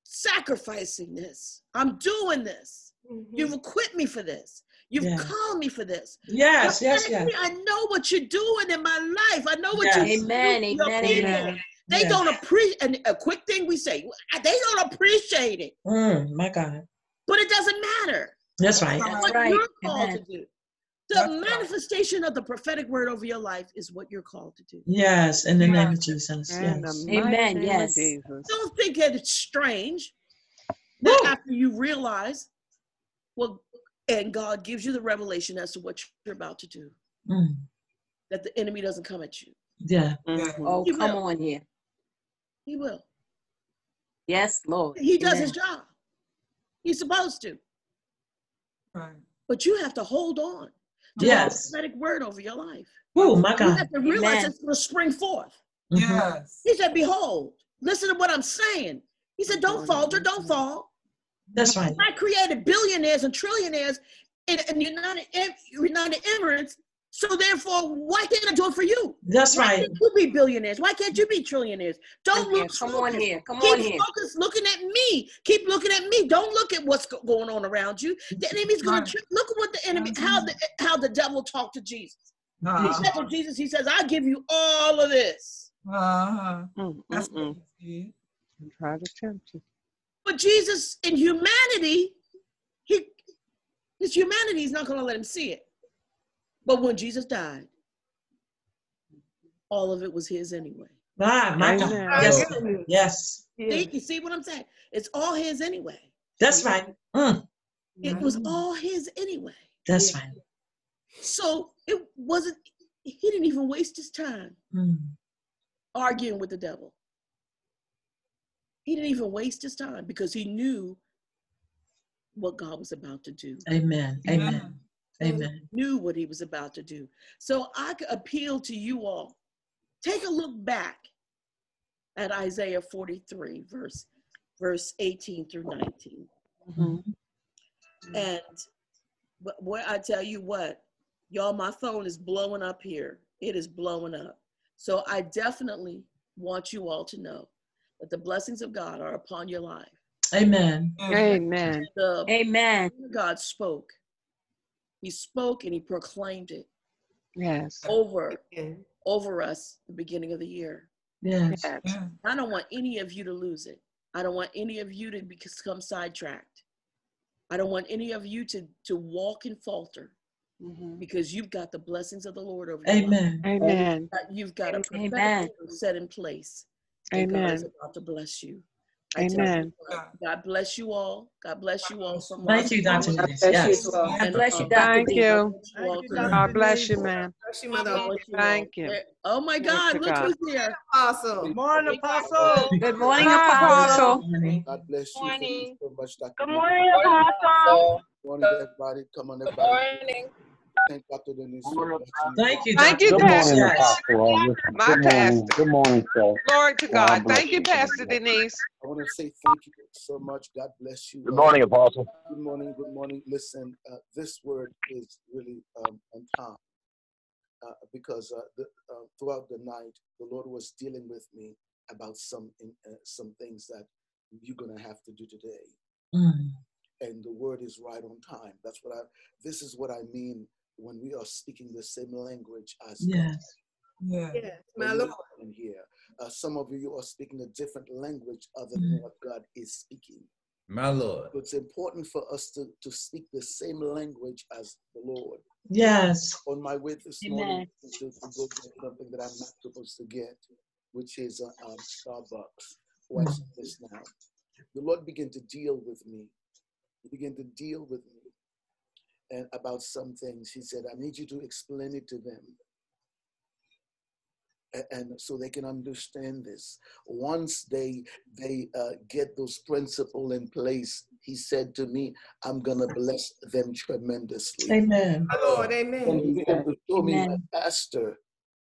[0.04, 1.62] sacrificing this.
[1.74, 2.94] I'm doing this.
[3.10, 3.26] Mhm.
[3.34, 4.64] You've equipped me for this.
[4.90, 5.18] You've Yeah.
[5.18, 6.20] called me for this.
[6.28, 7.24] Yes, yes, yes.
[7.24, 8.98] Prophetically, I know what you're doing in my
[9.32, 9.46] life.
[9.48, 9.96] I know what Yes.
[9.98, 10.78] you're Amen, doing.
[10.78, 11.30] to your amen, people.
[11.30, 11.60] amen.
[11.90, 12.10] They Yes.
[12.10, 12.82] don't appreciate.
[12.84, 14.08] And a quick thing we say,
[14.44, 16.88] they don't appreciate it, Mm, my God.
[17.28, 18.38] but it doesn't matter.
[18.60, 19.02] That's right.
[19.04, 19.50] That's what right.
[19.54, 20.26] you're called Amen.
[20.26, 20.48] to do.
[21.14, 21.50] The That's right.
[21.52, 24.82] manifestation of the prophetic word over your life is what you're called to do.
[24.88, 25.92] Yes, in the name Yeah.
[25.92, 26.50] of Jesus.
[26.52, 27.06] In Yes.
[27.08, 27.96] Amen, mighty name of yes.
[28.50, 30.12] Don't think that it's strange
[31.02, 31.16] Woo.
[31.26, 32.50] after you realize,
[33.36, 33.62] well,
[34.08, 36.92] and God gives you the revelation as to what you're about to do,
[37.30, 37.56] Mm,
[38.32, 39.54] that the enemy doesn't come at you.
[39.80, 40.16] yeah.
[40.28, 40.68] Mhm.
[40.68, 41.24] Oh, He come will.
[41.24, 41.62] on here.
[42.66, 43.06] He will.
[44.28, 44.98] Yes, Lord.
[44.98, 45.42] He does Amen.
[45.44, 45.86] his job.
[46.84, 47.60] He's supposed to.
[48.96, 49.16] Right.
[49.48, 50.72] But you have to hold on
[51.20, 51.70] to Yes.
[51.70, 52.88] the prophetic word over your life.
[53.16, 53.78] Oh, my You God.
[53.78, 54.46] have to realize Amen.
[54.46, 55.54] it's going to spring forth.
[55.92, 56.00] Mhm.
[56.00, 56.62] Yes.
[56.64, 59.02] He said, Behold, listen to what I'm saying.
[59.38, 60.92] He said, Don't falter, don't fall.
[61.54, 61.94] That's right.
[62.00, 63.98] I created billionaires and trillionaires
[64.48, 65.28] in, in United,
[65.72, 66.76] United Emirates.
[67.16, 69.16] So therefore, why can't I do it for you?
[69.28, 69.78] That's Why right.
[69.78, 70.80] can't you be billionaires?
[70.80, 71.98] Why can't you be trillionaires?
[72.26, 72.80] Don't Yeah, look.
[72.80, 73.40] come on here.
[73.46, 74.00] Come Keep on here.
[74.00, 75.30] focused looking at me.
[75.46, 76.28] Keep looking at me.
[76.28, 78.18] Don't look at what's go- going on around you.
[78.32, 79.06] The enemy's going Right.
[79.06, 82.34] to look at what the enemy, how the how the devil talked to Jesus.
[82.78, 83.04] He Uh-huh.
[83.04, 86.64] said to Jesus, he says, "I give you all of this." Uh-huh.
[86.80, 87.56] Mm, That's mm, what mm.
[87.78, 88.14] he did.
[89.06, 89.62] To tempt you.
[90.26, 92.16] But Jesus, in humanity,
[92.86, 93.06] he
[94.00, 95.63] his humanity, is not going to let him see it.
[96.66, 97.68] But when Jesus died,
[99.70, 100.88] all of it was his anyway.
[101.18, 101.92] My God.
[102.22, 102.46] Yes.
[102.88, 103.48] Yes.
[103.60, 104.66] See, you see what I'm saying?
[104.92, 106.00] It's all his anyway.
[106.40, 106.88] That's right.
[107.16, 107.48] Mm,
[108.02, 109.54] It was all his anyway.
[109.88, 110.32] that's right.
[111.22, 112.58] So it wasn't.
[113.04, 114.98] He didn't even waste his time Mm,
[115.94, 116.94] arguing with the devil.
[118.84, 120.98] He didn't even waste his time because he knew
[122.36, 123.58] what God was about to do.
[123.72, 124.20] amen.
[124.28, 124.80] Amen.
[125.22, 125.68] Amen.
[125.72, 127.08] Knew what he was about to do.
[127.40, 129.38] So I appeal to you all.
[130.04, 130.98] Take a look back
[132.18, 134.06] at Isaiah 43, verse
[134.60, 136.30] verse 18 through 19.
[136.70, 137.04] Mhm.
[138.16, 138.42] And
[139.42, 140.84] but boy, I tell you what,
[141.30, 143.20] y'all, my phone is blowing up here.
[143.42, 144.40] It is blowing up.
[144.78, 146.04] So I definitely
[146.38, 147.50] want you all to know
[148.00, 149.90] that the blessings of God are upon your life.
[150.34, 150.96] Amen.
[151.00, 151.86] Amen.
[151.96, 152.92] The Amen.
[153.12, 153.92] God spoke.
[155.04, 156.66] He spoke and he proclaimed it
[157.36, 157.82] Yes.
[157.90, 158.86] over Amen.
[159.06, 160.90] over us the beginning of the year.
[161.22, 161.60] Yes.
[161.66, 161.82] Yes.
[161.84, 162.08] Yeah.
[162.24, 163.82] I don't want any of you to lose it.
[164.14, 166.64] I don't want any of you to become sidetracked.
[167.50, 170.14] I don't want any of you to to walk and falter
[170.62, 171.00] Mhm.
[171.00, 172.94] because you've got the blessings of the Lord over you.
[172.94, 173.04] life.
[173.04, 173.42] Amen.
[173.46, 174.10] Amen.
[174.14, 175.50] that you've got a prophetic Amen.
[175.68, 176.66] set in place.
[177.12, 177.74] And God is Amen.
[177.82, 178.64] about to bless you.
[179.16, 179.74] I tell you Amen.
[180.24, 181.30] God bless you all.
[181.44, 182.48] God bless you all so much.
[182.48, 183.12] Thank you, Dr.
[183.12, 183.42] God Denise.
[183.42, 183.86] bless you Yes.
[183.86, 184.18] as well.
[184.20, 184.76] And, Bless you, Dr.
[184.94, 185.16] Thank D.
[185.16, 185.22] you.
[185.24, 186.10] God bless Thank you.
[186.16, 187.34] God bless you, man.
[187.46, 187.92] Bless you, Mother.
[187.92, 188.42] God bless you all.
[188.42, 188.96] Thank you.
[189.26, 190.26] Oh my God, look God.
[190.26, 190.76] who's here.
[190.94, 191.54] Awesome.
[191.54, 192.70] Morning, Apostle.
[192.80, 194.24] Good morning, Hi, Apostle.
[194.24, 194.64] Apostle.
[194.66, 195.22] God bless you.
[195.30, 196.34] Thank you so much, Dr.
[196.40, 198.02] Good morning, Apostle.
[198.24, 199.02] Good morning, everybody.
[199.16, 200.30] Come on, Good morning.
[200.90, 201.34] Thank Dr.
[201.34, 202.02] Denise so much.
[202.38, 203.06] Thank you, Thank Dr.
[203.06, 203.68] you, Good morning, Pastor.
[203.76, 204.36] Apostle.
[204.36, 205.48] Uh, My good morning.
[205.48, 205.54] pastor.
[205.56, 206.34] Good morning, sir.
[206.48, 207.28] Glory to God God.
[207.28, 207.62] Thank you, you.
[207.62, 208.56] Pastor Denise.
[208.84, 210.48] I want to say thank you so much.
[210.56, 211.24] God bless you.
[211.26, 212.06] Good morning, Apostle.
[212.30, 212.74] Good morning.
[212.78, 213.22] Good morning.
[213.28, 216.56] Listen, uh, this word is really um, on time
[217.66, 221.56] uh, because uh, the, uh, throughout the night, the Lord was dealing with me
[221.92, 223.86] about some in, uh, some things that
[224.42, 225.66] you're gonna have to do today.
[226.16, 226.52] Mm,
[227.02, 228.54] and the word is right on time.
[228.64, 229.02] That's what I.
[229.44, 230.48] This is what I mean
[230.78, 233.56] when we are speaking the same language as Yes.
[234.02, 234.32] Yeah.
[234.34, 235.12] Yes, my Lord.
[235.40, 235.84] in here.
[236.20, 238.90] Uh, some of you are speaking a different language other Mm.
[238.90, 240.24] than what God is speaking.
[240.68, 241.30] My Lord.
[241.32, 245.40] So it's important for us to, to speak the same language as the Lord.
[245.70, 246.36] Yes.
[246.48, 250.06] On my way this morning to, to go get something that I'm not supposed to
[250.06, 250.38] get,
[250.92, 252.78] which is uh, um, Starbucks.
[253.10, 253.56] Watch Mm.
[253.56, 254.02] this now.
[254.76, 256.26] The Lord began to deal with me.
[257.04, 258.13] He began to deal with me
[259.34, 260.52] and about some things.
[260.52, 262.42] He said, I need you to explain it to them.
[264.92, 266.80] And so they can understand this.
[267.06, 268.04] Once they
[268.36, 273.72] they uh, get those principles in place, he said to me, "I'm gonna bless them
[273.76, 275.28] tremendously." Amen.
[275.30, 276.20] My Lord, And amen.
[276.26, 278.18] he began to show me, Pastor,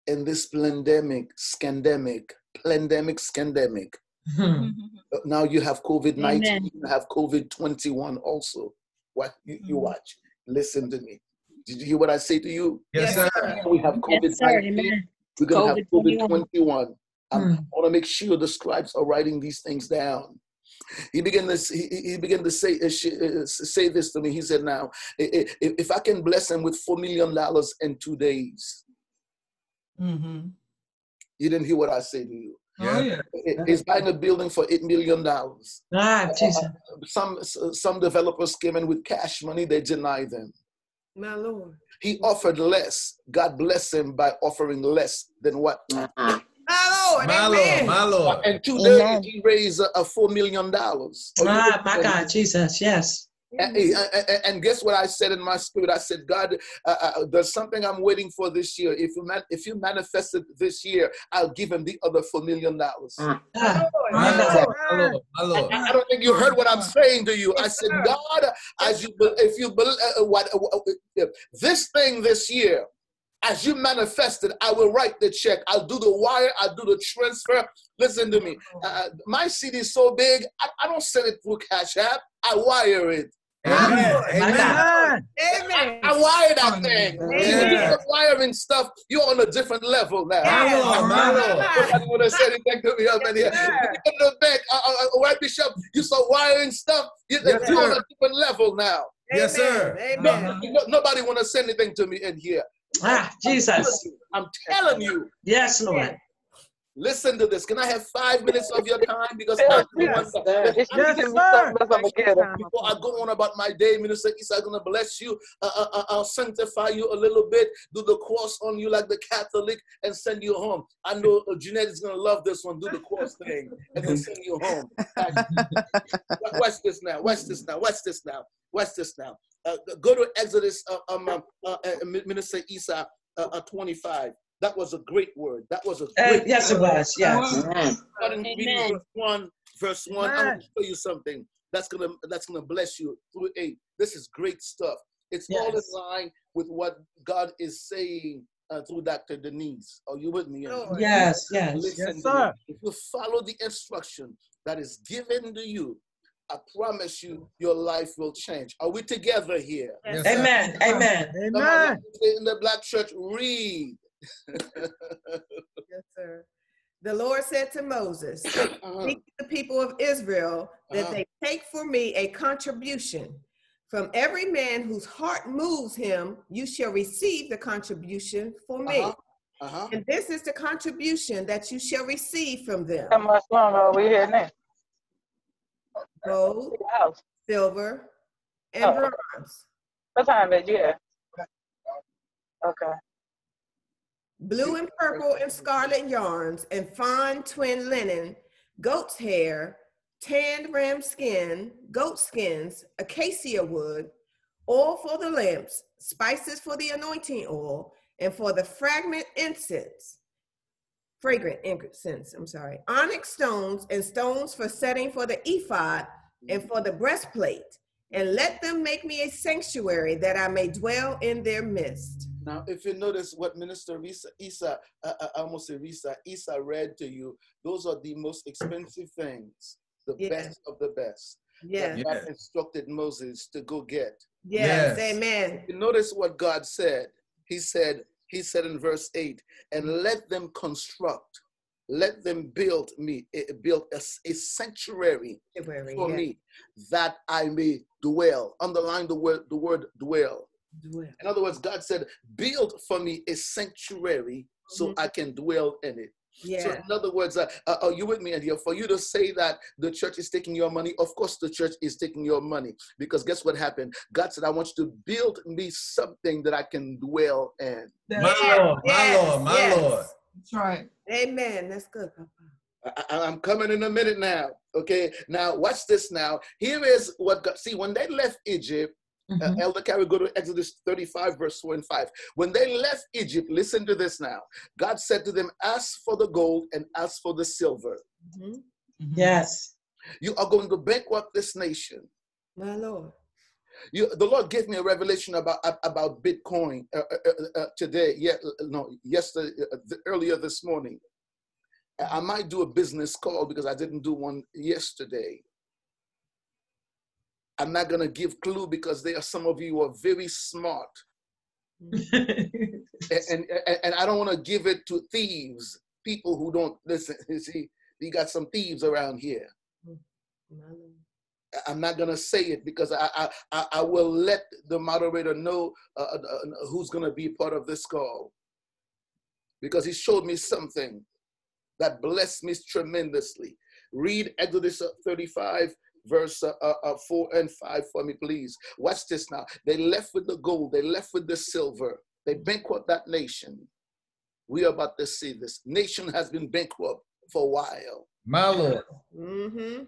[0.06, 2.30] in this pandemic, scandemic,
[2.64, 3.94] pandemic, scandemic.
[4.36, 4.68] Hmm.
[5.24, 8.72] Now you have COVID 19, you have COVID 21 also.
[9.14, 9.80] What you, you Mhm.
[9.80, 10.16] watch,
[10.53, 11.20] listen to me.
[11.66, 12.82] Did you hear what I say to you?
[12.92, 13.68] Yes, Yes, sir.
[13.70, 14.46] We have COVID Yes, sir.
[14.46, 15.09] 19, Amen.
[15.38, 16.94] we're going to have COVID COVID 21.
[17.30, 17.55] I Hmm.
[17.72, 20.40] want to make sure the scribes are writing these things down.
[21.12, 24.20] He began to he, he he began to say uh, sh- uh, say this to
[24.20, 24.30] me.
[24.32, 24.90] He said, "Now,
[25.20, 28.84] i- i- if if I can bless him with four million dollars in two days,
[30.01, 30.49] Mm-hmm.
[31.38, 32.59] you didn't hear what I say to you.
[32.80, 33.20] Oh, yeah.
[33.34, 35.82] I- He's buying a building for eight million dollars.
[35.94, 36.64] Ah, Jesus.
[37.06, 39.64] Some some developers came in with cash money.
[39.64, 40.52] They denied them.
[41.16, 41.74] My Lord.
[42.00, 43.14] He offered less.
[43.30, 45.80] God bless him by offering less than what.
[45.90, 46.06] My
[46.68, 47.86] Lord, My Lord.
[47.86, 48.46] My Lord.
[48.46, 49.22] In two Amen.
[49.22, 51.32] days, he raised a, a four million dollars.
[51.40, 52.80] Ah, my God, Jesus.
[52.80, 53.27] Yes.
[53.59, 55.90] And, and- and guess what I said in my spirit?
[55.90, 58.92] I said, God, uh, uh, there's something I'm waiting for this year.
[58.92, 62.42] If you man, if you manifest it this year, I'll give him the other four
[62.42, 63.16] million dollars.
[63.18, 64.55] Lord, My my Lord.
[64.55, 64.76] Lord.
[64.90, 65.22] My Lord.
[65.34, 65.72] My Lord.
[65.72, 67.55] I I don't think you heard what I'm saying to you.
[67.59, 68.03] I said, sir.
[68.05, 68.44] God,
[68.82, 72.84] as you, be- if you, bel- uh, uh, what, uh, this thing this year,
[73.44, 75.61] as you manifest it, I will write the check.
[75.68, 76.51] I'll do the wire.
[76.61, 77.66] I'll do the transfer.
[77.99, 78.59] Listen to me.
[78.82, 82.20] Uh, my CD is so big, I, I don't send it through Cash App.
[82.44, 83.34] I wire it.
[83.66, 84.12] Amen.
[84.14, 84.24] Lord.
[84.30, 84.56] Amen.
[84.56, 85.22] God.
[85.40, 86.00] Amen.
[86.02, 87.20] I wire that thing.
[87.20, 87.40] Amen.
[87.70, 87.96] You Yeah.
[88.06, 90.42] wiring stuff, you're on a different level now.
[90.44, 90.84] My Yes.
[90.84, 91.09] Lord.
[91.09, 91.66] My Lord.
[91.76, 93.50] Nobody want to say anything to me up in here.
[93.52, 97.09] Yes, you go to the bank, uh, uh, uh, right, Bishop, you start wiring stuff.
[97.28, 99.04] You, Yes, you're on a different level now.
[99.32, 99.96] Yes, sir.
[100.00, 100.22] Amen.
[100.22, 100.61] No, Amen.
[100.72, 102.62] no- nobody want to say anything to me in here.
[103.02, 104.06] Ah, Jesus.
[104.32, 105.28] I'm telling you.
[105.44, 106.16] Yes, Lord.
[107.01, 107.64] Listen to this.
[107.64, 109.36] Can I have five minutes of your time?
[109.38, 111.32] Because Yes, I'm the yes, one If that- you Yes, me sir.
[111.53, 112.03] something else, I'm
[112.34, 112.57] gonna.
[112.59, 115.38] Before I go on about my day, Minister Isa going to bless you.
[115.62, 119.09] Uh, uh, uh, I'll sanctify you a little bit, do the cross on you like
[119.09, 120.82] the Catholic, and send you home.
[121.05, 122.80] I know uh, Jeanette is going to love this one.
[122.80, 124.90] Do the cross thing, and then send you home.
[125.16, 127.22] Wa- Watch this now.
[127.22, 127.78] Watch this now.
[127.78, 128.42] Watch this now.
[128.72, 129.36] Watch this now.
[129.64, 134.32] Uh, go to Exodus, uh, um, uh, uh, uh, Minister Isa uh, uh, 25.
[134.61, 135.64] That was a great word.
[135.70, 137.14] That was a Uh, great yes, it was.
[137.18, 138.02] Yes.
[138.16, 138.92] starting reading Amen.
[138.92, 139.50] verse one,
[139.80, 140.30] verse one.
[140.30, 143.78] I want to show you something that's gonna that's gonna bless you through eight.
[143.98, 144.98] This is great stuff.
[145.30, 149.36] It's all in line with what God is saying uh, through Dr.
[149.36, 150.00] Denise.
[150.09, 150.66] Are you with me?
[150.66, 150.98] Lord.
[150.98, 151.46] Yes.
[151.52, 151.76] Yes.
[151.76, 152.54] Listen Yes, sir.
[152.66, 156.00] If you follow the instruction that is given to you,
[156.50, 158.74] I promise you, your life will change.
[158.80, 159.92] Are we together here?
[160.06, 160.38] Yes, sir.
[160.38, 160.78] Amen.
[160.82, 161.30] Amen.
[161.36, 162.02] Amen.
[162.22, 163.96] in the black church, read.
[164.48, 166.44] Yes, sir.
[167.02, 168.44] The Lord said to Moses,
[168.82, 169.02] Uh-huh.
[169.02, 171.14] Speak to the people of Israel that Uh-huh.
[171.14, 173.38] they take for me a contribution.
[173.88, 179.00] From every man whose heart moves him, you shall receive the contribution for me.
[179.00, 179.14] Uh-huh.
[179.60, 179.88] Uh-huh.
[179.92, 183.92] And this is the contribution that you shall receive from them How much longer are
[183.94, 184.48] we here now?
[186.24, 186.76] gold,
[187.48, 188.10] silver,
[188.72, 189.10] and Oh.
[189.10, 189.66] bronze,
[190.14, 190.98] What time did you have?
[192.66, 192.92] Okay.
[194.41, 198.36] Blue and purple and scarlet yarns, and fine twin linen,
[198.80, 199.76] goat's hair,
[200.20, 204.11] tanned ram skin, goat skins, acacia wood,
[204.68, 210.18] oil for the lamps, spices for the anointing oil, and for the fragment incense,
[211.20, 216.07] fragrant incense, I'm sorry, onyx stones and stones for setting for the ephod
[216.49, 217.78] and for the breastplate.
[218.12, 222.27] And let them make me a sanctuary that I may dwell in their midst.
[222.45, 226.61] Now, if you notice what Minister Risa, Isa, uh, uh, I almost say Risa, Isa
[226.61, 230.28] read to you, those are the most expensive things, the Yeah.
[230.30, 231.39] best of the best.
[231.62, 234.24] Yes, That God instructed Moses to go get.
[234.45, 235.14] yes, Yes.
[235.16, 235.64] amen.
[235.68, 237.09] You notice what God said.
[237.47, 241.41] He said, He said in verse 8, and let them construct,
[241.89, 246.16] let them build me, eh, build a sanctuary Sanctuary, for yeah.
[246.16, 246.39] me
[246.91, 248.55] that I may dwell.
[248.61, 250.47] Underline the word, the word dwell.
[250.82, 251.08] Dwell.
[251.20, 252.06] In other words, God said,
[252.36, 254.94] build for me a sanctuary so Mhm.
[254.98, 256.10] I can dwell in it.
[256.44, 256.62] Yeah.
[256.62, 258.32] So, in other words, uh, uh, are you with me?
[258.32, 261.36] And here, for you to say that the church is taking your money, of course,
[261.38, 262.74] the church is taking your money.
[262.98, 263.92] Because guess what happened?
[264.12, 267.90] God said, I want you to build me something that I can dwell in.
[268.08, 269.76] That's, My Lord, my Yes, Lord, my yes.
[269.82, 270.06] Lord.
[270.36, 270.88] that's right.
[271.10, 271.68] Amen.
[271.70, 272.28] That's good, Papa.
[272.84, 274.50] I, I- I'm coming in a minute now.
[274.76, 275.12] Okay.
[275.28, 276.38] Now, watch this now.
[276.60, 278.94] Here is what God, see, when they left Egypt,
[279.30, 279.60] uh, Mhm.
[279.60, 282.10] Elder Carey, go to Exodus 35, verse 4 and 5.
[282.34, 284.40] When they left Egypt, listen to this now.
[284.78, 287.98] God said to them, Ask for the gold and ask for the silver.
[288.38, 288.62] Mhm.
[289.00, 289.16] Mhm.
[289.16, 289.74] Yes.
[290.20, 292.08] You are going to bankrupt this nation.
[292.56, 293.12] My Lord.
[293.92, 298.14] You, the Lord gave me a revelation about about Bitcoin uh, uh, uh, uh, today.
[298.18, 300.98] Yeah, no, yesterday, uh, th- earlier this morning.
[302.00, 305.42] I I might do a business call because I didn't do one yesterday.
[307.59, 310.90] I'm not gonna give clue because there are some of you who are very smart,
[311.82, 313.46] and and,
[313.84, 317.16] and I don't want to give it to thieves, people who don't listen.
[317.28, 319.48] You see, you got some thieves around here.
[321.54, 325.34] I- I'm not gonna say it because I I, I, I will let the moderator
[325.34, 328.32] know uh, uh, uh, who's gonna be part of this call
[329.61, 331.04] because he showed me something
[331.80, 333.56] that blessed me tremendously.
[333.92, 335.74] Read Exodus 35
[336.07, 340.11] verse uh, uh, uh, 4 and 5 for me please watch this now they left
[340.14, 343.59] with the gold they left with the silver they bankrupt that nation
[344.49, 348.82] we are about to see this nation has been bankrupt for a while My Lord.
[349.18, 349.84] Mm-hmm.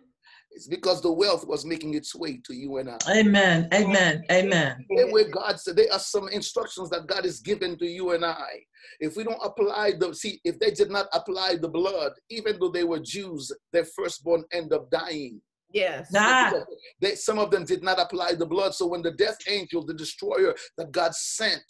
[0.50, 3.68] it's because the wealth was making its way to you and I Amen.
[3.72, 4.22] Amen.
[4.30, 4.86] Amen.
[4.94, 8.24] There where God said there are some instructions that God is given to you and
[8.24, 8.64] I.
[8.98, 12.70] If we don't apply the see, if they did not apply the blood, even though
[12.70, 15.40] they were Jews, their firstborn end up dying.
[15.72, 16.10] Yes.
[16.16, 16.52] Ah.
[17.00, 18.74] They, some of them did not apply the blood.
[18.74, 21.62] So when the death angel, the destroyer that God sent,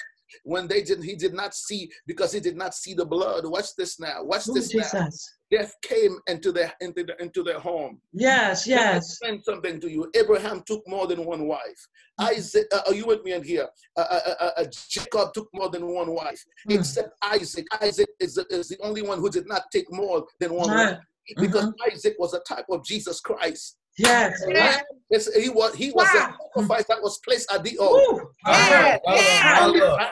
[0.45, 3.45] when they didn't, he did not see because he did not see the blood.
[3.47, 4.23] Watch this now.
[4.23, 5.09] Watch Ooh, this now.
[5.51, 8.01] Death came into their into the, into their home.
[8.13, 8.97] Yes, Let me yes.
[9.11, 10.09] explain something to you.
[10.15, 11.89] Abraham took more than one wife.
[12.21, 13.67] Isaac, uh, are you with me in here?
[13.97, 16.79] Uh, uh, uh, uh, Jacob took more than one wife, Mm.
[16.79, 17.67] except Isaac.
[17.83, 20.93] Isaac is the, is the only one who did not take more than one Right.
[20.95, 20.99] wife
[21.37, 23.79] because Isaac was a type of Jesus Christ.
[23.99, 24.41] Yes.
[24.47, 26.35] The yes, he was he was Wow.
[26.55, 28.25] the sacrifice that was placed at the altar.
[28.47, 28.99] I-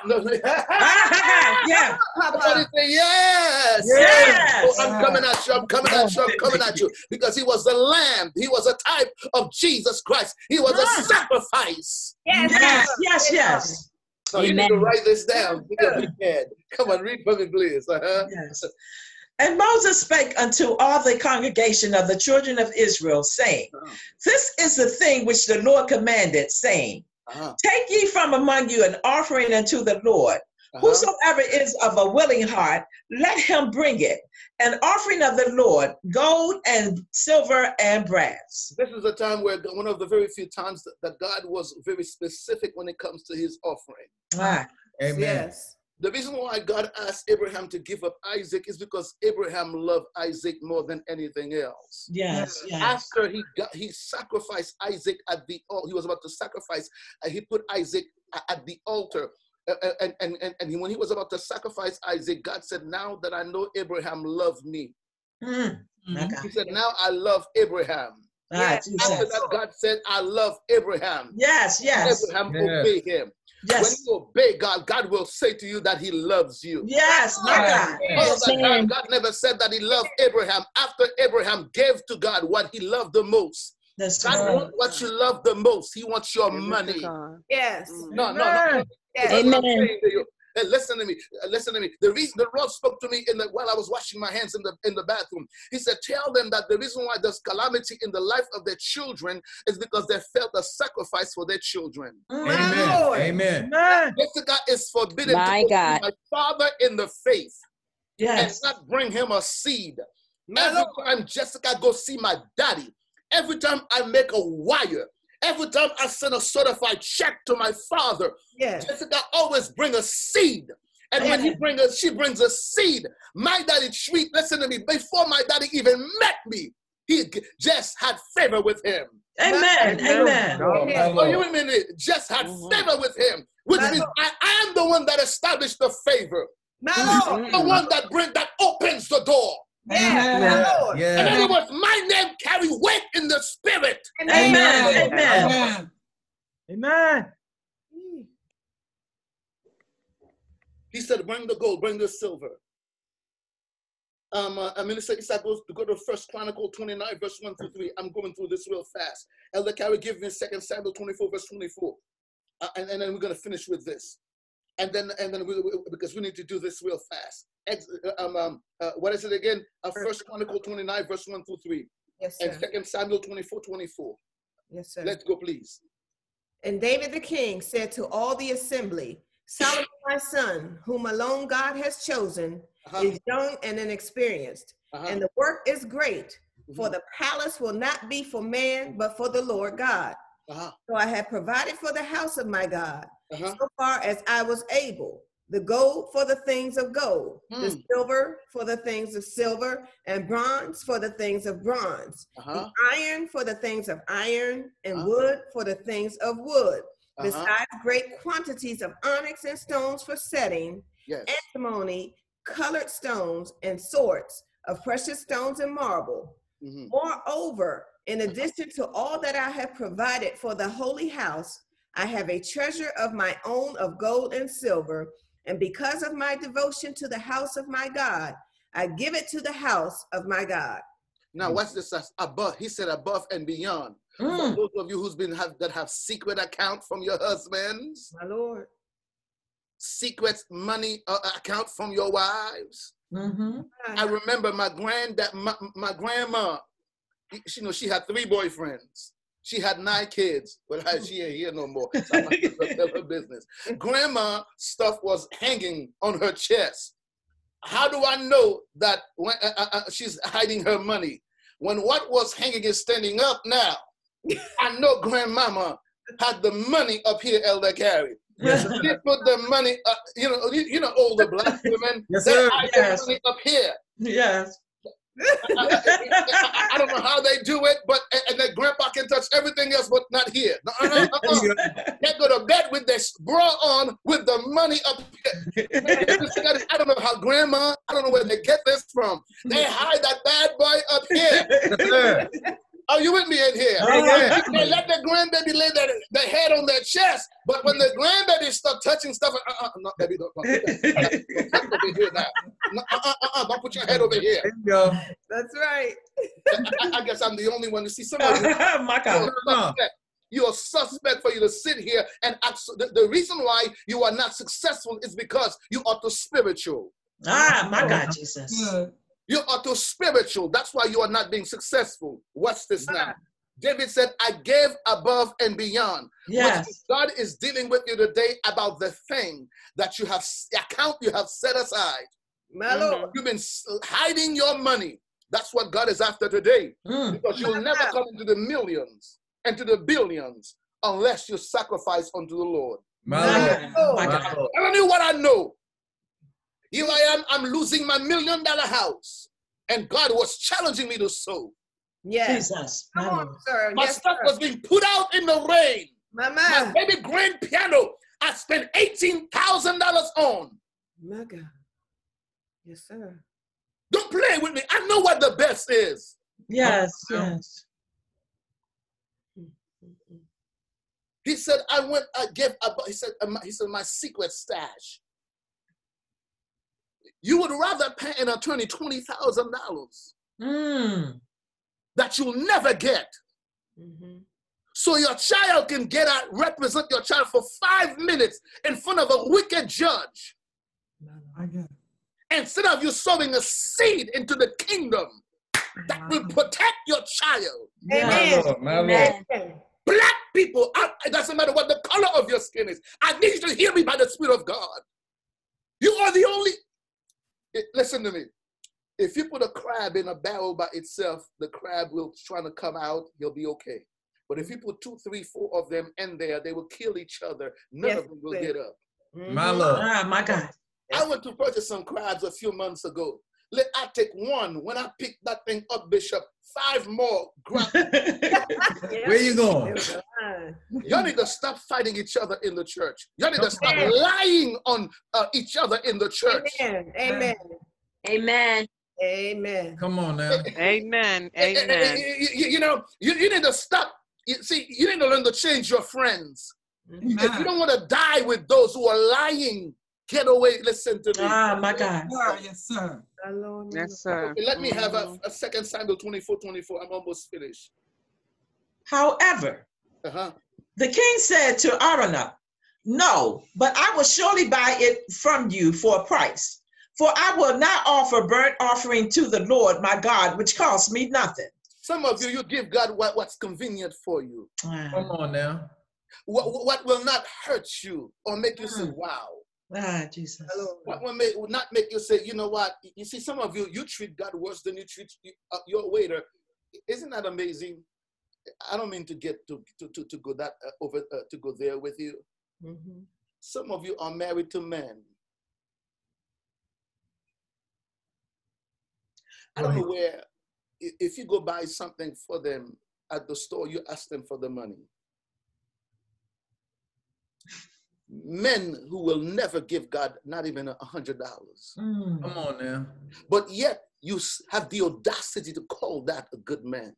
[0.04, 0.18] no,
[1.66, 1.96] yeah.
[2.20, 3.82] Somebody say yes.
[3.86, 4.76] Yes.
[4.78, 5.52] Oh, I'm coming at you.
[5.54, 6.22] I'm coming at you.
[6.22, 6.90] I'm coming at you.
[7.10, 8.32] Because he was the lamb.
[8.36, 10.34] He was a type of Jesus Christ.
[10.48, 11.02] He was a Ah.
[11.06, 12.16] sacrifice.
[12.26, 12.88] Yes.
[13.00, 13.30] Yes.
[13.32, 13.90] Yes.
[14.28, 15.64] So you need to write this down.
[15.68, 16.44] Pick up your pen.
[16.72, 17.88] Come on, read for me, please.
[17.88, 18.26] Uh-huh.
[18.30, 18.62] Yes.
[19.40, 23.94] And Moses spake unto all the congregation of the children of Israel, saying, Uh-huh.
[24.24, 27.54] This is the thing which the Lord commanded, saying, Uh-huh.
[27.64, 30.38] Take ye from among you an offering unto the Lord.
[30.74, 30.86] Uh-huh.
[30.86, 34.20] Whosoever is of a willing heart, let him bring it.
[34.60, 38.74] An offering of the Lord, gold and silver and brass.
[38.76, 41.76] This is a time where one of the very few times that, that God was
[41.84, 44.08] very specific when it comes to his offering.
[44.36, 44.66] Ah,
[45.00, 45.20] Amen.
[45.20, 45.76] Yes.
[46.00, 50.56] The reason why God asked Abraham to give up Isaac is because Abraham loved Isaac
[50.62, 52.08] more than anything else.
[52.12, 52.82] yes, yes.
[52.82, 56.88] After he got he sacrificed Isaac at the altar, he was about to sacrifice,
[57.24, 58.04] uh, he put Isaac
[58.48, 59.30] at the altar.
[59.68, 62.84] Uh, uh, and, and, and, and when he was about to sacrifice Isaac, God said,
[62.84, 64.94] Now that I know Abraham loved me,
[65.42, 66.42] Mm, my Mhm.
[66.42, 68.12] He said, Now I love Abraham.
[68.52, 68.88] Ah, Yes.
[69.00, 71.34] After that, God said, I love Abraham.
[71.36, 72.62] Yes, yes, Abraham Yes.
[72.64, 73.32] obey him.
[73.66, 76.84] When you obey God, God will say to you that he loves you.
[76.86, 77.98] yes, my God.
[78.18, 82.16] All of that time, God never said that he loved Abraham after Abraham gave to
[82.16, 83.76] God what he loved the most.
[83.96, 84.54] That's God right.
[84.54, 85.92] wants what you love the most.
[85.94, 87.00] He wants your Give money.
[87.48, 87.90] Yes.
[88.12, 88.84] No, no, no.
[89.14, 89.30] Yes.
[89.30, 89.88] That's what I'm Amen.
[90.58, 90.66] Saying.
[90.66, 91.16] Hey, listen to me.
[91.44, 91.90] Uh, Listen to me.
[92.00, 94.54] The reason the Lord spoke to me in the while I was washing my hands
[94.54, 95.46] in the in the bathroom.
[95.70, 98.76] He said, "Tell them that the reason why there's calamity in the life of their
[98.78, 103.00] children is because they felt a sacrifice for their children." Amen.
[103.00, 103.18] Lord.
[103.20, 103.64] Amen.
[103.66, 104.14] Amen.
[104.18, 106.00] Jessica is forbidden My to go God.
[106.02, 107.54] my father in the faith
[108.18, 108.62] and Yes.
[108.62, 109.96] not bring him a seed.
[110.48, 111.06] My Every Lord.
[111.06, 112.92] time Jessica go see my daddy,
[113.30, 115.06] every time I make a wire,
[115.42, 118.86] every time I send a certified check to my father, Yes.
[118.86, 120.66] Jessica always bring a seed.
[121.12, 121.58] And when he Amen.
[121.58, 123.06] bring a, she brings a seed.
[123.34, 126.72] My daddy treat, listen to me, before my daddy even met me,
[127.06, 127.24] he
[127.58, 129.06] just had favor with him.
[129.40, 130.00] Amen.
[130.00, 130.58] Amen.
[130.58, 131.96] My Lord, Oh, you mean it?
[131.96, 132.70] Just had Mhm.
[132.72, 134.12] favor with him, which My means Lord.
[134.18, 136.46] I am the one that established the favor,
[136.82, 137.30] My Mm-hmm.
[137.42, 137.52] Lord.
[137.52, 139.56] the one that bring that opens the door.
[139.90, 140.36] Yes.
[140.36, 140.62] Amen.
[140.62, 141.00] My Lord.
[141.00, 144.00] In other words, my name carry weight in the spirit.
[144.22, 144.54] Amen.
[144.54, 145.10] Amen.
[145.12, 145.90] Amen.
[146.70, 147.32] Amen.
[150.90, 152.60] He said, bring the gold, bring the silver.
[154.32, 157.70] Um, uh, I mean, he said, go, go to First Chronicle 29, verse 1 through
[157.72, 157.92] 3.
[157.98, 159.26] I'm going through this real fast.
[159.54, 161.94] Elder Carey, give me Second Samuel 24, verse 24.
[162.60, 164.18] Uh, and, and then we're going to finish with this.
[164.78, 167.46] And then, and then we, we- because we need to do this real fast.
[167.66, 169.64] Ex, uh, um, um, uh, what is it again?
[169.84, 171.86] Uh, First Chronicle 29, verse 1 through 3.
[172.20, 172.48] Yes, sir.
[172.50, 172.60] And.
[172.60, 174.16] Second Samuel 24, 24.
[174.70, 175.02] Yes, sir.
[175.04, 175.80] Let's go, please.
[176.62, 181.76] And David the king said to all the assembly, Solomon my son, whom alone God
[181.76, 183.02] has chosen, Uh-huh.
[183.04, 185.06] is young and inexperienced, Uh-huh.
[185.08, 186.38] and the work is great.
[186.76, 186.92] For Mhm.
[186.92, 190.14] the palace will not be for man, but for the Lord God.
[190.48, 190.70] Uh-huh.
[190.88, 193.54] So I have provided for the house of my God, Uh-huh.
[193.60, 197.80] so far as I was able, the gold for the things of gold, the Hmm.
[197.90, 202.52] silver for the things of silver, and bronze for the things of bronze, Uh-huh.
[202.54, 205.06] the iron for the things of iron, and Uh-huh.
[205.08, 206.82] wood for the things of wood
[207.18, 207.22] Uh-huh.
[207.22, 211.24] besides great quantities of onyx and stones for setting, Yes.
[211.54, 216.36] antimony, colored stones, and sorts of precious stones and marble.
[216.62, 216.88] Mhm.
[216.90, 221.60] Moreover, in addition to all that I have provided for the holy house,
[221.94, 225.06] I have a treasure of my own of gold and silver.
[225.46, 228.34] And because of my devotion to the house of my God,
[228.74, 230.80] I give it to the house of my God.
[231.34, 231.92] Now, what's this?
[232.18, 233.94] Above, he said above and beyond.
[234.16, 234.56] For Mm.
[234.56, 238.66] those of you who's been have, that have secret account from your husbands, My Lord.
[239.76, 242.94] secret money uh, account from your wives.
[243.12, 243.66] Mhm.
[243.86, 246.58] I remember my granddad, my, my grandma.
[247.32, 249.10] You know, she had three boyfriends.
[249.42, 251.88] She had nine kids, but she ain't here no more.
[251.94, 253.46] So I'm not tell her business.
[253.78, 256.94] Grandma stuff was hanging on her chest.
[257.64, 261.22] How do I know that when, uh, uh, uh, she's hiding her money?
[261.58, 263.74] When what was hanging is standing up now,
[264.60, 265.78] I know grandmama
[266.20, 268.14] had the money up here, Elder Gary.
[268.38, 268.62] Yes.
[268.62, 272.32] She put the money, up, you know, you, you know, older black women, Yes, they
[272.32, 272.48] sir.
[272.52, 273.00] hide Yes.
[273.00, 273.72] the money up here.
[273.98, 274.56] Yes.
[275.20, 279.72] I, I don't know how they do it, but and, that grandpa can touch everything
[279.72, 280.56] else, but not here.
[280.64, 281.54] No, no, no.
[282.02, 285.02] They go to bed with this bra on, with the money up
[285.54, 285.66] here.
[286.70, 287.74] I don't know how grandma.
[287.88, 289.22] I don't know where they get this from.
[289.44, 292.28] They hide that bad boy up here.
[292.88, 292.94] Yes, sir.
[292.94, 293.78] Are you with me in here?
[293.82, 294.42] Amen.
[294.52, 298.50] They let the grandbaby lay their, their head on their chest, but when the grandbaby
[298.52, 302.24] start touching stuff, uh, uh, no, baby, don't, don't, don't, don't over here now.
[302.72, 304.40] No, uh, uh, uh, uh, don't put your head over here.
[304.42, 304.92] There you go.
[305.30, 305.94] That's right.
[306.80, 308.40] I, I guess I'm the only one to see somebody.
[308.48, 308.54] you.
[308.84, 309.30] My God.
[309.30, 309.92] You're a suspect.
[310.30, 312.60] You're a suspect for you to sit here and act.
[312.76, 316.92] The, the reason why you are not successful is because you are too spiritual.
[317.26, 318.70] Ah, my God, Jesus.
[318.70, 318.92] Good.
[319.28, 320.48] You are too spiritual.
[320.48, 322.20] That's why you are not being successful.
[322.32, 323.14] What's this now.
[323.60, 326.08] David said, I gave above and beyond.
[326.28, 326.84] Yes.
[326.88, 330.24] God is dealing with you today about the thing that you have
[330.56, 332.06] account you have set aside.
[332.54, 333.10] My Mhm.
[333.14, 333.40] You've been
[333.84, 335.00] hiding your money.
[335.30, 336.74] That's what God is after today.
[336.86, 337.12] Mm.
[337.12, 342.36] Because you'll never come into the millions and to the billions unless you sacrifice unto
[342.36, 342.80] the Lord.
[343.04, 343.74] My My Lord.
[343.76, 343.96] Lord.
[343.96, 344.36] My My God.
[344.36, 344.50] Lord.
[344.54, 345.54] Telling you what I know.
[346.70, 349.28] Here I am, I'm losing my million dollar house.
[349.70, 351.52] And God was challenging me to sow.
[352.04, 352.48] Yes.
[352.48, 352.90] Jesus.
[352.96, 353.72] Come My on, sir.
[353.74, 354.24] My Yes, stuff sir.
[354.24, 355.88] was being put out in the rain.
[356.12, 359.80] My My baby grand piano, I spent $18,000
[360.16, 360.58] on.
[361.06, 361.40] My God.
[362.64, 363.20] Yes, sir.
[363.92, 364.62] Don't play with me.
[364.70, 366.16] I know what the best is.
[366.48, 366.92] Yes.
[367.10, 367.64] Yes.
[371.24, 375.00] He said, I went, I gave, ab- he said, uh, he said, my secret stash.
[377.22, 381.20] You would rather pay an attorney $20,000 Mm.
[381.96, 383.12] that you'll never get.
[383.78, 384.22] Mhm.
[384.74, 389.10] So your child can get out, represent your child for five minutes in front of
[389.10, 390.36] a wicked judge.
[391.00, 391.10] My
[391.42, 391.70] I get it.
[392.30, 395.08] Instead of you sowing a seed into the kingdom
[395.88, 397.68] that will protect your child.
[397.82, 398.44] My Amen.
[398.44, 398.62] Lord.
[398.62, 398.90] My Lord.
[398.90, 399.26] Amen.
[399.32, 399.62] Amen.
[399.86, 402.80] Black people, I- it doesn't matter what the color of your skin is.
[403.00, 404.80] I need you to hear me by the Spirit of God.
[405.80, 406.52] You are the only.
[407.54, 408.24] Eh, Listen to me.
[408.98, 412.50] If you put a crab in a barrel by itself, the crab will try to
[412.50, 413.04] come out.
[413.18, 413.84] He'll be okay.
[414.28, 417.20] But if you put two, three, four of them in there, they will kill each
[417.24, 417.54] other.
[417.72, 418.76] None Yes, of them will they get up.
[419.14, 419.58] My Mhm.
[419.58, 419.80] Lord.
[419.82, 420.50] Ah, my God.
[420.92, 423.20] I went to purchase some crabs a few months ago.
[423.52, 424.62] Let I take one.
[424.64, 426.22] When I pick that thing up, Bishop,
[426.54, 427.30] five more.
[427.44, 427.66] Grab.
[427.72, 429.68] Where you going?
[429.68, 430.56] It was a line.
[430.84, 433.08] Y'all need to stop fighting each other in the church.
[433.16, 433.92] Y'all need to stop Amen.
[434.02, 436.46] lying on uh, each other in the church.
[436.60, 436.92] Amen.
[436.98, 437.34] Amen.
[438.08, 438.66] Amen.
[439.02, 439.76] Amen.
[439.78, 440.32] Come on now.
[440.58, 441.30] Amen.
[441.38, 441.98] Amen.
[441.98, 443.94] You, you- you know, you, you need to stop.
[444.26, 446.52] You, see, you need to learn to change your friends.
[446.90, 449.74] If you don't want to die with those who are lying
[450.08, 450.60] get away.
[450.62, 451.20] Listen to me.
[451.20, 452.06] Ah, my God.
[452.10, 453.02] Sir, yes, sir.
[453.24, 454.30] My Lord, my Yes, sir.
[454.30, 455.20] Okay, let me have a, Mhm.
[455.24, 456.82] a second Samuel 24 24.
[456.82, 457.72] I'm almost finished.
[458.84, 459.66] However,
[460.04, 460.32] Uh-huh.
[460.76, 462.34] the king said to Araunah,
[462.84, 466.62] No, but I will surely buy it from you for a price.
[466.96, 471.08] For I will not offer burnt offering to the Lord my God, which costs me
[471.08, 471.50] nothing.
[471.82, 474.48] Some of you, you give God what, what's convenient for you.
[474.64, 475.68] Ah, Come on now.
[476.24, 478.94] What, what will not hurt you or make you say, Mm.
[478.94, 479.28] wow.
[479.74, 480.46] Ah, Jesus.
[480.56, 480.76] My Lord.
[480.84, 482.72] What will, make, will not make you say, you know what?
[482.96, 485.12] You see, some of you, you treat God worse than you treat
[485.52, 486.22] uh, your waiter.
[486.86, 487.82] Isn't that amazing?
[488.70, 491.36] I don't mean to get to to, to, to go that uh, over uh, to
[491.36, 492.14] go there with you.
[492.64, 493.04] Mhm.
[493.40, 495.02] Some of you are married to men.
[499.56, 500.22] I don't know where.
[500.80, 502.76] If you go buy something for them
[503.10, 504.78] at the store, you ask them for the money.
[508.10, 512.22] Men who will never give God not even a hundred dollars, Mm.
[512.22, 512.86] Come on now.
[513.28, 514.18] but yet you
[514.50, 516.94] have the audacity to call that a good man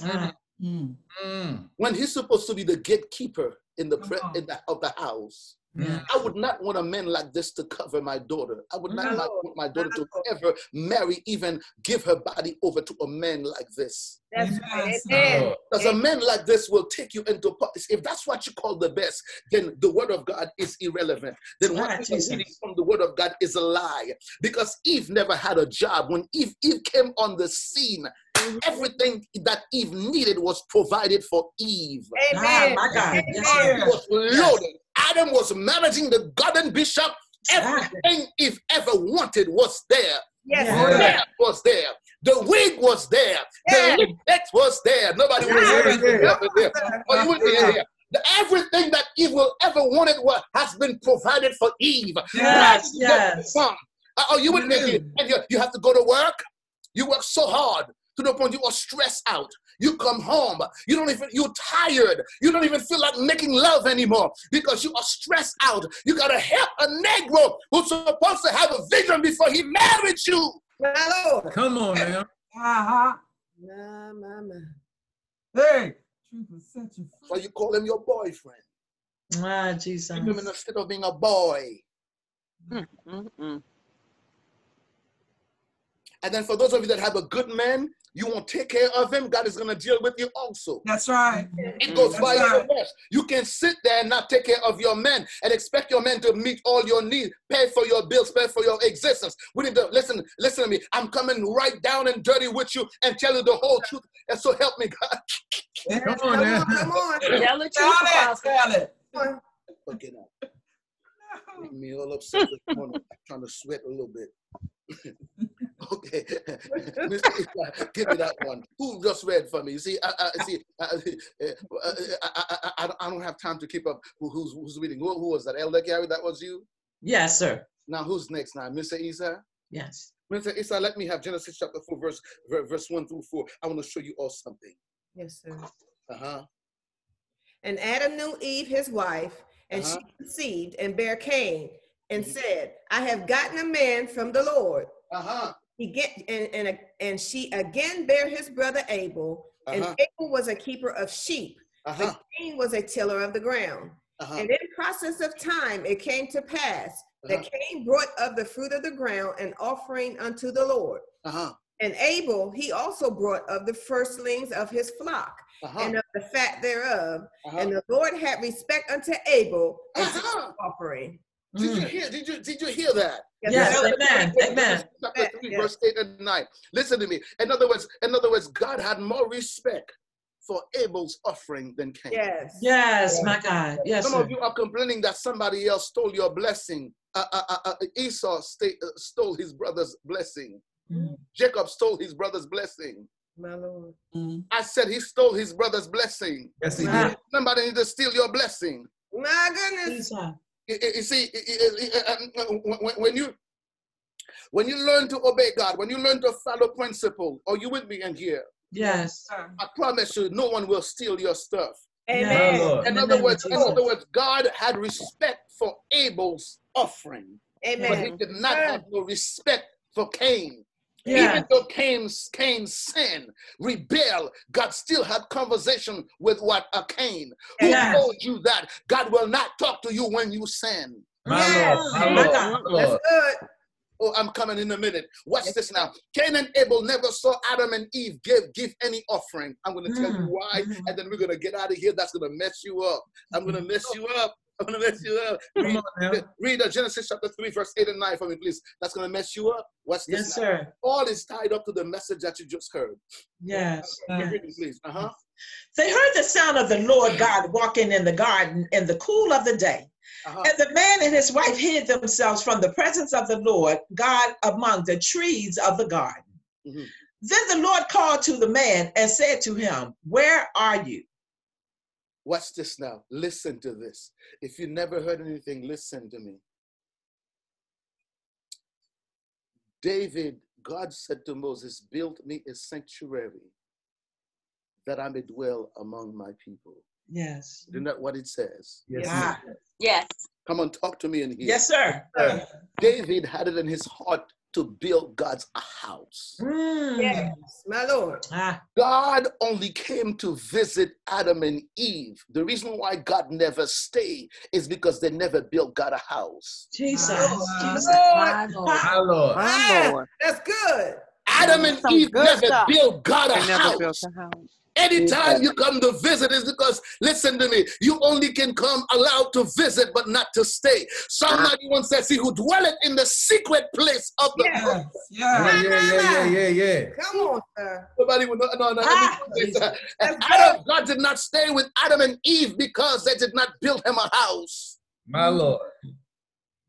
[0.00, 0.96] Mm.
[1.24, 1.68] Mm.
[1.76, 5.56] when he's supposed to be the gatekeeper in the, pre- in the of the house.
[5.74, 6.00] Yeah.
[6.12, 8.64] I would not want a man like this to cover my daughter.
[8.72, 12.56] I would not My like want my daughter to ever marry, even give her body
[12.62, 14.20] over to a man like this.
[14.32, 14.94] That's Amen, right.
[14.94, 15.14] sir.
[15.16, 15.42] Amen.
[15.42, 15.56] Lord.
[15.70, 18.76] Because a man like this will take you into po- if that's what you call
[18.76, 21.36] the best, then the word of God is irrelevant.
[21.60, 24.12] Then what Ah, you are reading from the word of God is a lie.
[24.42, 26.10] Because Eve never had a job.
[26.10, 28.06] When Eve, Eve came on the scene,
[28.64, 32.06] everything that Eve needed was provided for Eve.
[32.36, 32.74] Ah, Amen.
[32.74, 33.22] my God.
[33.28, 33.80] Yes, Amen.
[33.80, 34.76] It was loaded.
[35.08, 37.12] Adam was managing the garden bishop.
[37.52, 37.88] Ah.
[38.02, 40.18] Everything Eve ever wanted was there.
[40.44, 40.76] Yes, Yeah.
[40.76, 41.00] The Lord.
[41.00, 41.88] hair was there.
[42.22, 43.38] The wig was there.
[43.68, 43.96] Yeah.
[43.96, 45.14] The lipstick was there.
[45.14, 46.38] Nobody was Yeah.
[46.54, 46.72] there.
[47.08, 47.84] Oh, you wouldn't hear here.
[48.12, 52.16] The- Everything that Eve will ever wanted was, has been provided for Eve.
[52.34, 53.52] Yes, yes.
[53.52, 53.74] sum.
[54.16, 56.38] Uh, Oh, you wouldn't hear And you, you have to go to work.
[56.94, 57.86] You work so hard
[58.16, 59.50] to the point you are stressed out.
[59.80, 60.60] You come home.
[60.86, 62.22] You don't even, you're tired.
[62.40, 65.84] You don't even feel like making love anymore because you are stressed out.
[66.04, 70.18] You got to help a Negro who's supposed to have a vision before he married
[70.26, 70.52] you.
[70.78, 72.16] My Come on man.
[72.16, 73.12] Uh-huh.
[73.62, 74.60] My, my, my.
[75.54, 75.94] Hey,
[76.30, 78.62] truth will set you So you call him your boyfriend.
[79.38, 80.16] Ah, Jesus.
[80.16, 81.80] Keep him in the state of being a boy.
[82.70, 83.62] Mm-mm.
[86.22, 88.88] And then for those of you that have a good man, you won't take care
[88.96, 89.28] of him.
[89.28, 90.82] God is going to deal with you also.
[90.84, 91.48] That's right.
[91.56, 92.68] It goes That's by your right.
[92.68, 92.92] best.
[93.10, 96.20] You can sit there and not take care of your man and expect your man
[96.22, 99.36] to meet all your needs, pay for your bills, pay for your existence.
[99.54, 100.80] We need to listen, listen to me.
[100.92, 104.02] I'm coming right down and dirty with you and tell you the whole truth.
[104.28, 105.20] And so help me, God.
[106.04, 106.60] Come Come on now.
[106.60, 107.20] on, come on.
[107.20, 108.38] Tell the truth, it.
[108.42, 108.94] Tell it.
[109.14, 109.40] Come on.
[109.88, 110.50] Fucking up.
[111.72, 115.16] Me all upset this morning, trying to sweat a little bit.
[115.92, 116.24] okay,
[116.98, 117.30] Mr.
[117.40, 118.62] Issa, give me that one.
[118.78, 119.72] Who just read for me?
[119.72, 121.52] You see, I, I see, I, I,
[122.22, 124.00] I, I, I, I don't have time to keep up.
[124.18, 124.98] Who, who's who's reading?
[125.00, 125.56] Who, who was that?
[125.58, 126.64] Elder Gary, that was you.
[127.02, 127.66] Yes, sir.
[127.88, 128.54] Now who's next?
[128.56, 128.98] Now, Mr.
[129.00, 129.42] Isa.
[129.70, 130.12] Yes.
[130.32, 130.56] Mr.
[130.56, 132.20] Isa, let me have Genesis chapter four, verse
[132.68, 133.44] verse one through four.
[133.62, 134.74] I want to show you all something.
[135.14, 135.56] Yes, sir.
[136.12, 136.42] Uh huh.
[137.62, 139.98] And Adam knew Eve, his wife, and Uh-huh.
[139.98, 141.70] she conceived and bare Cain,
[142.10, 144.86] and said, I have gotten a man from the Lord.
[145.12, 145.52] Uh huh.
[145.76, 149.94] He get and and and she again bare his brother Abel, and Uh-huh.
[149.98, 151.56] Abel was a keeper of sheep,
[151.86, 152.04] Uh huh.
[152.06, 153.90] but Cain was a tiller of the ground.
[154.20, 154.34] Uh huh.
[154.36, 157.48] And in process of time, it came to pass that Uh-huh.
[157.52, 161.00] Cain brought of the fruit of the ground an offering unto the Lord.
[161.24, 161.52] Uh huh.
[161.82, 165.80] And Abel, he also brought of the firstlings of his flock Uh huh.
[165.84, 167.22] and of the fat thereof.
[167.46, 167.56] Uh-huh.
[167.58, 170.46] And the Lord had respect unto Abel and Uh-huh.
[170.48, 171.18] his offering.
[171.56, 171.88] Did you Mm.
[171.88, 172.10] hear?
[172.10, 173.22] Did you did you hear that?
[173.42, 173.92] Yes, sir.
[173.94, 174.88] amen, amen.
[175.02, 175.60] Chapter three, Yeah.
[175.62, 176.46] verse eight and nine.
[176.72, 177.20] Listen to me.
[177.40, 179.90] In other words, in other words, God had more respect
[180.46, 182.12] for Abel's offering than Cain.
[182.12, 182.56] Yes.
[182.60, 183.78] Yes, my God.
[183.84, 184.20] Yes, Some sir.
[184.22, 186.92] of you are complaining that somebody else stole your blessing.
[187.14, 190.60] Uh, uh, uh, uh, Esau sta- uh, stole his brother's blessing.
[190.90, 191.16] Mm.
[191.34, 193.08] Jacob stole his brother's blessing.
[193.36, 193.94] My Lord.
[194.14, 194.44] Mm.
[194.50, 196.52] I said he stole his brother's blessing.
[196.62, 197.08] Yes, he Ah.
[197.08, 197.18] did.
[197.32, 198.86] Somebody need to steal your blessing.
[199.12, 200.08] My goodness.
[200.10, 200.34] Jesus.
[200.70, 202.46] You- you you see, you- you- uh, uh,
[202.80, 203.34] when when you
[204.52, 207.86] when you learn to obey God, when you learn to follow principle, are you with
[207.88, 208.44] me in here?
[208.70, 209.26] Yes.
[209.28, 209.50] Sir.
[209.58, 211.74] I promise you, no one will steal your stuff.
[212.08, 212.60] Amen.
[212.60, 212.86] My Lord.
[212.86, 217.88] In In other name words, in other words, God had respect for Abel's offering, Amen.
[217.88, 220.64] but he did not have no respect for Cain.
[221.04, 221.30] Yeah.
[221.30, 223.28] Even though Cain's Cain sin,
[223.58, 227.32] rebel, God still had conversation with what a Cain.
[227.60, 227.94] Who Yes.
[227.94, 231.02] told you that God will not talk to you when you sin?
[231.26, 231.78] My Yes.
[231.92, 231.92] Lord.
[231.92, 232.86] My My Lord.
[232.86, 233.48] That's good.
[234.02, 235.06] Oh, I'm coming in a minute.
[235.26, 235.92] Watch this now.
[236.16, 239.54] Cain and Abel never saw Adam and Eve give give any offering.
[239.66, 240.84] I'm going to tell you Mm, why, mhm.
[240.86, 241.92] and then we're going to get out of here.
[241.92, 243.04] That's going to mess you up.
[243.34, 244.34] I'm going to mess you up.
[244.60, 245.40] I'm going to mess you up.
[245.56, 246.12] Come Read, on now.
[246.38, 248.60] read uh, Genesis chapter 3, verse 8 and 9 for me, please.
[248.80, 249.66] That's going to mess you up.
[249.86, 250.42] Watch this Yes, now.
[250.42, 250.72] sir.
[250.82, 252.96] All is tied up to the message that you just heard.
[253.42, 253.98] Yes.
[254.08, 254.78] Read it, please.
[254.84, 255.10] Uh-huh.
[255.76, 259.32] They heard the sound of the Lord God walking in the garden in the cool
[259.32, 259.86] of the day.
[260.26, 260.42] Uh-huh.
[260.44, 264.34] And the man and his wife hid themselves from the presence of the Lord God
[264.44, 266.24] among the trees of the garden.
[266.66, 266.86] Mhm.
[267.22, 271.04] Then the Lord called to the man and said to him, Where are you?
[272.24, 273.02] Watch this now.
[273.10, 274.12] Listen to this.
[274.42, 276.34] If you never heard anything, listen to me.
[279.82, 283.50] David, God said to Moses, Build me a sanctuary
[284.86, 286.74] that I may dwell among my people.
[287.10, 287.66] Yes.
[287.70, 288.82] Isn't that what it says?
[288.88, 289.40] Yes, Ah,
[289.78, 290.06] Yes.
[290.46, 291.48] Come on, talk to me in here.
[291.48, 292.04] yes, sir.
[292.80, 296.36] David had it in his heart to build God's a house.
[296.40, 297.00] Mm.
[297.00, 298.20] Yes, my Lord.
[298.32, 302.22] Ah, God only came to visit Adam and Eve.
[302.30, 306.68] The reason why God never stayed is because they never built God a house.
[306.72, 307.10] Jesus.
[307.10, 307.72] Ah.
[307.74, 307.96] Jesus.
[308.14, 308.68] My Lord.
[308.82, 309.36] My Lord.
[309.36, 310.94] My Ah, That's good.
[311.28, 312.68] Adam and Some Eve never stuff.
[312.68, 313.78] built God a They never house.
[313.78, 314.59] built a house.
[314.76, 319.32] Anytime you come to visit is because, listen to me, you only can come allowed
[319.32, 320.86] to visit, but not to stay.
[321.08, 324.64] Psalm 91 says, He who dwelleth in the secret place of the Yes.
[324.64, 324.86] Lord.
[325.10, 325.64] Yes, Yeah, yes.
[325.64, 326.90] yeah, yeah, yeah, yeah, yeah.
[327.02, 327.88] Come on, sir.
[327.98, 328.82] Nobody would no, no, no.
[328.84, 329.78] Ah, let me- Jesus.
[330.00, 333.82] And Adam, God did not stay with Adam and Eve because they did not build
[333.84, 334.78] him a house.
[335.06, 335.60] My Lord.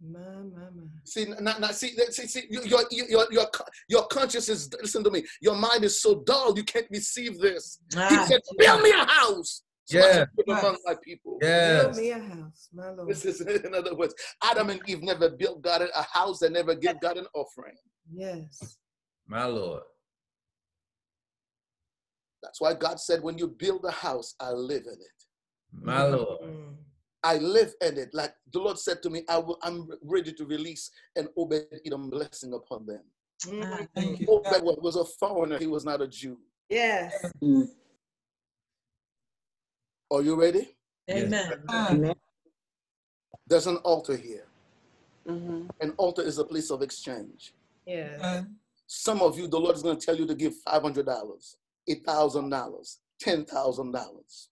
[0.04, 0.71] My, my, my.
[1.12, 3.48] See, now, now, see, see, see, your, your, your, your,
[3.90, 7.80] your conscience is, listen to me, your mind is so dull, you can't receive this.
[7.92, 9.62] He Ah, said, build me a house.
[9.84, 10.24] So Yeah.
[10.46, 11.38] can among my people.
[11.42, 11.84] Yes.
[11.84, 13.10] Build me a house, my Lord.
[13.10, 16.40] This is, in other words, Adam and Eve never built God a house.
[16.40, 17.76] They never gave God an offering.
[18.10, 18.78] Yes.
[19.28, 19.84] My Lord.
[22.42, 25.20] That's why God said, when you build a house, I live in it.
[25.74, 26.40] My Lord.
[26.42, 26.76] Mm.
[27.24, 28.14] I live in it.
[28.14, 32.10] Like the Lord said to me, I will, I'm ready to release an Obed Edom
[32.10, 33.02] blessing upon them.
[33.46, 33.88] Ah, mm.
[33.96, 34.28] Thank you.
[34.30, 36.38] Obed was was a foreigner, he was not a Jew.
[36.70, 37.26] Yes.
[37.44, 37.68] Mm.
[40.12, 40.76] Are you ready?
[41.10, 41.64] Amen.
[41.70, 42.16] Amen.
[43.48, 44.48] There's an altar here.
[45.28, 45.70] Mhm.
[45.80, 47.54] An altar is a place of exchange.
[47.86, 48.20] Yes.
[48.20, 48.56] Amen.
[48.88, 51.56] Some of you, the Lord is going to tell you to give $500,
[51.88, 54.48] $8,000, $10,000.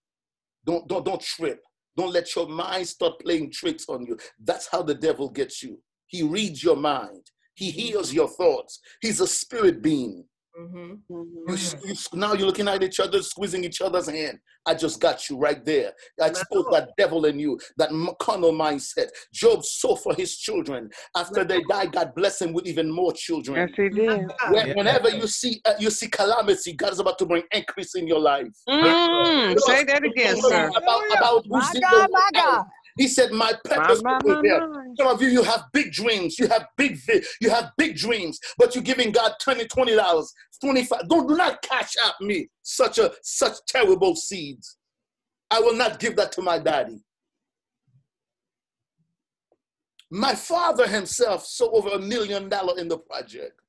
[0.64, 1.62] Don't, don't, don't trip.
[1.96, 4.16] Don't let your mind start playing tricks on you.
[4.42, 5.78] That's how the devil gets you.
[6.06, 7.30] He reads your mind.
[7.54, 8.80] He hears your thoughts.
[9.02, 10.24] He's a spirit being.
[10.58, 10.92] Mm-hmm.
[11.12, 11.82] Mhm.
[11.84, 14.38] You, you now you're looking at each other, squeezing each other's hand.
[14.66, 15.92] I just got you right there.
[16.20, 19.08] I exposed that devil in you, that m- carnal mindset.
[19.32, 20.90] Job saw for his children.
[21.16, 23.56] After they died, God blessed him with even more children.
[23.68, 24.26] Yes, he did.
[24.50, 24.74] When- Yeah.
[24.74, 28.20] Whenever you see uh, you see calamity, God is about to bring increase in your
[28.20, 28.48] life.
[28.68, 30.68] Mm, say that again, sir.
[30.76, 32.56] About, about who's My in God, the my way out.
[32.56, 32.64] God.
[32.96, 34.86] He said, "My purpose my, will my, fulfill." my.
[34.98, 36.98] Some of you, you have big dreams, you have big,
[37.40, 41.08] you have big dreams, but you're giving God 20 dollars, 25.
[41.08, 44.76] Don't do not cash out me such a such terrible seeds.
[45.50, 47.02] I will not give that to my daddy.
[50.10, 53.60] My father himself saw over a million dollar in the project.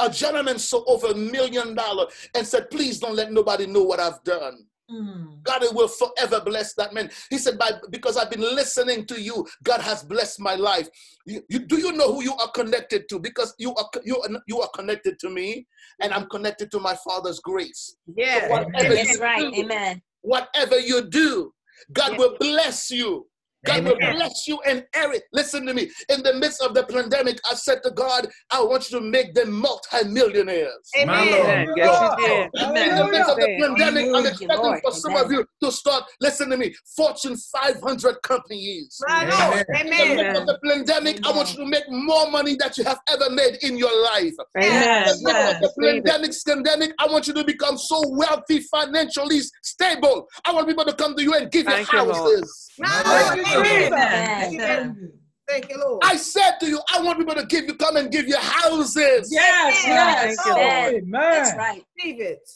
[0.00, 3.98] A gentleman saw over a million dollar and said, please don't let nobody know what
[3.98, 4.66] I've done.
[4.90, 5.42] Mm.
[5.42, 7.10] God will forever bless that man.
[7.28, 10.88] He said, By, because I've been listening to you, God has blessed my life.
[11.26, 13.18] You, you- do you know who you are connected to?
[13.18, 15.66] Because you are you are, you are connected to me,
[16.00, 17.96] and I'm connected to my Father's grace.
[18.16, 18.50] Yes.
[18.50, 19.52] Whatever That's you right.
[19.52, 20.02] do, Amen.
[20.22, 21.52] whatever you do,
[21.92, 22.18] God Yeah.
[22.18, 23.26] will bless you.
[23.64, 25.20] God will bless you in every.
[25.32, 25.90] Listen to me.
[26.08, 29.34] In the midst of the pandemic, I said to God, I want you to make
[29.34, 30.90] them multimillionaires.
[31.06, 31.74] My Amen.
[31.76, 32.50] Yes, he did.
[32.54, 33.60] In the midst of the Said.
[33.60, 35.24] pandemic, I'm expecting for some Amen.
[35.24, 38.98] of you to start, listen to me, Fortune 500 companies.
[39.06, 39.64] My Amen.
[39.80, 42.84] In the midst of the pandemic, I want you to make more money that you
[42.84, 44.34] have ever made in your life.
[44.56, 44.72] Amen.
[44.72, 48.60] In the Yes, midst of the pandemic, pandemic, I want you to become so wealthy,
[48.60, 50.28] financially stable.
[50.44, 52.67] I want people to come to you and give Thank you you, houses.
[52.78, 53.92] My Thank you, Amen.
[53.92, 54.60] Amen.
[54.60, 55.12] Amen.
[55.48, 56.04] Thank you, Lord.
[56.04, 59.30] I said to you, I want people to give you, come and give you houses.
[59.32, 60.36] Yes, yes.
[60.36, 60.94] Thank you, Lord.
[60.94, 61.30] Amen.
[61.32, 61.84] That's right.
[61.96, 62.50] Receive it.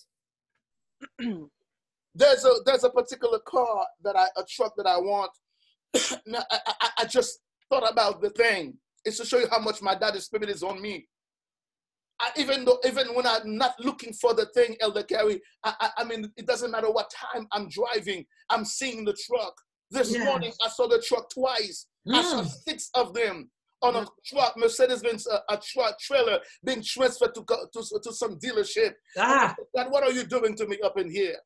[2.15, 5.31] There's a there's a particular car that I a truck that I want.
[6.27, 7.40] now, I, I, I just
[7.70, 8.74] thought about the thing.
[9.07, 11.09] It's to show you how much my daddy's spirit is on me.
[12.20, 15.90] I, even though even when I'm not looking for the thing, Elder Carey, I, I,
[15.99, 19.55] I mean it doesn't matter what time I'm driving, I'm seeing the truck.
[19.93, 20.24] This Yes.
[20.24, 21.86] morning I saw the truck twice.
[22.12, 22.51] I saw Mm.
[22.66, 23.51] six of them
[23.82, 27.44] on a truck, Mercedes-Benz, uh, a truck trailer being transferred to,
[27.74, 28.94] to, to some dealership.
[29.19, 31.36] Ah, God, what are you doing to me up in here?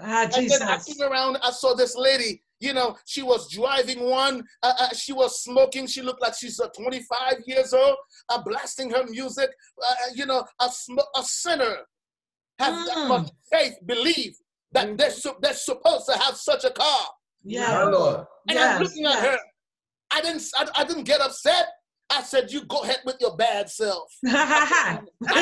[0.00, 4.00] ah, And then I came around, I saw this lady, you know, she was driving
[4.04, 7.96] one, uh, uh, she was smoking, she looked like she's uh, 25 years old,
[8.30, 9.50] uh, blasting her music,
[9.80, 11.76] uh, uh, you know, a, sm- a sinner
[12.58, 13.08] has that Mm.
[13.08, 14.34] much faith, believe
[14.72, 17.06] that they're, su- they're supposed to have such a car.
[17.44, 17.84] My Yeah.
[17.84, 18.26] Lord.
[18.48, 19.38] And I'm Yes, looking at her.
[20.12, 21.66] I didn't, I, I didn't get upset.
[22.14, 24.12] I said, you go ahead with your bad self.
[24.26, 24.98] I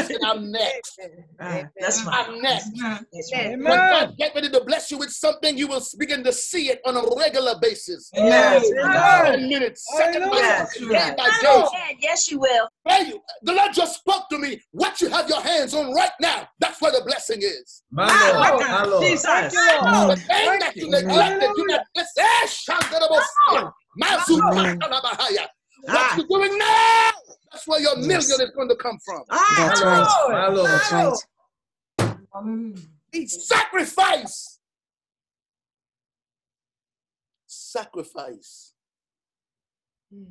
[0.06, 1.00] said, I'm next.
[1.42, 2.28] Ah, that's right.
[2.28, 2.68] I'm next.
[2.76, 3.06] Amen.
[3.32, 3.64] Amen.
[3.64, 6.80] When God get ready to bless you with something, you will begin to see it
[6.84, 8.10] on a regular basis.
[8.12, 8.62] Yes.
[8.70, 10.72] One minute, second by Yes.
[10.74, 11.96] second, by day.
[12.00, 12.68] Yes, you will.
[12.86, 14.60] Hey, you- the Lord just spoke to me.
[14.72, 17.82] What you have your hands on right now, that's where the blessing is.
[17.90, 18.40] My Ah, Lord.
[18.40, 18.88] my My God.
[18.90, 19.02] Lord.
[19.06, 19.26] Jesus.
[19.26, 22.22] The thing that you neglected, you not listen.
[22.24, 25.46] Eh, Shandarabos- Mazukatalabahaya.
[25.82, 26.16] What Ah.
[26.16, 27.10] you doing now?
[27.52, 28.06] That's where your Yes.
[28.06, 29.24] million is going to come from.
[29.30, 30.32] Ah, That's right.
[30.32, 30.70] My Lord.
[30.70, 32.16] That's right.
[32.32, 33.26] Hallelujah.
[33.28, 34.58] Sacrifice.
[37.46, 38.72] Sacrifice.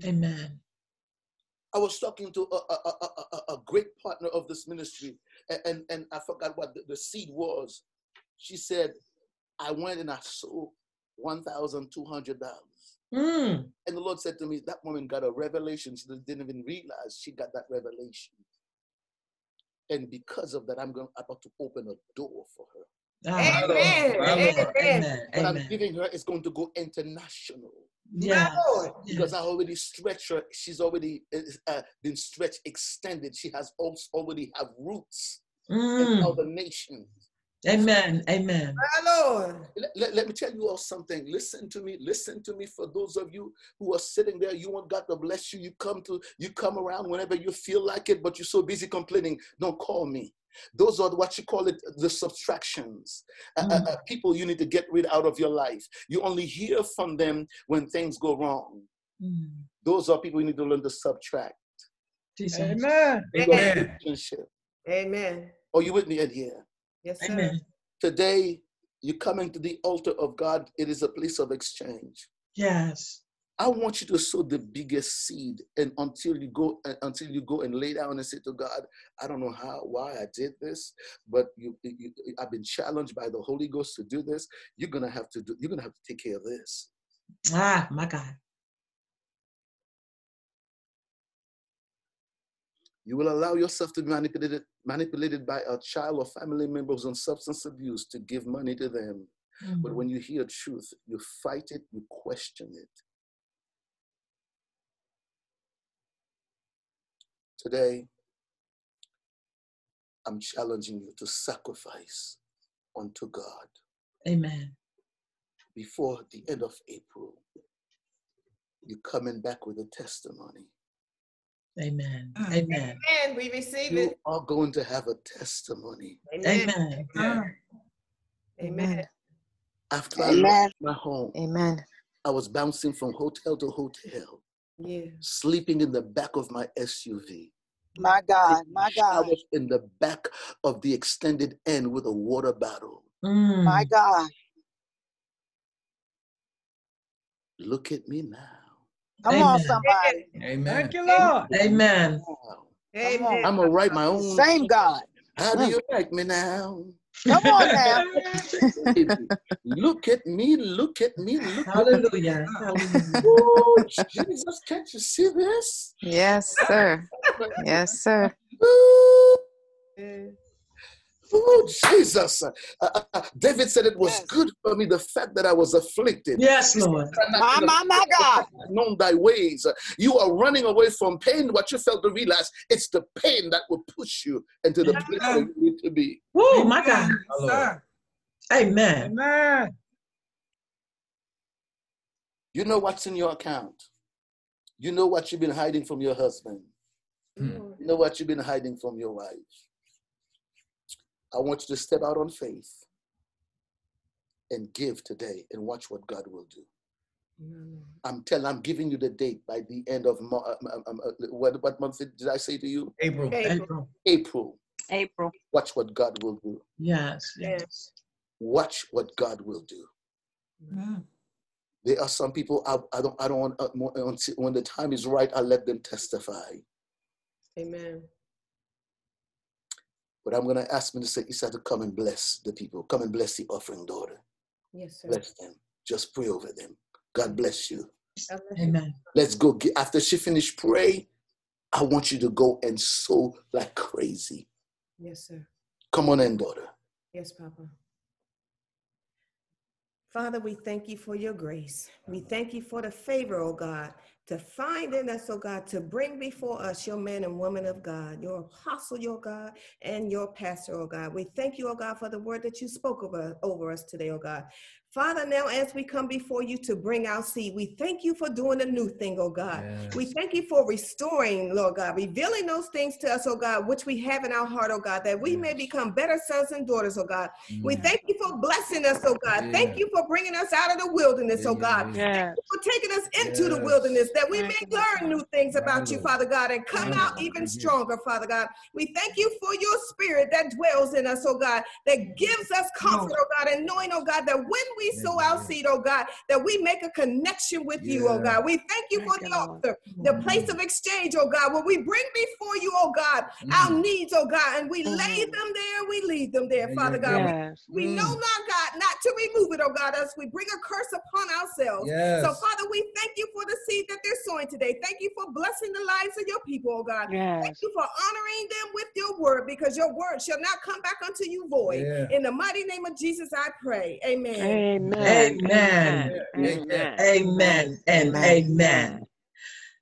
[0.03, 0.59] Amen.
[1.73, 5.17] I was talking to a, a, a, a, a- a great partner of this ministry,
[5.49, 7.84] a- and, and I forgot what the, the seed was.
[8.38, 8.93] She said,
[9.59, 10.71] I went and I sold
[11.23, 12.39] $1,200.
[13.14, 13.65] Mm.
[13.88, 15.95] And the Lord said to me, That woman got a revelation.
[15.95, 18.34] She didn't even realize she got that revelation.
[19.90, 23.31] And because of that, I'm going about to open a door for her.
[23.31, 24.19] Ah, Amen.
[24.19, 24.65] My Amen.
[24.84, 25.19] Amen.
[25.34, 27.72] What I'm giving her is going to go international.
[28.18, 28.49] Yeah.
[28.76, 28.91] Lord.
[29.06, 30.44] because I already stretched her.
[30.52, 31.23] She's already
[31.68, 33.36] uh, been stretched, extended.
[33.36, 36.26] She has also already have roots in Mm.
[36.31, 37.07] other nations.
[37.68, 38.23] Amen.
[38.30, 38.76] Amen.
[38.76, 39.68] My Lord.
[39.76, 41.26] Let, let- let me tell you all something.
[41.30, 41.98] Listen to me.
[41.99, 42.65] Listen to me.
[42.65, 45.60] For those of you who are sitting there, you want God to bless you.
[45.60, 48.88] You come to you come around whenever you feel like it, but you're so busy
[48.88, 49.40] complaining.
[49.60, 50.34] Don't call me.
[50.73, 53.23] Those are what you call it the subtractions.
[53.57, 55.86] Uh, uh, uh, people you need to get rid out of your life.
[56.07, 58.81] You only hear from them when things go wrong.
[59.22, 59.49] Mm.
[59.84, 61.53] Those are people you need to learn to subtract.
[62.38, 62.60] Jesus.
[62.61, 63.23] Amen.
[63.38, 63.98] Amen.
[64.90, 65.52] Amen.
[65.73, 66.65] Are you with me in here?
[67.03, 67.34] Yes, sir.
[67.34, 67.61] Amen.
[68.01, 68.59] Today,
[69.01, 72.27] you coming to the altar of God, it is a place of exchange.
[72.55, 73.21] Yes.
[73.57, 77.41] I want you to sow the biggest seed, and until you go, uh, until you
[77.41, 78.85] go and lay down and say to God,
[79.21, 80.93] I don't know how, why I did this,
[81.27, 84.47] but you, you, I've been challenged by the Holy Ghost to do this.
[84.77, 85.57] You're gonna have to do.
[85.59, 86.89] You're gonna have to take care of this.
[87.53, 88.34] Ah, my God.
[93.10, 97.15] You will allow yourself to be manipulated, manipulated by a child or family members on
[97.15, 99.27] substance abuse to give money to them.
[99.81, 99.95] But Mm.
[99.95, 103.03] when you hear truth, you fight it, you question it.
[107.57, 108.07] Today,
[110.27, 112.38] I'm challenging you to sacrifice
[112.95, 113.69] unto God
[114.27, 114.77] Amen.
[115.73, 117.41] before the end of April.
[118.86, 120.68] You're coming back with a testimony.
[121.81, 122.33] Amen.
[122.37, 122.53] Mm.
[122.53, 122.97] Amen.
[123.23, 123.37] Amen.
[123.37, 124.19] We receive You it.
[124.25, 126.19] are going to have a testimony.
[126.33, 126.69] Amen.
[126.69, 127.07] Amen.
[127.15, 127.55] Amen.
[128.61, 129.05] Amen.
[129.91, 131.83] After I left my home, Amen.
[132.25, 134.41] I was bouncing from hotel to hotel,
[134.77, 135.05] Yeah.
[135.19, 137.51] sleeping in the back of my SUV.
[137.97, 138.63] My God.
[138.71, 139.25] My God.
[139.25, 140.27] showers in the back
[140.63, 143.03] of the extended end with a water bottle.
[143.25, 143.63] Mm.
[143.65, 144.29] My God.
[147.59, 148.59] Look at me now.
[149.23, 150.25] Come on, somebody.
[150.41, 150.63] Amen.
[150.65, 151.47] Thank you, Lord.
[151.61, 152.23] Amen.
[152.27, 152.65] Wow.
[152.95, 153.45] Amen.
[153.45, 154.21] I'm gonna write my own.
[154.21, 155.01] Same God.
[155.37, 156.83] How do you like me now?
[157.27, 158.03] Come on now.
[159.63, 161.63] Look at me, look at me, look at me.
[161.65, 162.45] Hallelujah.
[162.57, 163.21] Hallelujah.
[163.25, 165.93] Ooh, Jesus, can't you see this?
[166.01, 167.03] Yes, sir.
[167.63, 168.33] Yes, sir.
[168.63, 169.37] Ooh,
[171.31, 171.41] Yes.
[171.41, 172.43] ooh, Jesus.
[172.43, 172.51] Uh,
[172.81, 174.26] uh, uh, David said it was Yes.
[174.26, 176.39] good for me the fact that I was afflicted.
[176.41, 177.10] Yes, Lord.
[177.31, 178.45] My, my, my God.
[178.69, 179.65] known thy ways.
[179.97, 181.49] You are running away from pain.
[181.49, 185.19] What you fail to realize, it's the pain that will push you into the place
[185.22, 186.22] where you need to be.
[186.35, 187.10] Oh, my God.
[187.10, 187.84] Yes, sir.
[188.51, 189.11] Amen.
[189.11, 189.76] Amen.
[192.53, 193.84] You know what's in your account.
[194.80, 196.61] You know what you've been hiding from your husband.
[197.38, 197.76] Lord.
[197.80, 199.68] You know what you've been hiding from your wife.
[201.34, 202.85] I want you to step out on faith
[204.51, 206.64] and give today and watch what God will do.
[208.03, 211.01] I'm telling, I'm giving you the date by the end of Mo- um, um, um,
[211.06, 212.93] uh, what, what month did I say to you?
[213.01, 213.30] April.
[213.34, 213.51] April.
[213.51, 213.89] April.
[214.06, 214.60] April.
[214.89, 215.31] April.
[215.53, 216.61] Watch what God will do.
[216.77, 217.34] Yes.
[217.38, 217.60] Yes.
[217.61, 217.91] Yes.
[218.39, 219.85] Watch what God will do.
[220.72, 221.06] Amen.
[221.85, 225.06] There are some people I, I don't I don't want uh, when the time is
[225.06, 226.57] right I let them testify.
[227.57, 228.03] Amen.
[230.30, 232.84] But I'm gonna ask Minister Issa to come and bless the people.
[232.84, 234.22] Come and bless the offering daughter.
[234.72, 235.07] Yes, sir.
[235.07, 235.56] Bless them.
[235.88, 236.77] Just pray over them.
[237.14, 237.89] God bless you.
[238.30, 238.68] God bless you.
[238.68, 238.93] Amen.
[239.15, 239.53] Let's go.
[239.53, 241.10] Get, after she finished pray,
[241.73, 244.47] I want you to go and sow like crazy.
[244.99, 245.47] Yes, sir.
[245.91, 246.68] Come on in, daughter.
[247.11, 247.64] Yes, Papa.
[250.14, 251.89] Father, we thank you for your grace.
[252.07, 253.95] We thank you for the favor, oh God,
[254.30, 257.81] to find in us, oh God, to bring before us your men and women of
[257.81, 261.15] God, your apostle, your God, and your pastor, oh God.
[261.15, 264.11] We thank you, oh God, for the word that you spoke over, over us today,
[264.11, 264.43] oh God.
[264.91, 268.28] Father, now as we come before you to bring our seed, we thank you for
[268.28, 269.64] doing a new thing, oh God.
[269.64, 269.94] Yes.
[269.94, 273.86] We thank you for restoring, Lord God, revealing those things to us, oh God, which
[273.86, 276.98] we have in our heart, oh God, that we may become better sons and daughters,
[276.98, 277.30] oh God.
[277.61, 277.84] We Mm.
[277.84, 279.44] thank you for blessing us, oh God.
[279.45, 279.52] Yeah.
[279.52, 281.95] Thank you for bringing us out of the wilderness, oh Yeah, God.
[281.95, 282.36] yeah, Yes.
[282.52, 285.61] For taking us into the wilderness that we Thank may you, learn new things My
[285.61, 287.48] about you, Father God, and come My out even Yeah.
[287.48, 288.48] stronger, Father God.
[288.74, 292.72] We thank you for your spirit that dwells in us, oh God, that gives us
[292.76, 295.65] comfort, oh God, and knowing, oh God, that when we Yeah, sow yeah, our seed,
[295.68, 298.45] oh God, that we make a connection with you, oh God.
[298.45, 299.49] We thank you Thank for you, the Lord.
[299.49, 303.69] altar, the place of exchange, oh God, where we bring before you, oh God, our
[303.72, 303.81] Mm.
[303.84, 305.31] needs, oh God, and we lay Mhm.
[305.31, 307.26] them there, we leave them there, Yeah, Father yeah, God.
[307.26, 307.60] We Yes.
[307.72, 308.19] we know Mm.
[308.27, 311.88] not, God, not to remove it, oh God, as we bring a curse upon ourselves.
[312.23, 314.80] So, Father, we thank you for the seed that they're sowing today.
[314.84, 317.10] Thank you for blessing the lives of your people, oh God.
[317.43, 320.97] Thank you for honoring them with your word because your word shall not come back
[321.06, 321.85] unto you void.
[321.85, 322.07] Yeah.
[322.15, 323.99] In the mighty name of Jesus, I pray.
[324.06, 324.35] Amen.
[324.35, 324.68] Amen.
[324.69, 325.39] Amen.
[325.41, 326.21] Amen.
[326.37, 326.99] Amen.
[326.99, 326.99] Amen.
[326.99, 328.23] Amen and Amen.
[328.23, 329.05] amen.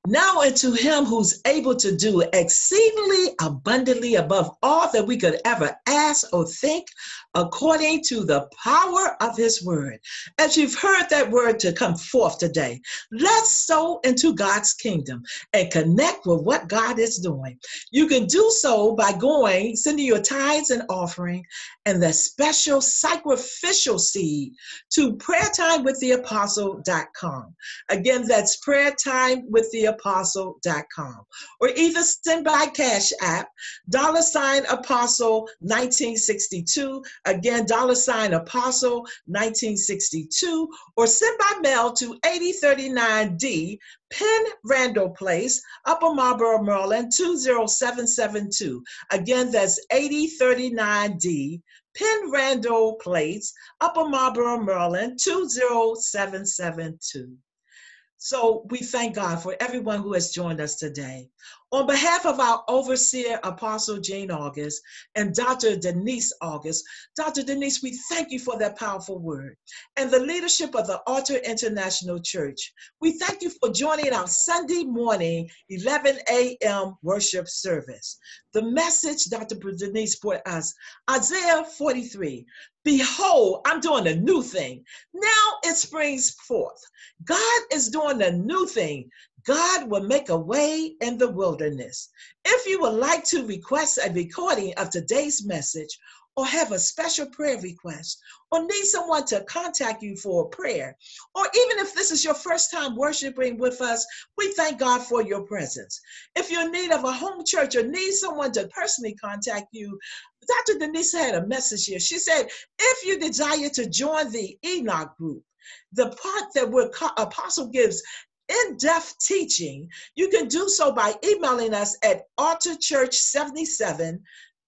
[0.06, 5.76] Now unto him who's able to do exceedingly abundantly above all that we could ever
[5.86, 6.88] ask or think,
[7.36, 10.00] according to the power of his word.
[10.38, 12.80] As you've heard that word to come forth today,
[13.12, 15.22] let's sow into God's kingdom
[15.54, 17.58] and connect with what God is doing.
[17.92, 21.46] You can do so by going, sending your tithes and offering
[21.86, 24.54] and the special sacrificial seed
[24.92, 27.56] to prayertimewiththeapostle.com.
[27.90, 31.26] Again, that's prayertimewiththeapostle.com.
[31.62, 33.48] Or either send by Cash App,
[33.90, 37.02] dollar sign apostle 1962.
[37.26, 40.70] Again, dollar sign apostle 1962.
[40.96, 43.80] Or send by mail to 8039D,
[44.12, 48.84] Penn Randall Place, Upper Marlboro, Maryland 20772.
[49.12, 51.62] Again, that's 8039D,
[51.96, 57.38] Penn Randall Place, Upper Marlboro, Maryland 20772.
[58.20, 61.30] So we thank God for everyone who has joined us today.
[61.74, 64.82] On behalf of our overseer, Apostle Jane Auguste,
[65.16, 65.76] and Dr.
[65.76, 66.86] Denise Auguste,
[67.18, 67.44] Dr.
[67.44, 69.58] Denise, we thank you for that powerful word.
[69.98, 74.86] And the leadership of the Altar International Church, we thank you for joining our Sunday
[74.86, 76.96] morning, 11 a.m.
[77.04, 78.18] worship service.
[78.54, 79.56] The message Dr.
[79.56, 80.74] Denise brought us,
[81.10, 82.46] Isaiah 43.
[82.86, 84.86] Behold, I'm doing a new thing.
[85.14, 86.82] Now it springs forth.
[87.26, 89.10] God is doing a new thing.
[89.46, 91.57] God will make a way in the wilderness.
[91.60, 95.98] If you would like to request a recording of today's message
[96.36, 98.20] or have a special prayer request
[98.52, 100.96] or need someone to contact you for a prayer,
[101.34, 104.06] or even if this is your first time worshiping with us,
[104.38, 106.00] we thank God for your presence.
[106.36, 109.98] If you're in need of a home church or need someone to personally contact you,
[110.48, 110.80] Dr.
[110.80, 112.00] Denise had a message here.
[112.00, 112.48] She said,
[112.80, 115.44] if you desire to join the Enoch group,
[115.94, 118.02] the part that where Apostle gives
[118.50, 124.20] in-depth teaching, you can do so by emailing us at altarchurch77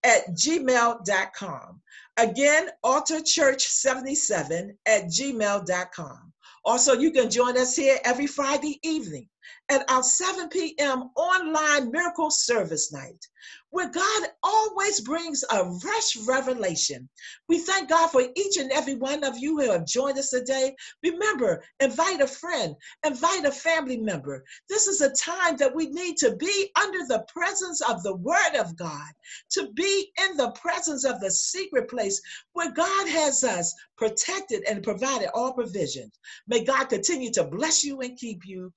[0.03, 1.81] at gmail.com.
[2.17, 6.33] Again, altarchurch77 at gmail.com.
[6.65, 9.27] Also, you can join us here every Friday evening
[9.69, 11.09] at our 7 p.m.
[11.15, 13.27] online miracle service night,
[13.69, 17.07] where God always brings a fresh revelation.
[17.47, 20.75] We thank God for each and every one of you who have joined us today.
[21.03, 22.75] Remember, invite a friend,
[23.05, 24.43] invite a family member.
[24.67, 28.55] This is a time that we need to be under the presence of the Word
[28.57, 29.11] of God,
[29.51, 32.19] to be in the presence of the secret place
[32.53, 36.11] where God has us protected and provided all provisions.
[36.47, 38.73] May God continue to bless you and keep you.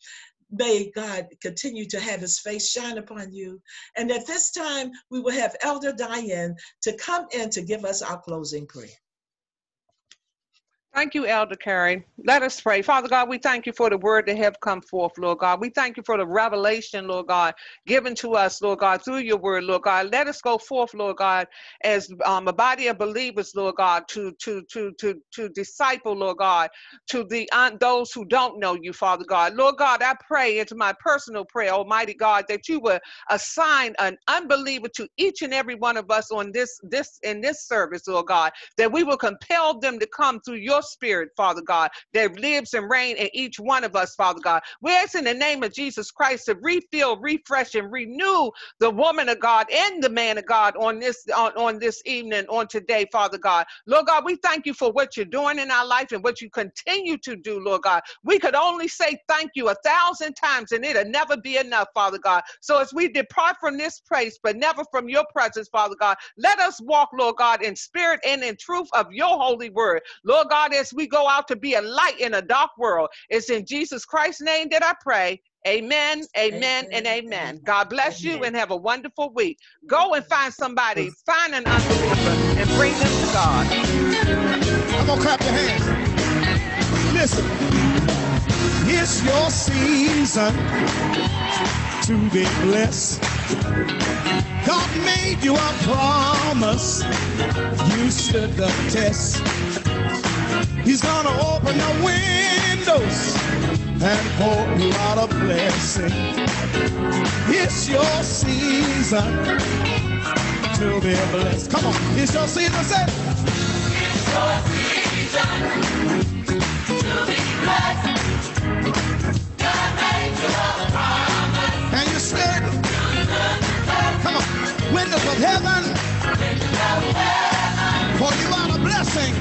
[0.53, 3.61] May God continue to have his face shine upon you.
[3.97, 8.03] And at this time, we will have Elder Diane to come in to give us
[8.03, 9.02] our closing prayer.
[10.95, 12.05] Thank you, Elder Carey.
[12.27, 12.83] Let us pray.
[12.83, 15.61] Father God, we thank you for the word that have come forth, Lord God.
[15.61, 17.55] We thank you for the revelation, Lord God,
[17.87, 20.11] given to us, Lord God, through your word, Lord God.
[20.13, 21.47] Let us go forth, Lord God,
[21.85, 26.39] as um, a body of believers, Lord God, to to to to to disciple, Lord
[26.39, 26.71] God,
[27.11, 29.55] to the uh, those who don't know you, Father God.
[29.55, 33.01] Lord God, I pray into my personal prayer, Almighty God, that you would
[33.31, 37.67] assign an unbeliever to each and every one of us on this this in this
[37.67, 41.91] service, Lord God, that we will compel them to come through your spirit, Father God,
[42.15, 44.63] that lives and reign in each one of us, Father God.
[44.83, 48.51] We ask in the name of Jesus Christ to refill, refresh, and renew
[48.81, 52.47] the woman of God and the man of God on this on, on this evening,
[52.49, 53.67] on today, Father God.
[53.87, 56.51] Lord God, we thank you for what you're doing in our life and what you
[56.51, 58.03] continue to do, Lord God.
[58.25, 62.19] We could only say thank you a thousand times and it'll never be enough, Father
[62.19, 62.43] God.
[62.61, 66.59] So as we depart from this place, but never from your presence, Father God, let
[66.61, 70.03] us walk, Lord God, in spirit and in truth of your holy word.
[70.25, 73.11] Lord God, as we go out to be a light in a dark world.
[73.31, 75.43] It's in Jesus Christ's name that I pray.
[75.67, 77.61] Amen, amen, and amen.
[77.65, 79.59] God bless you and have a wonderful week.
[79.87, 83.69] Go and find somebody, find an unbeliever, and bring them to God.
[84.87, 86.11] I'm gonna clap your hands.
[87.15, 87.47] Listen,
[88.75, 90.55] it's your season
[92.03, 93.23] to be blessed.
[94.67, 97.03] God made you a promise.
[97.97, 99.43] You stood the test.
[100.85, 103.37] He's gonna open the windows
[104.03, 106.13] and pour you out a blessing.
[107.49, 109.59] It's your season
[110.77, 111.71] to be blessed.
[111.71, 112.85] Come on, it's your season.
[112.85, 115.83] Say, It's your season
[116.87, 118.25] to be blessed.
[119.59, 119.73] The
[120.15, 121.95] angel of promise.
[121.95, 122.65] and you stood.
[124.23, 125.97] Come on, windows of heaven.
[128.23, 129.35] Pour you out a blessing.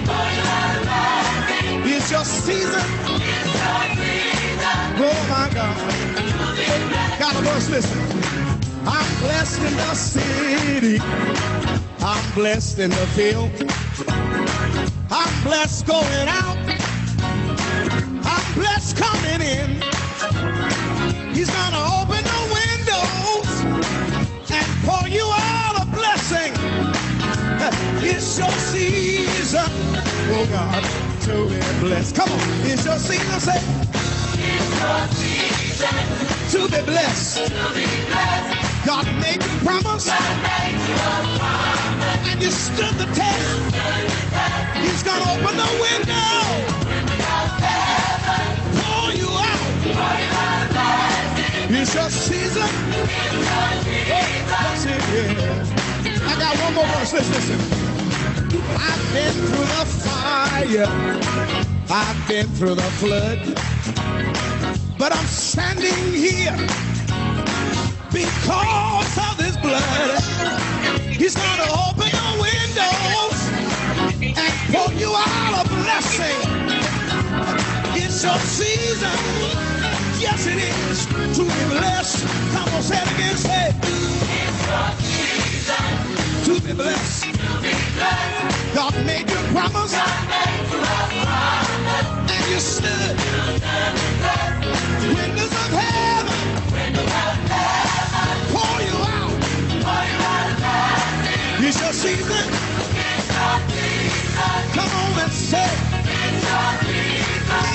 [1.85, 2.81] It's your season.
[4.97, 5.77] Oh my God.
[7.19, 8.01] Got a verse, listen.
[8.87, 10.99] I'm blessed in the city.
[11.99, 13.51] I'm blessed in the field.
[15.11, 16.57] I'm blessed going out.
[18.25, 19.69] I'm blessed coming in.
[21.35, 23.61] He's gonna open the windows
[24.49, 25.30] and pour you.
[28.03, 29.69] It's your season,
[30.33, 30.83] oh God,
[31.23, 32.15] to be blessed.
[32.15, 33.39] Come on, it's your season.
[33.39, 33.61] Say,
[34.79, 35.95] your season
[36.51, 37.53] to be blessed.
[38.85, 40.09] God made you promise,
[42.11, 43.75] and you stood the test.
[44.77, 46.81] He's gonna open the window,
[48.81, 49.95] pour you out.
[51.69, 52.69] It's your season.
[53.93, 55.90] Yes, it is.
[56.41, 57.13] Got one more verse.
[57.13, 57.81] Listen, listen.
[58.75, 60.87] I've been through the fire.
[61.91, 63.39] I've been through the flood.
[64.97, 66.57] But I'm standing here
[68.11, 70.23] because of this blood.
[71.13, 73.67] He's gonna open the windows
[74.37, 76.65] and pour you out a blessing.
[77.95, 79.19] It's your season.
[80.19, 81.05] Yes, it is
[81.37, 82.25] to be blessed.
[82.53, 83.37] Come on, say it again.
[83.37, 83.71] Say
[88.81, 89.93] God made you promise.
[92.17, 93.15] And you stood.
[95.17, 96.63] Windows of heaven.
[98.49, 99.61] Pour you out.
[101.59, 102.45] It's your season.
[104.73, 105.71] Come on and say.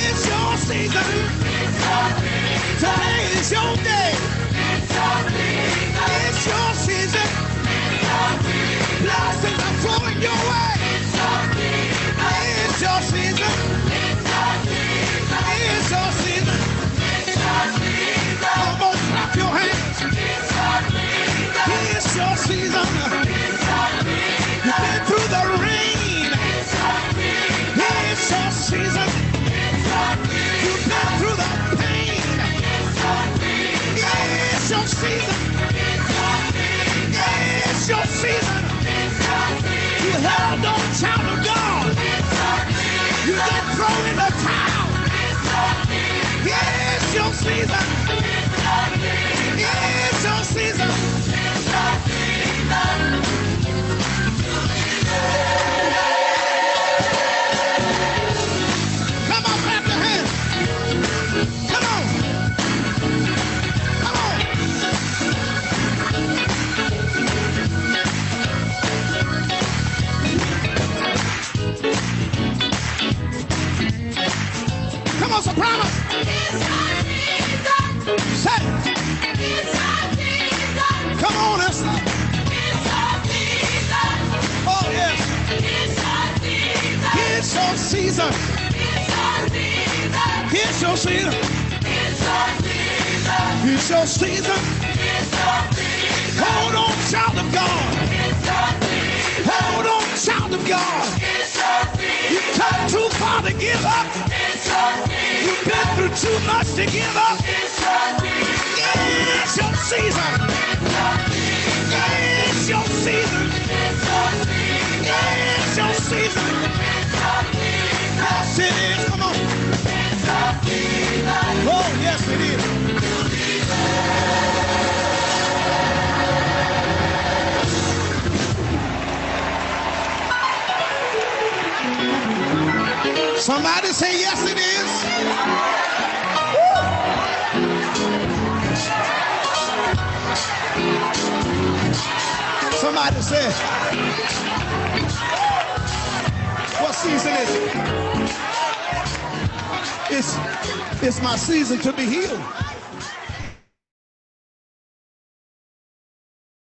[0.09, 1.09] It's your season.
[2.81, 4.13] Today is your day.
[6.27, 7.29] It's your season.
[9.03, 10.76] Blessings are flowing your way.
[12.79, 13.53] It's your season.
[15.49, 16.61] It's your season.
[18.43, 18.97] Come on,
[19.35, 19.99] your hands.
[21.95, 22.87] It's your season.
[24.61, 26.31] You've been through the rain.
[28.13, 29.09] It's your season.
[30.61, 32.53] You've been through the pain.
[33.97, 35.39] It's your season.
[37.09, 38.63] It's your season.
[40.05, 41.76] You held on, child of God.
[43.77, 44.89] You didn't throw in the towel.
[46.47, 47.85] It's your season.
[49.59, 50.91] It's your season.
[75.57, 75.93] Sopranos.
[78.43, 78.61] Say.
[81.21, 82.15] Come on, Esther.
[84.67, 85.21] Oh, yes.
[87.15, 88.33] It's your season.
[90.53, 91.35] It's your season.
[93.65, 94.61] It's your season.
[96.39, 98.13] Hold on, child of God.
[99.47, 101.23] Hold on, child of God.
[102.31, 104.07] You come too far to give up.
[105.47, 107.39] You've been through too much to give up.
[107.47, 110.51] It's your season.
[112.49, 113.51] It's your season.
[115.07, 116.73] It's your season.
[118.59, 119.09] It is.
[119.09, 119.35] Come on.
[121.69, 122.76] Oh, yes, it is.
[133.39, 134.91] Somebody say, yes, it is.
[142.81, 143.51] Somebody say,
[146.83, 147.77] what season is it?
[150.11, 150.37] It's,
[151.03, 152.41] it's my season to be healed.